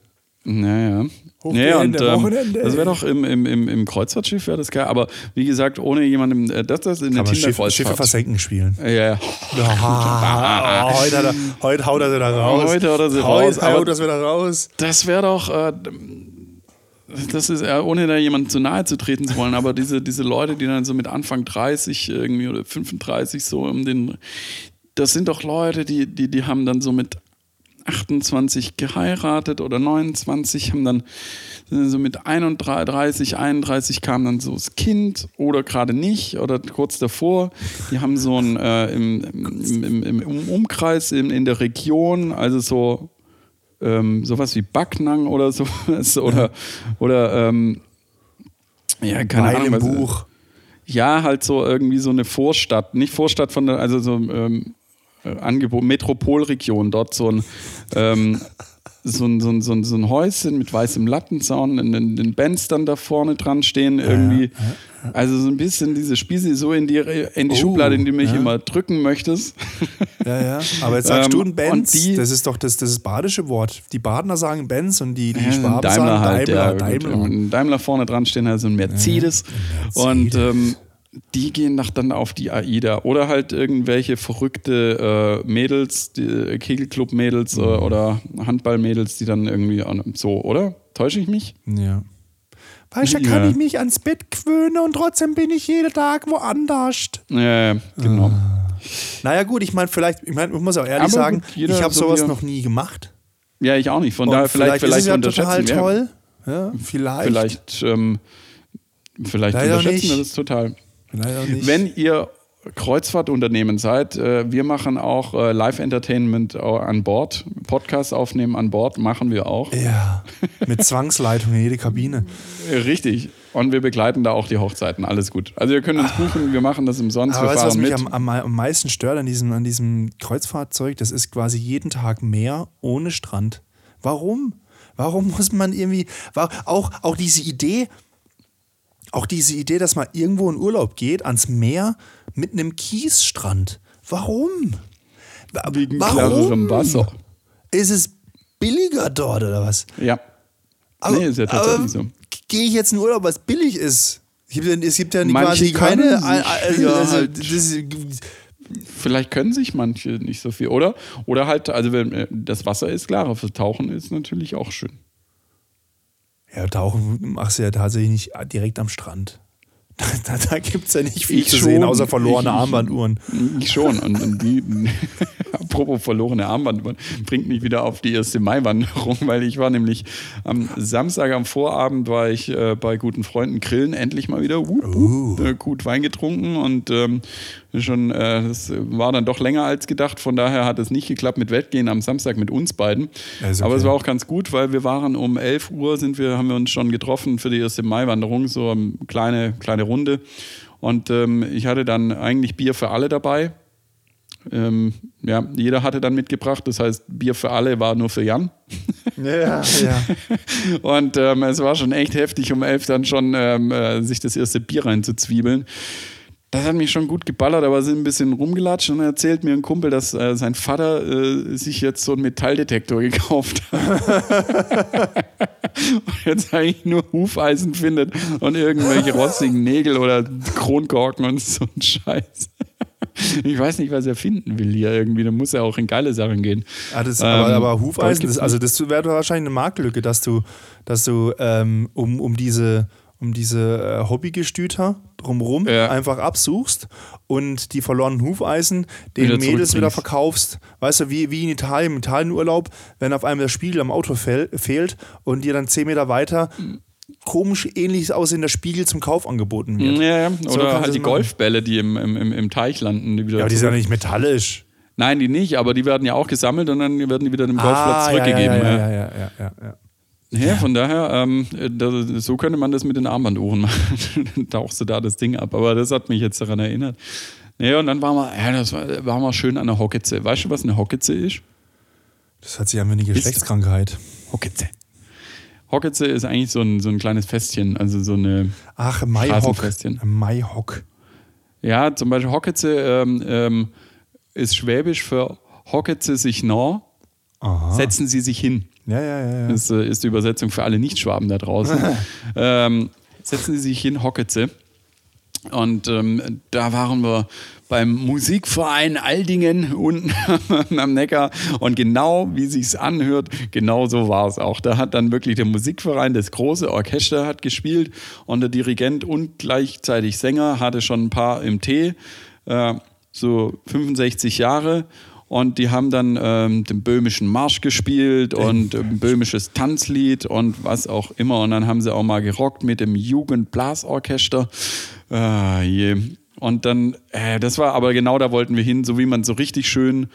ja. 0.49 1.05
Hoch 1.45 1.55
Ja, 1.55 1.85
die 1.85 1.97
und 1.97 2.01
ähm, 2.01 2.55
das 2.55 2.75
wäre 2.75 2.85
doch 2.87 3.03
im, 3.05 3.23
im, 3.25 3.47
im, 3.47 3.69
im 3.69 3.85
Kreuzfahrtschiff 3.85 4.47
wäre 4.49 4.57
das 4.57 4.71
geil. 4.71 4.87
Aber 4.87 5.07
wie 5.35 5.45
gesagt, 5.45 5.79
ohne 5.79 6.03
jemandem, 6.03 6.51
äh, 6.51 6.65
das, 6.65 6.81
das 6.81 7.01
in 7.01 7.15
der 7.15 7.23
Kann 7.23 7.33
man 7.57 7.71
Schiffe, 7.71 7.95
versenken 7.95 8.39
spielen. 8.39 8.77
Ja, 8.83 8.89
ja. 8.89 9.21
Ah, 9.59 10.93
heute, 11.01 11.19
hat 11.19 11.25
er, 11.27 11.35
heute 11.63 11.87
haut 11.87 12.01
er 12.03 12.11
sie 12.11 12.19
da 12.19 12.31
raus. 12.31 12.65
Heute 12.69 12.91
haut 12.91 13.01
er 13.01 13.11
sie 13.11 13.23
heute 13.23 13.47
raus, 13.47 13.59
aber- 13.61 13.79
haut 13.79 13.89
er 13.89 13.95
sie 13.95 14.03
wieder 14.03 14.21
raus. 14.21 14.69
Das 14.79 15.07
wäre 15.07 15.23
doch, 15.23 15.49
äh, 15.49 15.73
das 17.33 17.51
ist, 17.51 17.63
äh, 17.63 17.81
ohne 17.83 18.07
da 18.07 18.17
jemandem 18.17 18.51
zu 18.51 18.59
nahe 18.59 18.85
zu 18.85 18.97
treten 18.97 19.27
zu 19.29 19.37
wollen, 19.37 19.55
aber 19.55 19.73
diese, 19.73 20.03
diese 20.03 20.23
Leute, 20.23 20.57
die 20.57 20.67
dann 20.67 20.85
so 20.85 20.93
mit 20.93 21.07
Anfang 21.07 21.45
30 21.45 22.09
irgendwie 22.09 22.49
oder 22.49 22.65
35 22.65 23.45
so 23.45 23.63
um 23.63 23.85
den, 23.85 24.19
das 24.95 25.13
sind 25.13 25.29
doch 25.29 25.43
Leute, 25.43 25.85
die, 25.85 26.07
die, 26.07 26.29
die 26.29 26.45
haben 26.45 26.67
dann 26.67 26.81
so 26.81 26.91
mit 26.93 27.17
28 27.89 28.77
geheiratet 28.77 29.61
oder 29.61 29.79
29, 29.79 30.73
haben 30.73 30.85
dann 30.85 31.03
so 31.71 31.99
mit 31.99 32.27
31, 32.27 33.37
31 33.37 34.01
kam 34.01 34.25
dann 34.25 34.41
so 34.41 34.53
das 34.53 34.77
Kind 34.77 35.29
oder 35.37 35.63
gerade 35.63 35.93
nicht 35.95 36.39
oder 36.39 36.59
kurz 36.59 36.99
davor. 36.99 37.51
Die 37.91 38.01
haben 38.01 38.17
so 38.17 38.39
ein 38.39 38.57
äh, 38.57 38.87
im, 38.93 39.23
im, 39.25 40.03
im, 40.03 40.21
im 40.23 40.49
Umkreis 40.49 41.13
in, 41.13 41.31
in 41.31 41.45
der 41.45 41.61
Region, 41.61 42.33
also 42.33 42.61
so 42.61 43.09
ähm, 43.81 44.25
sowas 44.25 44.55
wie 44.57 44.63
Backnang 44.63 45.27
oder 45.27 45.53
sowas 45.53 46.17
oder, 46.19 46.51
oder 46.99 47.49
ähm, 47.49 47.81
ja, 49.01 49.25
keine 49.25 49.57
Ahnung. 49.57 49.73
was- 49.73 49.85
Buch. 49.85 50.27
Ja, 50.91 51.23
halt 51.23 51.45
so 51.45 51.67
irgendwie 51.67 51.99
so 51.99 52.09
eine 52.09 52.25
Vorstadt, 52.25 52.95
nicht 52.95 53.13
Vorstadt 53.13 53.53
von 53.53 53.67
der, 53.67 53.79
also 53.79 53.99
so 53.99 54.15
ähm, 54.15 54.31
äh, 54.65 54.71
Angebot, 55.41 55.83
Metropolregion, 55.85 56.91
dort 56.91 57.15
so 57.15 57.31
ein, 57.31 57.45
ähm, 57.95 58.41
so 59.05 59.25
ein, 59.25 59.41
so 59.41 59.49
ein, 59.49 59.63
so 59.63 59.73
ein, 59.73 59.85
so 59.85 59.97
ein 59.97 60.09
Häuschen 60.11 60.59
mit 60.59 60.73
weißem 60.73 61.07
Lattenzaun, 61.07 61.79
in 61.79 61.93
den, 61.93 62.17
den 62.17 62.35
Bands 62.35 62.69
dann 62.69 62.85
da 62.85 62.97
vorne 62.97 63.37
dran 63.37 63.63
stehen, 63.63 63.99
irgendwie. 64.01 64.51
Also 65.13 65.39
so 65.41 65.49
ein 65.49 65.57
bisschen 65.57 65.95
diese 65.95 66.17
Spieße 66.17 66.55
so 66.57 66.73
in 66.73 66.87
die, 66.89 66.97
in 67.35 67.49
die 67.49 67.55
Oh, 67.55 67.59
Schublade, 67.59 67.95
in 67.95 68.05
die 68.05 68.11
du 68.11 68.17
mich 68.17 68.31
ja. 68.33 68.37
immer 68.37 68.59
drücken 68.59 69.03
möchtest. 69.03 69.55
Ja, 70.27 70.43
ja. 70.43 70.61
Aber 70.83 70.97
jetzt 70.97 71.07
sagst 71.07 71.27
Ähm, 71.33 71.39
du 71.39 71.43
ein 71.43 71.55
Benz, 71.55 71.93
die- 71.93 72.15
das 72.17 72.31
ist 72.31 72.47
doch 72.47 72.59
das, 72.59 72.77
das 72.77 72.91
ist 72.91 72.99
badische 72.99 73.49
Wort. 73.49 73.83
Die 73.93 73.99
Badener 73.99 74.37
sagen 74.37 74.69
Benz 74.69 75.01
und 75.01 75.15
die, 75.15 75.33
die 75.33 75.43
Ja, 75.43 75.53
Schwaben 75.53 75.81
Daimler 75.81 76.19
sagen 76.19 76.21
halt, 76.21 76.49
Daimler. 76.49 76.75
Daimler. 76.75 77.49
Daimler 77.49 77.79
vorne 77.79 78.05
dran 78.05 78.27
stehen, 78.27 78.47
also 78.47 78.67
ein 78.67 78.75
Mercedes. 78.77 79.45
Und 79.95 80.35
ähm, 80.35 80.77
die 81.35 81.53
gehen 81.53 81.75
nach, 81.75 81.91
dann 81.91 82.13
auf 82.13 82.33
die 82.35 82.51
AIDA. 82.51 83.03
Oder 83.03 83.29
halt 83.29 83.53
irgendwelche 83.53 84.17
verrückte 84.17 85.43
äh, 85.45 85.47
Mädels, 85.51 86.13
äh, 86.19 86.59
Kegelclub-Mädels 86.59 87.57
äh, 87.57 87.61
Mhm. 87.61 87.67
oder 87.83 88.21
Handball-Mädels, 88.45 89.19
die 89.19 89.25
dann 89.25 89.47
irgendwie 89.47 89.85
so, 90.15 90.41
oder? 90.43 90.75
Täusche 90.95 91.21
ich 91.21 91.29
mich? 91.29 91.55
Ja. 91.67 92.03
Weißt 92.91 93.15
du, 93.15 93.19
Ja. 93.19 93.29
kann 93.31 93.51
ich 93.51 93.57
mich 93.57 93.79
ans 93.79 93.99
Bett 93.99 94.31
gewöhnen 94.31 94.79
und 94.79 94.95
trotzdem 94.95 95.35
bin 95.35 95.51
ich 95.51 95.67
jeden 95.69 95.93
Tag 95.93 96.27
woanders. 96.31 97.11
Ja, 97.29 97.75
ja, 97.75 97.81
genau. 97.97 98.31
Naja, 99.23 99.43
gut, 99.43 99.63
ich 99.63 99.73
meine, 99.75 99.89
vielleicht, 99.89 100.21
ich 100.25 100.35
meine, 100.35 100.55
ich 100.55 100.61
muss 100.61 100.77
auch 100.79 100.87
ehrlich 100.87 101.03
Aber 101.03 101.11
sagen, 101.13 101.41
gut, 101.55 101.69
ich 101.71 101.83
habe 101.83 101.93
so 101.93 102.07
sowas 102.07 102.27
noch 102.27 102.43
nie 102.43 102.63
gemacht. 102.63 103.13
Ja, 103.61 103.77
ich 103.77 103.91
auch 103.91 104.01
nicht. 104.01 104.15
Von 104.15 104.29
Und 104.29 104.35
daher 104.35 104.49
vielleicht, 104.49 104.81
vielleicht, 104.81 104.93
ist 104.99 105.03
es 105.03 105.07
ja 105.09 105.15
unterschätzen 105.15 105.67
total 105.67 105.79
toll. 105.79 106.09
Ja, 106.47 106.73
vielleicht. 106.83 107.25
Vielleicht, 107.29 107.83
ähm, 107.83 108.19
vielleicht 109.25 109.55
Leider 109.55 109.77
unterschätzen 109.79 109.95
nicht. 110.07 110.11
wir 110.11 110.19
das 110.19 110.33
total. 110.33 110.77
Wenn 111.13 111.95
ihr 111.95 112.29
Kreuzfahrtunternehmen 112.75 113.79
seid, 113.79 114.17
äh, 114.17 114.51
wir 114.51 114.65
machen 114.65 114.99
auch 114.99 115.33
äh, 115.33 115.53
Live-Entertainment 115.53 116.57
an 116.57 117.03
Bord, 117.03 117.45
Podcast 117.67 118.13
aufnehmen 118.13 118.57
an 118.57 118.71
Bord, 118.71 118.99
machen 118.99 119.31
wir 119.31 119.47
auch. 119.47 119.73
ja, 119.73 120.25
mit 120.67 120.85
Zwangsleitung 120.85 121.55
in 121.55 121.63
jede 121.63 121.79
Kabine. 121.79 122.27
Äh, 122.71 122.77
Richtig. 122.77 123.31
Und 123.53 123.73
wir 123.73 123.81
begleiten 123.81 124.25
da 124.25 124.33
auch 124.33 124.47
die 124.47 124.59
Hochzeiten, 124.59 125.05
alles 125.05 125.31
gut. 125.31 125.53
Also 125.57 125.75
ihr 125.75 125.83
könnt 125.83 125.99
uns 125.99 126.13
buchen, 126.13 126.53
wir 126.53 126.61
machen 126.61 126.85
das 126.85 127.01
umsonst, 127.01 127.39
Aber 127.39 127.49
wir 127.49 127.55
weißt 127.55 127.67
was 127.67 127.77
mich 127.77 127.95
am, 127.95 128.07
am, 128.09 128.29
am 128.29 128.53
meisten 128.53 128.89
stört 128.91 129.19
an 129.19 129.27
diesem, 129.27 129.53
an 129.53 129.65
diesem 129.65 130.11
Kreuzfahrtzeug? 130.19 130.97
Das 130.97 131.11
ist 131.11 131.31
quasi 131.31 131.59
jeden 131.59 131.91
Tag 131.91 132.23
Meer 132.23 132.69
ohne 132.81 133.11
Strand. 133.11 133.63
Warum? 134.03 134.55
Warum 134.97 135.29
muss 135.31 135.53
man 135.53 135.73
irgendwie. 135.73 136.07
Auch, 136.65 136.91
auch 137.03 137.17
diese 137.17 137.41
Idee, 137.43 137.89
auch 139.13 139.27
diese 139.27 139.55
Idee, 139.55 139.79
dass 139.79 139.97
man 139.97 140.07
irgendwo 140.13 140.51
in 140.51 140.57
Urlaub 140.57 140.97
geht, 140.97 141.25
ans 141.25 141.49
Meer 141.49 141.97
mit 142.35 142.53
einem 142.53 142.77
Kiesstrand. 142.77 143.81
Warum? 144.09 144.51
Wa- 145.53 145.69
Wegen 145.73 145.99
klarerem 145.99 146.69
Wasser. 146.71 147.11
Ist 147.71 147.91
es 147.91 148.11
billiger 148.59 149.11
dort 149.11 149.43
oder 149.43 149.63
was? 149.63 149.87
Ja. 149.99 150.19
Aber, 151.01 151.17
nee, 151.19 151.27
ist 151.27 151.39
ja 151.39 151.47
tatsächlich 151.47 151.91
so. 151.93 152.07
Gehe 152.49 152.65
ich 152.65 152.73
jetzt 152.73 152.93
in 152.93 152.99
Urlaub, 152.99 153.23
was 153.23 153.39
billig 153.39 153.77
ist? 153.77 154.21
Es 154.49 154.55
gibt 154.55 154.67
ja, 154.67 154.75
es 154.75 154.97
gibt 154.97 155.15
ja 155.15 155.25
quasi 155.25 155.73
keine. 155.73 156.23
Also, 156.25 156.89
also, 156.89 157.13
halt- 157.13 157.39
das, 157.39 157.75
Vielleicht 158.99 159.31
können 159.31 159.53
sich 159.55 159.73
manche 159.75 160.11
nicht 160.11 160.41
so 160.43 160.51
viel, 160.51 160.69
oder? 160.69 160.95
Oder 161.25 161.47
halt, 161.47 161.71
also 161.71 161.93
wenn 161.93 162.13
äh, 162.13 162.27
das 162.31 162.67
Wasser 162.67 162.89
ist 162.91 163.09
klarer, 163.09 163.35
für 163.35 163.51
Tauchen 163.51 163.89
ist 163.91 164.11
natürlich 164.13 164.55
auch 164.55 164.73
schön. 164.73 164.93
Ja, 166.55 166.67
tauchen 166.67 167.19
machst 167.33 167.59
du 167.59 167.63
ja 167.63 167.71
tatsächlich 167.71 168.11
nicht 168.11 168.31
direkt 168.53 168.79
am 168.79 168.89
Strand. 168.89 169.41
Da, 169.99 170.07
da, 170.25 170.39
da 170.51 170.59
gibt 170.61 170.87
es 170.87 170.95
ja 170.95 171.03
nicht 171.03 171.27
viel 171.27 171.41
Ich 171.41 171.49
zu 171.49 171.57
schon. 171.57 171.69
sehen, 171.71 171.83
außer 171.83 172.07
verlorene 172.07 172.51
Ich- 172.51 172.55
Armbanduhren. 172.55 173.19
Ich 173.59 173.73
schon. 173.73 173.99
Und, 173.99 174.23
und 174.23 174.41
die, 174.41 174.63
apropos 175.53 176.03
verlorene 176.03 176.47
Armband, 176.47 176.83
bringt 177.27 177.49
mich 177.49 177.63
wieder 177.63 177.85
auf 177.85 178.01
die 178.01 178.13
erste 178.13 178.41
Maiwanderung, 178.41 179.17
weil 179.23 179.43
ich 179.43 179.59
war 179.59 179.71
nämlich 179.71 180.05
am 180.45 180.69
Samstag 180.77 181.33
am 181.33 181.45
Vorabend 181.45 182.09
war 182.09 182.31
ich 182.31 182.49
äh, 182.49 182.75
bei 182.75 182.97
guten 182.97 183.25
Freunden 183.25 183.61
grillen, 183.61 183.93
endlich 183.93 184.29
mal 184.29 184.43
wieder 184.43 184.69
wup, 184.69 184.85
wup, 184.95 185.41
äh, 185.41 185.55
gut 185.55 185.85
Wein 185.85 186.03
getrunken 186.03 186.57
und 186.57 186.91
ähm, 186.91 187.23
schon, 187.75 188.11
äh, 188.11 188.43
das 188.49 188.73
war 188.75 189.13
dann 189.13 189.25
doch 189.25 189.41
länger 189.41 189.65
als 189.65 189.87
gedacht. 189.87 190.21
Von 190.21 190.37
daher 190.37 190.65
hat 190.65 190.79
es 190.79 190.91
nicht 190.91 191.09
geklappt 191.09 191.39
mit 191.39 191.51
Wettgehen 191.51 191.89
am 191.89 192.01
Samstag 192.01 192.37
mit 192.37 192.51
uns 192.51 192.73
beiden. 192.73 193.09
Ist 193.49 193.63
Aber 193.63 193.73
okay. 193.73 193.79
es 193.79 193.85
war 193.85 193.93
auch 193.93 194.05
ganz 194.05 194.27
gut, 194.27 194.53
weil 194.53 194.73
wir 194.73 194.85
waren 194.85 195.17
um 195.17 195.37
11 195.37 195.71
Uhr, 195.71 195.97
sind 195.97 196.19
wir, 196.19 196.39
haben 196.39 196.49
wir 196.49 196.57
uns 196.57 196.71
schon 196.71 196.91
getroffen 196.91 197.39
für 197.39 197.51
die 197.51 197.59
erste 197.59 197.83
Maiwanderung, 197.83 198.49
so 198.49 198.71
eine 198.71 198.93
kleine, 199.07 199.55
kleine 199.59 199.83
Runde. 199.83 200.21
Und 200.81 201.11
ähm, 201.11 201.45
ich 201.53 201.67
hatte 201.67 201.85
dann 201.85 202.13
eigentlich 202.13 202.57
Bier 202.57 202.75
für 202.75 202.91
alle 202.91 203.09
dabei. 203.09 203.53
Ähm, 204.51 204.95
ja, 205.23 205.47
jeder 205.57 205.83
hatte 205.83 206.01
dann 206.01 206.15
mitgebracht, 206.15 206.67
das 206.67 206.81
heißt, 206.81 207.05
Bier 207.09 207.35
für 207.35 207.51
alle 207.51 207.81
war 207.81 207.95
nur 207.95 208.09
für 208.09 208.23
Jan. 208.23 208.51
Ja, 209.17 209.63
ja. 209.63 210.03
Und 210.83 211.17
ähm, 211.17 211.43
es 211.43 211.59
war 211.59 211.75
schon 211.75 211.93
echt 211.93 212.15
heftig, 212.15 212.53
um 212.53 212.63
elf 212.63 212.87
dann 212.87 213.05
schon 213.05 213.35
ähm, 213.37 213.73
äh, 213.73 214.03
sich 214.03 214.21
das 214.21 214.37
erste 214.37 214.61
Bier 214.61 214.87
reinzuzwiebeln. 214.87 215.67
Das 216.51 216.65
hat 216.65 216.75
mich 216.77 216.91
schon 216.91 217.09
gut 217.09 217.27
geballert, 217.27 217.63
aber 217.63 217.83
sind 217.83 217.99
ein 217.99 218.05
bisschen 218.05 218.33
rumgelatscht 218.33 218.89
und 218.89 218.99
dann 218.99 219.09
erzählt 219.09 219.45
mir 219.45 219.53
ein 219.53 219.61
Kumpel, 219.61 219.91
dass 219.91 220.15
äh, 220.15 220.35
sein 220.35 220.55
Vater 220.55 221.07
äh, 221.07 221.57
sich 221.59 221.83
jetzt 221.83 222.03
so 222.03 222.13
einen 222.13 222.23
Metalldetektor 222.23 223.03
gekauft 223.03 223.63
hat. 223.71 225.15
und 226.07 226.25
jetzt 226.25 226.55
eigentlich 226.55 226.87
nur 226.87 227.05
Hufeisen 227.13 227.75
findet 227.75 228.15
und 228.41 228.57
irgendwelche 228.57 229.13
rostigen 229.13 229.63
Nägel 229.63 229.99
oder 229.99 230.25
Kronkorken 230.55 231.27
und 231.27 231.39
so 231.39 231.67
ein 231.67 231.83
Scheiß. 231.83 232.49
Ich 233.45 233.59
weiß 233.59 233.79
nicht, 233.79 233.91
was 233.91 234.07
er 234.07 234.15
finden 234.15 234.59
will 234.59 234.73
hier 234.73 234.93
irgendwie. 234.93 235.25
Da 235.25 235.31
muss 235.31 235.55
er 235.55 235.63
auch 235.65 235.79
in 235.79 235.87
geile 235.87 236.13
Sachen 236.15 236.43
gehen. 236.43 236.65
Ah, 236.95 237.03
das, 237.05 237.21
aber, 237.21 237.49
Ähm, 237.49 237.55
aber 237.55 237.81
Hufeisen, 237.81 238.21
gibt's 238.21 238.37
das, 238.37 238.43
also 238.43 238.59
das 238.59 238.79
wäre 238.89 239.05
wahrscheinlich 239.05 239.49
eine 239.49 239.55
Marktlücke, 239.55 240.03
dass 240.03 240.21
du, 240.21 240.43
dass 240.85 241.05
du 241.05 241.33
ähm, 241.39 241.89
um, 241.95 242.21
um 242.21 242.37
diese, 242.37 242.89
um 243.21 243.33
diese 243.33 244.01
äh, 244.05 244.09
Hobbygestüter 244.09 245.01
drumherum 245.17 245.67
Ja. 245.67 245.91
einfach 245.91 246.19
absuchst 246.19 246.87
und 247.27 247.73
die 247.73 247.81
verlorenen 247.81 248.21
Hufeisen 248.23 248.87
den 249.17 249.25
Wieder 249.25 249.39
Mädels 249.39 249.75
wieder 249.75 249.91
verkaufst. 249.91 250.59
Weißt 250.81 251.01
du, 251.01 251.11
wie, 251.11 251.31
wie 251.31 251.43
in 251.45 251.49
Italien, 251.51 251.93
im 251.93 251.99
Italienurlaub, 251.99 252.69
wenn 253.01 253.13
auf 253.13 253.25
einmal 253.25 253.45
der 253.45 253.49
Spiegel 253.49 253.81
am 253.81 253.91
Auto 253.91 254.15
fehl, 254.15 254.49
fehlt 254.55 254.97
und 255.25 255.45
dir 255.45 255.53
dann 255.53 255.67
zehn 255.67 255.87
Meter 255.89 256.09
weiter 256.09 256.51
komisch 257.25 257.69
ähnliches 257.75 258.11
aussehender 258.11 258.49
Spiegel 258.49 258.87
zum 258.87 259.01
Kauf 259.01 259.27
angeboten 259.27 259.79
wird. 259.79 259.99
Ja, 259.99 260.19
ja. 260.19 260.31
So 260.43 260.51
Oder 260.55 260.71
kannst 260.71 260.85
halt 260.85 260.95
die 260.95 260.99
machen. 261.01 261.11
Golfbälle, 261.11 261.63
die 261.63 261.79
im, 261.79 261.97
im, 261.97 262.33
im, 262.33 262.51
Teich 262.51 262.81
landen. 262.81 263.17
Die 263.17 263.27
wieder 263.27 263.39
Ja, 263.39 263.45
aber 263.45 263.51
die 263.51 263.57
sind 263.57 263.71
ja 263.71 263.77
nicht 263.77 263.89
metallisch. 263.89 264.65
Nein, 264.97 265.19
die 265.19 265.29
nicht, 265.29 265.57
aber 265.59 265.75
die 265.75 265.85
werden 265.85 266.05
ja 266.05 266.15
auch 266.15 266.27
gesammelt 266.27 266.69
und 266.71 266.81
dann 266.81 266.99
werden 266.99 267.25
die 267.25 267.33
wieder 267.33 267.47
dem 267.47 267.57
Golfplatz 267.57 268.07
Ah, 268.07 268.11
zurückgegeben. 268.11 268.57
Ja, 268.57 268.63
Ja, 268.63 268.91
ja, 268.91 268.91
ja, 268.91 269.31
ja, 269.39 269.53
ja, 269.63 269.75
ja. 270.31 270.57
Von 270.57 270.75
daher, 270.75 271.11
ähm, 271.13 271.47
da, 271.71 271.91
so 272.21 272.37
könnte 272.37 272.59
man 272.59 272.73
das 272.73 272.85
mit 272.85 272.97
den 272.97 273.07
Armbanduhren 273.07 273.61
machen. 273.63 274.29
dann 274.35 274.51
tauchst 274.51 274.81
du 274.81 274.85
da 274.85 275.01
das 275.01 275.17
Ding 275.17 275.37
ab. 275.37 275.55
Aber 275.55 275.75
das 275.75 275.91
hat 275.91 276.09
mich 276.09 276.21
jetzt 276.21 276.41
daran 276.41 276.59
erinnert. 276.59 276.97
Ja, 277.61 277.79
und 277.79 277.87
dann 277.87 278.03
waren 278.03 278.15
wir, 278.17 278.37
ja, 278.37 278.53
das 278.53 278.73
war, 278.73 279.07
waren 279.07 279.23
wir 279.23 279.33
schön 279.33 279.57
an 279.57 279.67
der 279.67 279.79
Hocketze. 279.79 280.23
Weißt 280.23 280.45
du, 280.45 280.51
was 280.51 280.65
eine 280.65 280.77
Hocketze 280.77 281.15
ist? 281.15 281.41
Das 282.41 282.59
hört 282.59 282.69
sich 282.69 282.81
an 282.81 282.89
wie 282.89 282.93
eine 282.93 283.05
Geschlechtskrankheit. 283.05 283.97
Hocketze. 284.33 284.69
Hocketze 285.71 286.07
ist 286.07 286.25
eigentlich 286.25 286.51
so 286.51 286.61
ein, 286.61 286.81
so 286.81 286.89
ein 286.89 286.99
kleines 286.99 287.27
Festchen, 287.27 287.77
also 287.77 288.03
so 288.03 288.15
eine, 288.15 288.51
Ach, 288.77 289.05
Maihock. 289.05 289.37
Straßenfestchen. 289.37 290.01
Maihock. 290.05 290.83
ja, 291.63 291.95
zum 291.95 292.11
Beispiel 292.11 292.31
Hocketze 292.31 292.75
ähm, 292.77 293.23
ähm, 293.27 293.69
ist 294.35 294.57
schwäbisch 294.57 295.03
für 295.03 295.39
Hocketze 295.71 296.17
sich 296.17 296.43
nah, 296.43 296.83
Aha. 297.41 297.73
setzen 297.73 298.09
Sie 298.09 298.21
sich 298.21 298.39
hin. 298.39 298.67
Ja, 298.87 299.01
ja, 299.01 299.21
ja. 299.21 299.41
ja. 299.41 299.49
Das 299.49 299.71
äh, 299.71 299.87
ist 299.87 300.03
die 300.03 300.07
Übersetzung 300.07 300.51
für 300.51 300.65
alle 300.65 300.79
Nichtschwaben 300.79 301.29
da 301.29 301.37
draußen. 301.37 301.79
ähm, 302.37 302.91
setzen 303.23 303.55
Sie 303.55 303.61
sich 303.61 303.81
hin, 303.81 304.03
Hocketze. 304.03 304.51
Und 305.51 305.89
ähm, 305.89 306.41
da 306.51 306.73
waren 306.73 307.03
wir 307.03 307.29
beim 307.69 307.93
Musikverein 307.93 308.97
Aldingen 308.97 309.75
unten 309.75 310.13
am 310.79 310.95
Neckar. 310.95 311.31
Und 311.61 311.77
genau 311.77 312.31
wie 312.35 312.47
sich's 312.47 312.75
anhört, 312.75 313.29
genau 313.51 313.87
so 313.87 314.09
war 314.09 314.27
es 314.27 314.39
auch. 314.39 314.61
Da 314.61 314.77
hat 314.77 314.95
dann 314.95 315.13
wirklich 315.13 315.37
der 315.37 315.45
Musikverein, 315.45 316.15
das 316.15 316.31
große 316.31 316.71
Orchester 316.73 317.27
hat 317.27 317.43
gespielt 317.43 317.93
und 318.27 318.41
der 318.41 318.49
Dirigent 318.49 319.05
und 319.05 319.39
gleichzeitig 319.39 320.19
Sänger 320.19 320.61
hatte 320.61 320.81
schon 320.81 321.05
ein 321.05 321.11
paar 321.11 321.43
im 321.43 321.61
Tee, 321.61 321.95
äh, 322.47 322.75
so 323.13 323.59
65 323.67 324.39
Jahre. 324.39 324.87
Und 325.29 325.59
die 325.59 325.69
haben 325.69 325.91
dann 325.91 326.19
ähm, 326.21 326.65
den 326.65 326.83
böhmischen 326.83 327.29
Marsch 327.29 327.61
gespielt 327.61 328.33
und 328.33 328.75
ähm, 328.75 328.99
böhmisches 328.99 329.53
Tanzlied 329.53 330.25
und 330.25 330.65
was 330.65 330.87
auch 330.87 331.11
immer. 331.19 331.43
Und 331.43 331.51
dann 331.51 331.67
haben 331.67 331.83
sie 331.83 331.95
auch 331.95 332.03
mal 332.03 332.21
gerockt 332.21 332.65
mit 332.65 332.81
dem 332.81 332.97
Jugendblasorchester. 332.97 334.49
Ah, 335.11 335.61
je. 335.61 335.97
Und 336.41 336.65
dann, 336.65 336.97
äh, 337.11 337.41
das 337.41 337.59
war 337.59 337.75
aber 337.75 337.93
genau 337.93 338.19
da 338.19 338.31
wollten 338.31 338.57
wir 338.57 338.63
hin, 338.63 338.85
so 338.85 338.99
wie 338.99 339.07
man 339.07 339.25
so 339.25 339.33
richtig 339.33 339.69
schön 339.69 340.09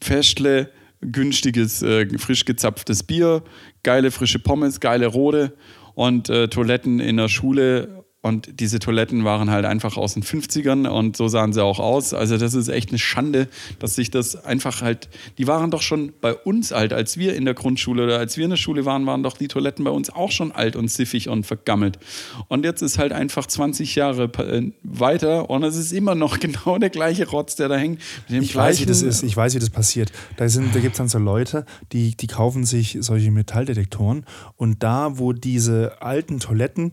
Festle 0.00 0.70
günstiges, 1.00 1.82
äh, 1.82 2.06
frisch 2.18 2.44
gezapftes 2.44 3.02
Bier, 3.02 3.42
geile 3.82 4.10
frische 4.10 4.38
Pommes, 4.38 4.80
geile 4.80 5.06
Rode 5.06 5.52
und 5.94 6.28
äh, 6.30 6.48
Toiletten 6.48 7.00
in 7.00 7.16
der 7.16 7.28
Schule 7.28 8.04
und 8.26 8.58
diese 8.58 8.80
Toiletten 8.80 9.24
waren 9.24 9.50
halt 9.50 9.64
einfach 9.64 9.96
aus 9.96 10.14
den 10.14 10.24
50ern 10.24 10.88
und 10.88 11.16
so 11.16 11.28
sahen 11.28 11.52
sie 11.52 11.62
auch 11.62 11.78
aus. 11.78 12.12
Also 12.12 12.36
das 12.36 12.54
ist 12.54 12.66
echt 12.68 12.88
eine 12.88 12.98
Schande, 12.98 13.46
dass 13.78 13.94
sich 13.94 14.10
das 14.10 14.44
einfach 14.44 14.82
halt, 14.82 15.08
die 15.38 15.46
waren 15.46 15.70
doch 15.70 15.80
schon 15.80 16.12
bei 16.20 16.34
uns 16.34 16.72
alt, 16.72 16.92
als 16.92 17.18
wir 17.18 17.36
in 17.36 17.44
der 17.44 17.54
Grundschule 17.54 18.02
oder 18.02 18.18
als 18.18 18.36
wir 18.36 18.42
in 18.42 18.50
der 18.50 18.56
Schule 18.56 18.84
waren, 18.84 19.06
waren 19.06 19.22
doch 19.22 19.36
die 19.36 19.46
Toiletten 19.46 19.84
bei 19.84 19.92
uns 19.92 20.10
auch 20.10 20.32
schon 20.32 20.50
alt 20.50 20.74
und 20.74 20.90
siffig 20.90 21.28
und 21.28 21.46
vergammelt. 21.46 22.00
Und 22.48 22.64
jetzt 22.64 22.82
ist 22.82 22.98
halt 22.98 23.12
einfach 23.12 23.46
20 23.46 23.94
Jahre 23.94 24.24
äh, 24.24 24.72
weiter 24.82 25.48
und 25.48 25.62
es 25.62 25.76
ist 25.76 25.92
immer 25.92 26.16
noch 26.16 26.40
genau 26.40 26.78
der 26.78 26.90
gleiche 26.90 27.28
Rotz, 27.28 27.54
der 27.54 27.68
da 27.68 27.76
hängt. 27.76 28.02
Ich 28.28 28.56
weiß, 28.56 28.80
wie 28.80 28.86
das 28.86 29.02
ist, 29.02 29.22
ich 29.22 29.36
weiß, 29.36 29.54
wie 29.54 29.60
das 29.60 29.70
passiert. 29.70 30.10
Da, 30.36 30.48
sind, 30.48 30.74
da 30.74 30.80
gibt 30.80 30.94
es 30.94 30.98
dann 30.98 31.08
so 31.08 31.18
Leute, 31.18 31.64
die, 31.92 32.16
die 32.16 32.26
kaufen 32.26 32.64
sich 32.64 32.98
solche 33.02 33.30
Metalldetektoren 33.30 34.26
und 34.56 34.82
da, 34.82 35.16
wo 35.18 35.32
diese 35.32 36.02
alten 36.02 36.40
Toiletten 36.40 36.90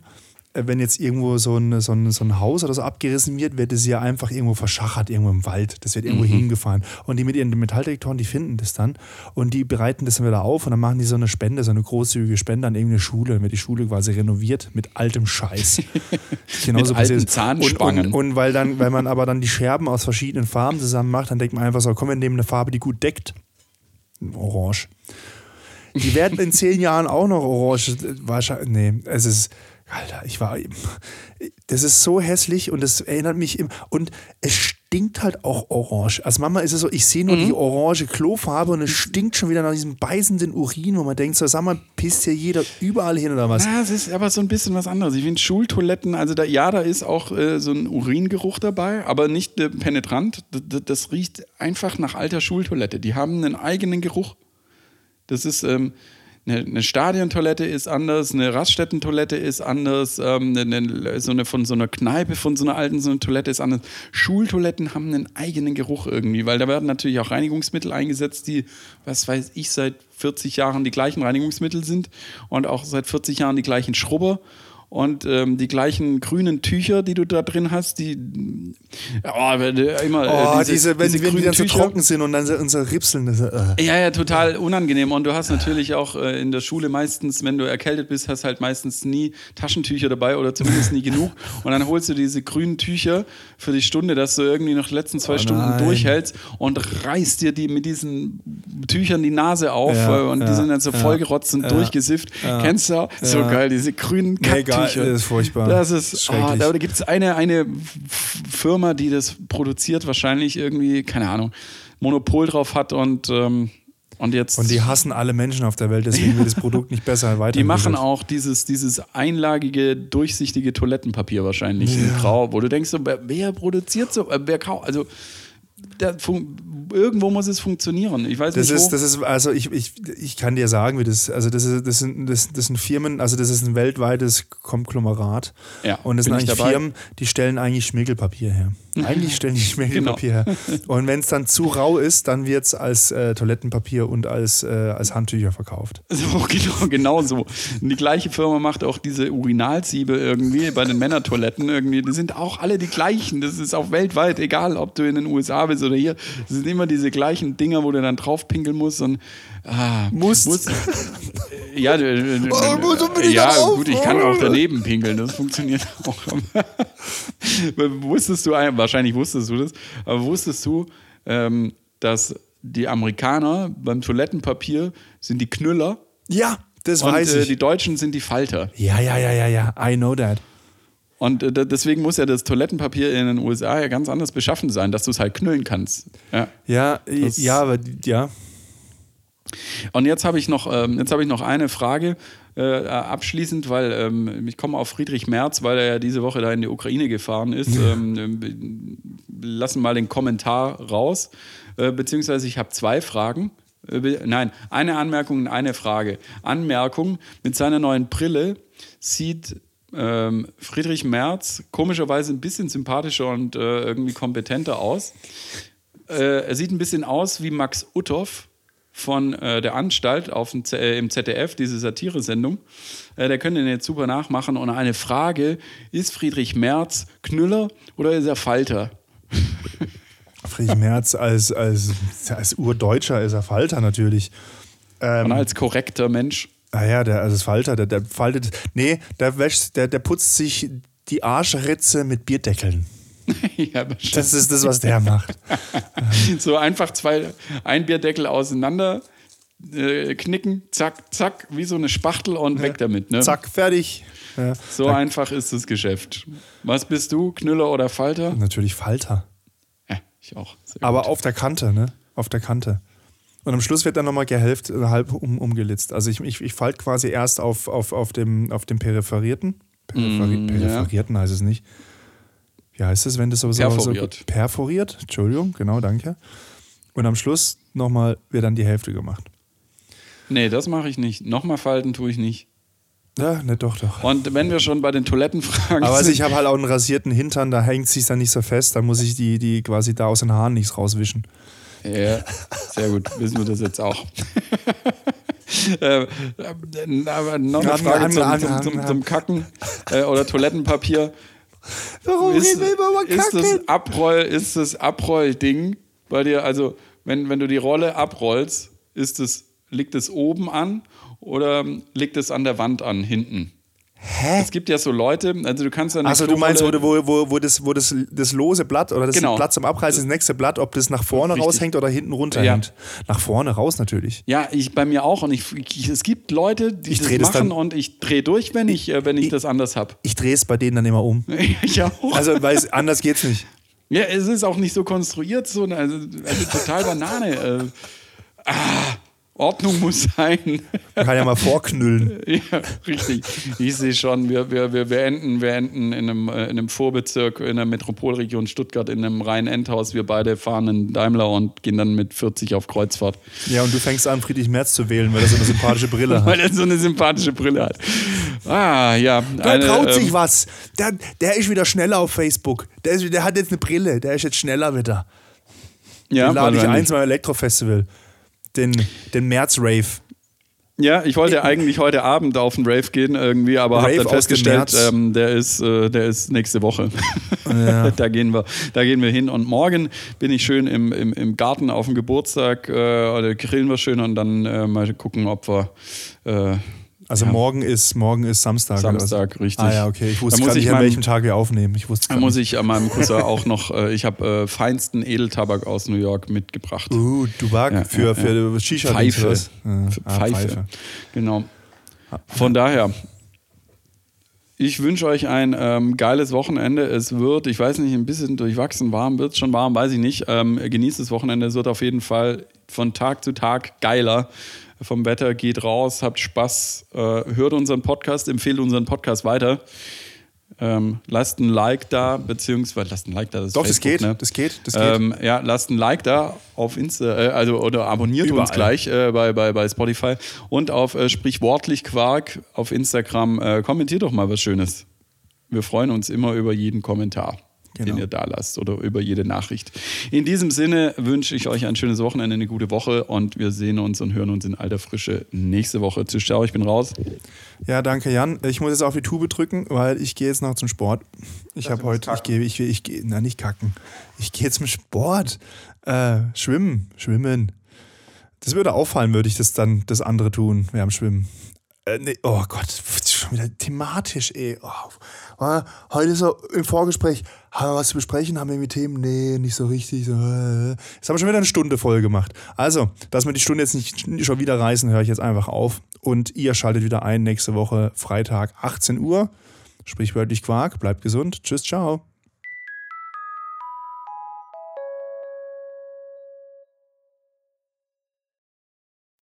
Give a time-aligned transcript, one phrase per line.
[0.54, 3.74] wenn jetzt irgendwo so ein, so, ein, so ein Haus oder so abgerissen wird, wird
[3.74, 5.84] es ja einfach irgendwo verschachert, irgendwo im Wald.
[5.84, 6.30] Das wird irgendwo mhm.
[6.30, 6.84] hingefahren.
[7.06, 8.96] Und die mit ihren Metalldetektoren, die finden das dann
[9.34, 11.72] und die bereiten das dann wieder auf und dann machen die so eine Spende, so
[11.72, 13.34] eine großzügige Spende an irgendeine Schule.
[13.34, 15.82] Dann wird die Schule quasi renoviert mit altem Scheiß.
[16.66, 18.08] Genauso mit alten Zahnspangen.
[18.08, 21.10] Und, und, und, weil, dann, weil man aber dann die Scherben aus verschiedenen Farben zusammen
[21.10, 23.34] macht, dann denkt man einfach so, komm, wir nehmen eine Farbe, die gut deckt.
[24.36, 24.88] Orange.
[25.96, 27.98] Die werden in zehn Jahren auch noch orange.
[28.22, 29.50] Wahrscheinlich, nee, es ist
[29.94, 30.58] Alter, ich war.
[31.68, 33.70] Das ist so hässlich und das erinnert mich im.
[33.90, 36.22] Und es stinkt halt auch orange.
[36.26, 37.46] Als Mama ist es so, ich sehe nur mhm.
[37.46, 41.38] die orange Klofarbe und es stinkt schon wieder nach diesem beißenden Urin, wo man denkt,
[41.38, 43.66] so, sag mal, pisst hier jeder überall hin oder was?
[43.66, 45.16] Ja, es ist aber so ein bisschen was anderes.
[45.16, 49.28] Ich finde Schultoiletten, also da, ja, da ist auch äh, so ein Uringeruch dabei, aber
[49.28, 50.44] nicht äh, penetrant.
[50.52, 53.00] Das, das, riecht einfach nach alter Schultoilette.
[53.00, 54.36] Die haben einen eigenen Geruch.
[55.28, 55.64] Das ist.
[55.64, 55.94] Ähm,
[56.46, 61.74] eine, eine Stadiontoilette ist anders, eine Raststättentoilette ist anders, ähm, eine, so eine von so
[61.74, 63.82] einer Kneipe, von so einer alten so eine Toilette ist anders.
[64.12, 68.66] Schultoiletten haben einen eigenen Geruch irgendwie, weil da werden natürlich auch Reinigungsmittel eingesetzt, die,
[69.06, 72.10] was weiß ich, seit 40 Jahren die gleichen Reinigungsmittel sind
[72.50, 74.40] und auch seit 40 Jahren die gleichen Schrubber
[74.94, 78.16] und ähm, die gleichen grünen Tücher, die du da drin hast, die
[79.24, 79.54] oh,
[80.06, 82.46] immer oh, äh, diese, diese, wenn, diese wenn die dann so trocken sind und dann
[82.46, 83.26] so, und so ripseln.
[83.26, 83.84] Das, äh.
[83.84, 85.12] Ja, ja, total unangenehm.
[85.12, 88.44] Und du hast natürlich auch äh, in der Schule meistens, wenn du erkältet bist, hast
[88.44, 91.32] halt meistens nie Taschentücher dabei oder zumindest nie genug.
[91.64, 93.26] Und dann holst du diese grünen Tücher
[93.58, 95.84] für die Stunde, dass du irgendwie noch die letzten zwei oh, Stunden nein.
[95.84, 98.42] durchhältst und reißt dir die mit diesen
[98.88, 102.30] Tüchern die Nase auf ja, äh, und ja, die sind dann so vollgerotzt und durchgesifft.
[102.62, 103.08] Kennst du?
[103.24, 104.38] So geil, diese grünen
[104.88, 105.06] Tücher.
[105.06, 105.68] Das ist furchtbar.
[105.68, 107.66] Das ist, oh, da gibt es eine, eine
[108.50, 111.52] Firma, die das produziert, wahrscheinlich irgendwie, keine Ahnung,
[112.00, 113.70] Monopol drauf hat und ähm,
[114.20, 117.04] und, jetzt, und die hassen alle Menschen auf der Welt, deswegen wird das Produkt nicht
[117.04, 117.52] besser weiter.
[117.60, 122.04] Die machen auch dieses, dieses einlagige, durchsichtige Toilettenpapier wahrscheinlich ja.
[122.04, 125.06] in Grau, wo du denkst, so, wer, produziert so, wer kauft, also
[126.94, 128.26] irgendwo muss es funktionieren.
[128.30, 128.76] Ich weiß das nicht.
[128.76, 128.92] Ist, wo.
[128.92, 132.00] Das ist, also ich, ich, ich kann dir sagen, wie das, also das, ist, das,
[132.00, 135.54] sind, das, das sind Firmen, also das ist ein weltweites Konglomerat.
[135.84, 138.72] Ja, und das sind eigentlich Firmen, die stellen eigentlich Schmirgelpapier her.
[139.04, 140.58] Eigentlich stellen die Schmirgelpapier genau.
[140.68, 140.80] her.
[140.88, 144.62] Und wenn es dann zu rau ist, dann wird es als äh, Toilettenpapier und als,
[144.62, 146.04] äh, als Handtücher verkauft.
[146.14, 147.46] So, genau, genau so.
[147.82, 152.02] Und die gleiche Firma macht auch diese Urinalsiebe irgendwie bei den Männertoiletten irgendwie.
[152.02, 153.42] Die sind auch alle die gleichen.
[153.42, 156.16] Das ist auch weltweit, egal ob du in den USA bist oder hier.
[156.16, 159.20] Das sind immer diese gleichen Dinger, wo du dann drauf pinkeln musst und
[159.64, 160.48] ah, musst.
[160.48, 160.70] musst
[161.76, 166.16] ja, oh, ja gut, ich kann auch daneben pinkeln, das funktioniert auch.
[167.76, 169.72] wusstest du, wahrscheinlich wusstest du das,
[170.06, 170.86] aber wusstest du,
[171.26, 175.98] ähm, dass die Amerikaner beim Toilettenpapier sind die Knüller?
[176.30, 177.46] Ja, das und, weiß äh, ich.
[177.46, 178.70] Äh, die Deutschen sind die Falter.
[178.76, 179.74] Ja, ja, ja, ja, ja.
[179.80, 180.40] I know that.
[181.24, 184.92] Und äh, deswegen muss ja das Toilettenpapier in den USA ja ganz anders beschaffen sein,
[184.92, 186.08] dass du es halt knüllen kannst.
[186.34, 188.30] Ja, ja, ja aber ja.
[189.94, 192.18] Und jetzt habe ich noch, ähm, jetzt habe ich noch eine Frage
[192.56, 196.52] äh, abschließend, weil ähm, ich komme auf Friedrich Merz, weil er ja diese Woche da
[196.52, 197.74] in die Ukraine gefahren ist.
[197.78, 198.98] Ähm,
[199.42, 201.30] lassen mal den Kommentar raus,
[201.78, 203.52] äh, beziehungsweise ich habe zwei Fragen.
[203.90, 206.20] Äh, nein, eine Anmerkung und eine Frage.
[206.42, 208.56] Anmerkung: Mit seiner neuen Brille
[209.00, 209.62] sieht
[209.96, 215.14] ähm, Friedrich Merz komischerweise ein bisschen sympathischer und äh, irgendwie kompetenter aus.
[216.10, 218.48] Äh, er sieht ein bisschen aus wie Max Uthoff
[218.92, 222.60] von äh, der Anstalt auf dem Z äh, im ZDF, diese Satiresendung.
[223.16, 224.56] Äh, der könnte den jetzt super nachmachen.
[224.56, 225.58] Und eine Frage:
[225.92, 228.92] Ist Friedrich Merz Knüller oder ist er Falter?
[230.46, 231.92] Friedrich Merz als, als,
[232.30, 234.32] als Urdeutscher ist er Falter natürlich.
[235.02, 236.50] Ähm, Und als korrekter Mensch.
[236.74, 238.50] Ah ja, der, also das Falter, der, der faltet.
[238.74, 240.72] Nee, der wäscht, der, der putzt sich
[241.10, 242.88] die Arschritze mit Bierdeckeln.
[243.58, 245.38] ja, das, das ist das, was der macht.
[246.40, 247.32] so einfach zwei,
[247.64, 249.04] ein Bierdeckel auseinander
[249.72, 252.64] äh, knicken, zack, zack, wie so eine Spachtel und ja.
[252.64, 253.12] weg damit.
[253.12, 253.22] Ne?
[253.22, 254.04] Zack, fertig.
[254.36, 254.56] Ja.
[254.56, 256.28] So da einfach ist das Geschäft.
[256.64, 258.34] Was bist du, Knüller oder Falter?
[258.34, 259.28] Natürlich Falter.
[259.88, 260.58] Ja, ich auch.
[260.82, 261.86] Aber auf der Kante, ne?
[262.16, 262.82] Auf der Kante.
[263.46, 265.92] Und am Schluss wird dann nochmal gehälft, äh, halb um, umgelitzt.
[265.94, 269.56] Also ich, ich, ich falte quasi erst auf, auf, auf, dem, auf dem Peripherierten.
[269.88, 270.56] Peripheri Mm, ja.
[270.68, 271.64] Peripherierten heißt es nicht.
[272.74, 274.14] Wie heißt es, wenn das so so- Perforiert.
[274.14, 276.16] So, perforiert, Entschuldigung, genau, danke.
[276.94, 279.24] Und am Schluss nochmal wird dann die Hälfte gemacht.
[280.30, 281.26] Nee, das mache ich nicht.
[281.26, 282.48] Nochmal falten tue ich nicht.
[283.20, 284.04] Ja, ne, doch, doch.
[284.04, 287.12] Und wenn wir schon bei den Toilettenfragen Aber also ich habe halt auch einen rasierten
[287.12, 290.08] Hintern, da hängt sich dann nicht so fest, da muss ich die, die quasi da
[290.08, 291.28] aus den Haaren nichts rauswischen.
[291.84, 292.24] Ja,
[292.72, 293.10] sehr gut.
[293.20, 294.06] Wissen wir das jetzt auch.
[295.82, 296.08] äh,
[297.06, 299.46] aber noch eine Frage zum, zum, zum, zum Kacken
[299.92, 301.14] äh, oder Toilettenpapier.
[302.04, 305.78] Warum Ist, ist das Abroll, ist das Abrollding
[306.10, 310.84] bei dir, also wenn, wenn du die Rolle abrollst, ist es, liegt es oben an
[311.20, 311.64] oder
[311.94, 313.54] liegt es an der Wand an, hinten?
[314.06, 314.42] Hä?
[314.42, 317.30] Es gibt ja so Leute, also du kannst dann Achso, du meinst, wo, wo, wo,
[317.32, 319.38] wo, das, wo das, das lose Blatt oder das Genau.
[319.38, 321.48] Blatt zum Abreißen, das nächste Blatt, ob das nach vorne Richtig.
[321.48, 322.60] raushängt oder hinten runter Ja.
[323.08, 324.24] Nach vorne raus natürlich.
[324.26, 325.24] Ja, ich bei mir auch.
[325.24, 328.54] Und ich, ich, es gibt Leute, die Ich das das machen und ich drehe durch,
[328.54, 329.94] wenn ich, äh, wenn ich, Ich- das anders habe.
[330.04, 331.24] Ich drehe es bei denen dann immer um.
[331.62, 331.92] ich auch.
[332.14, 333.46] Also, weil es, anders geht's nicht.
[333.90, 337.30] ja, es ist auch nicht so konstruiert, so eine, also, also total Banane.
[337.32, 337.64] Äh,
[338.46, 338.54] ah,
[339.36, 340.62] Ordnung muss sein.
[340.96, 342.22] Man kann ja mal vorknüllen.
[342.28, 343.24] ja, richtig.
[343.58, 346.70] Ich sehe schon, wir, wir, wir, wir, enden, wir enden in einem, äh, in einem
[346.70, 349.96] Vorbezirk in der Metropolregion Stuttgart in einem reinen Endhaus.
[349.96, 353.18] Wir beide fahren einen Daimler und gehen dann mit 40 auf Kreuzfahrt.
[353.48, 356.16] Ja, und du fängst an, Friedrich Merz zu wählen, weil er so eine sympathische Brille
[356.26, 356.50] Weil hat.
[356.52, 357.78] er so eine sympathische Brille hat.
[358.46, 359.22] Ah, ja.
[359.22, 360.46] Der traut ähm, sich was.
[360.78, 362.68] Der, der ist wieder schneller auf Facebook.
[362.86, 364.00] Der, ist, der hat jetzt eine Brille.
[364.00, 365.08] Der ist jetzt schneller wieder.
[366.12, 367.88] Ja, Den lade ich weil- ein zum Elektrofestival.
[368.56, 368.74] Den,
[369.14, 369.86] den März-Rave.
[370.80, 374.74] Ja, ich wollte eigentlich heute Abend auf den Rave gehen irgendwie, aber habe dann festgestellt,
[374.88, 376.90] ähm, der, ist, äh, der ist nächste Woche.
[377.96, 378.44] da, gehen wir,
[378.74, 379.30] da gehen wir hin.
[379.30, 379.90] Und morgen
[380.20, 384.00] bin ich schön im, im, im Garten auf dem Geburtstag, äh, oder grillen wir schön
[384.00, 385.70] und dann äh, mal gucken, ob wir
[387.10, 388.80] Also morgen ist morgen ist Samstag.
[388.80, 389.64] Samstag, richtig.
[389.64, 390.10] Ah ja, okay.
[390.12, 391.76] Ich wusste Da muss nicht, ich an meinem- welchem Tag wir aufnehmen.
[391.76, 395.06] Ich wusste Da muss ich an meinem Cousin auch noch, äh, ich habe äh, feinsten
[395.06, 396.94] Edeltabak aus New York mitgebracht.
[396.94, 398.90] Uh, Dubak Ja, für, ja, für Shisha.
[398.94, 399.36] Pfeife.
[399.66, 400.66] Ja, Für ah, Pfeife.
[401.14, 401.44] Genau.
[402.28, 402.92] Von daher,
[404.58, 406.84] ich wünsche euch ein ähm, geiles Wochenende.
[406.84, 409.98] Es wird, ich weiß nicht, ein bisschen durchwachsen warm, wird es schon warm, weiß ich
[410.00, 410.26] nicht.
[410.28, 414.30] Ähm, genießt das Wochenende, es wird auf jeden Fall von Tag zu Tag geiler.
[414.84, 419.62] Vom Wetter geht raus, habt Spaß, äh, hört unseren Podcast, empfehlt unseren Podcast weiter.
[420.60, 423.40] Ähm, lasst ein Like da, beziehungsweise lasst ein Like da.
[423.40, 424.16] Das ist Doch, das Facebook, geht, ne?
[424.16, 424.84] das geht, das geht.
[424.84, 428.56] Ähm, ja, lasst ein Like da auf Insta, äh, also oder abonniert uns Überall.
[428.56, 430.16] gleich äh, bei, bei, bei Spotify
[430.50, 433.42] und auf äh, sprichwortlich Quark auf Instagram.
[433.42, 434.86] Äh, kommentiert doch mal was Schönes.
[435.50, 437.38] Wir freuen uns immer über jeden Kommentar,
[437.78, 437.98] den Genau.
[438.00, 439.72] ihr da lasst oder über jede Nachricht.
[440.12, 443.80] In diesem Sinne wünsche ich euch ein schönes Wochenende, eine gute Woche und wir sehen
[443.80, 446.06] uns und hören uns in alter Frische nächste Woche.
[446.06, 446.94] Tschüss, ciao, ich bin raus.
[447.66, 448.40] Ja, danke Jan.
[448.46, 451.02] Ich muss jetzt auf die Tube drücken, weil ich gehe jetzt noch zum Sport.
[451.56, 453.74] Ich habe heute, ich gehe, ich, ich gehe, na nicht kacken.
[454.20, 455.40] Ich gehe zum Sport.
[455.86, 457.52] Äh, schwimmen, schwimmen.
[458.40, 461.28] Das würde auffallen, würde ich das dann das andere tun, während Schwimmen.
[461.86, 464.58] Äh, nee, oh Gott, schon wieder thematisch, ey.
[464.62, 464.70] Oh.
[465.38, 469.02] Ah, Heute so im Vorgespräch, haben wir was zu besprechen, haben wir irgendwie Themen?
[469.02, 470.06] Nee, nicht so richtig.
[470.06, 470.70] So, äh.
[470.72, 472.34] Jetzt haben wir schon wieder eine Stunde voll gemacht.
[472.56, 475.82] Also, dass wir die Stunde jetzt nicht schon wieder reißen, höre ich jetzt einfach auf.
[476.02, 479.30] Und ihr schaltet wieder ein nächste Woche, Freitag, 18 Uhr.
[479.86, 480.80] Sprichwörtlich Quark.
[480.80, 481.44] Bleibt gesund.
[481.44, 482.02] Tschüss, ciao.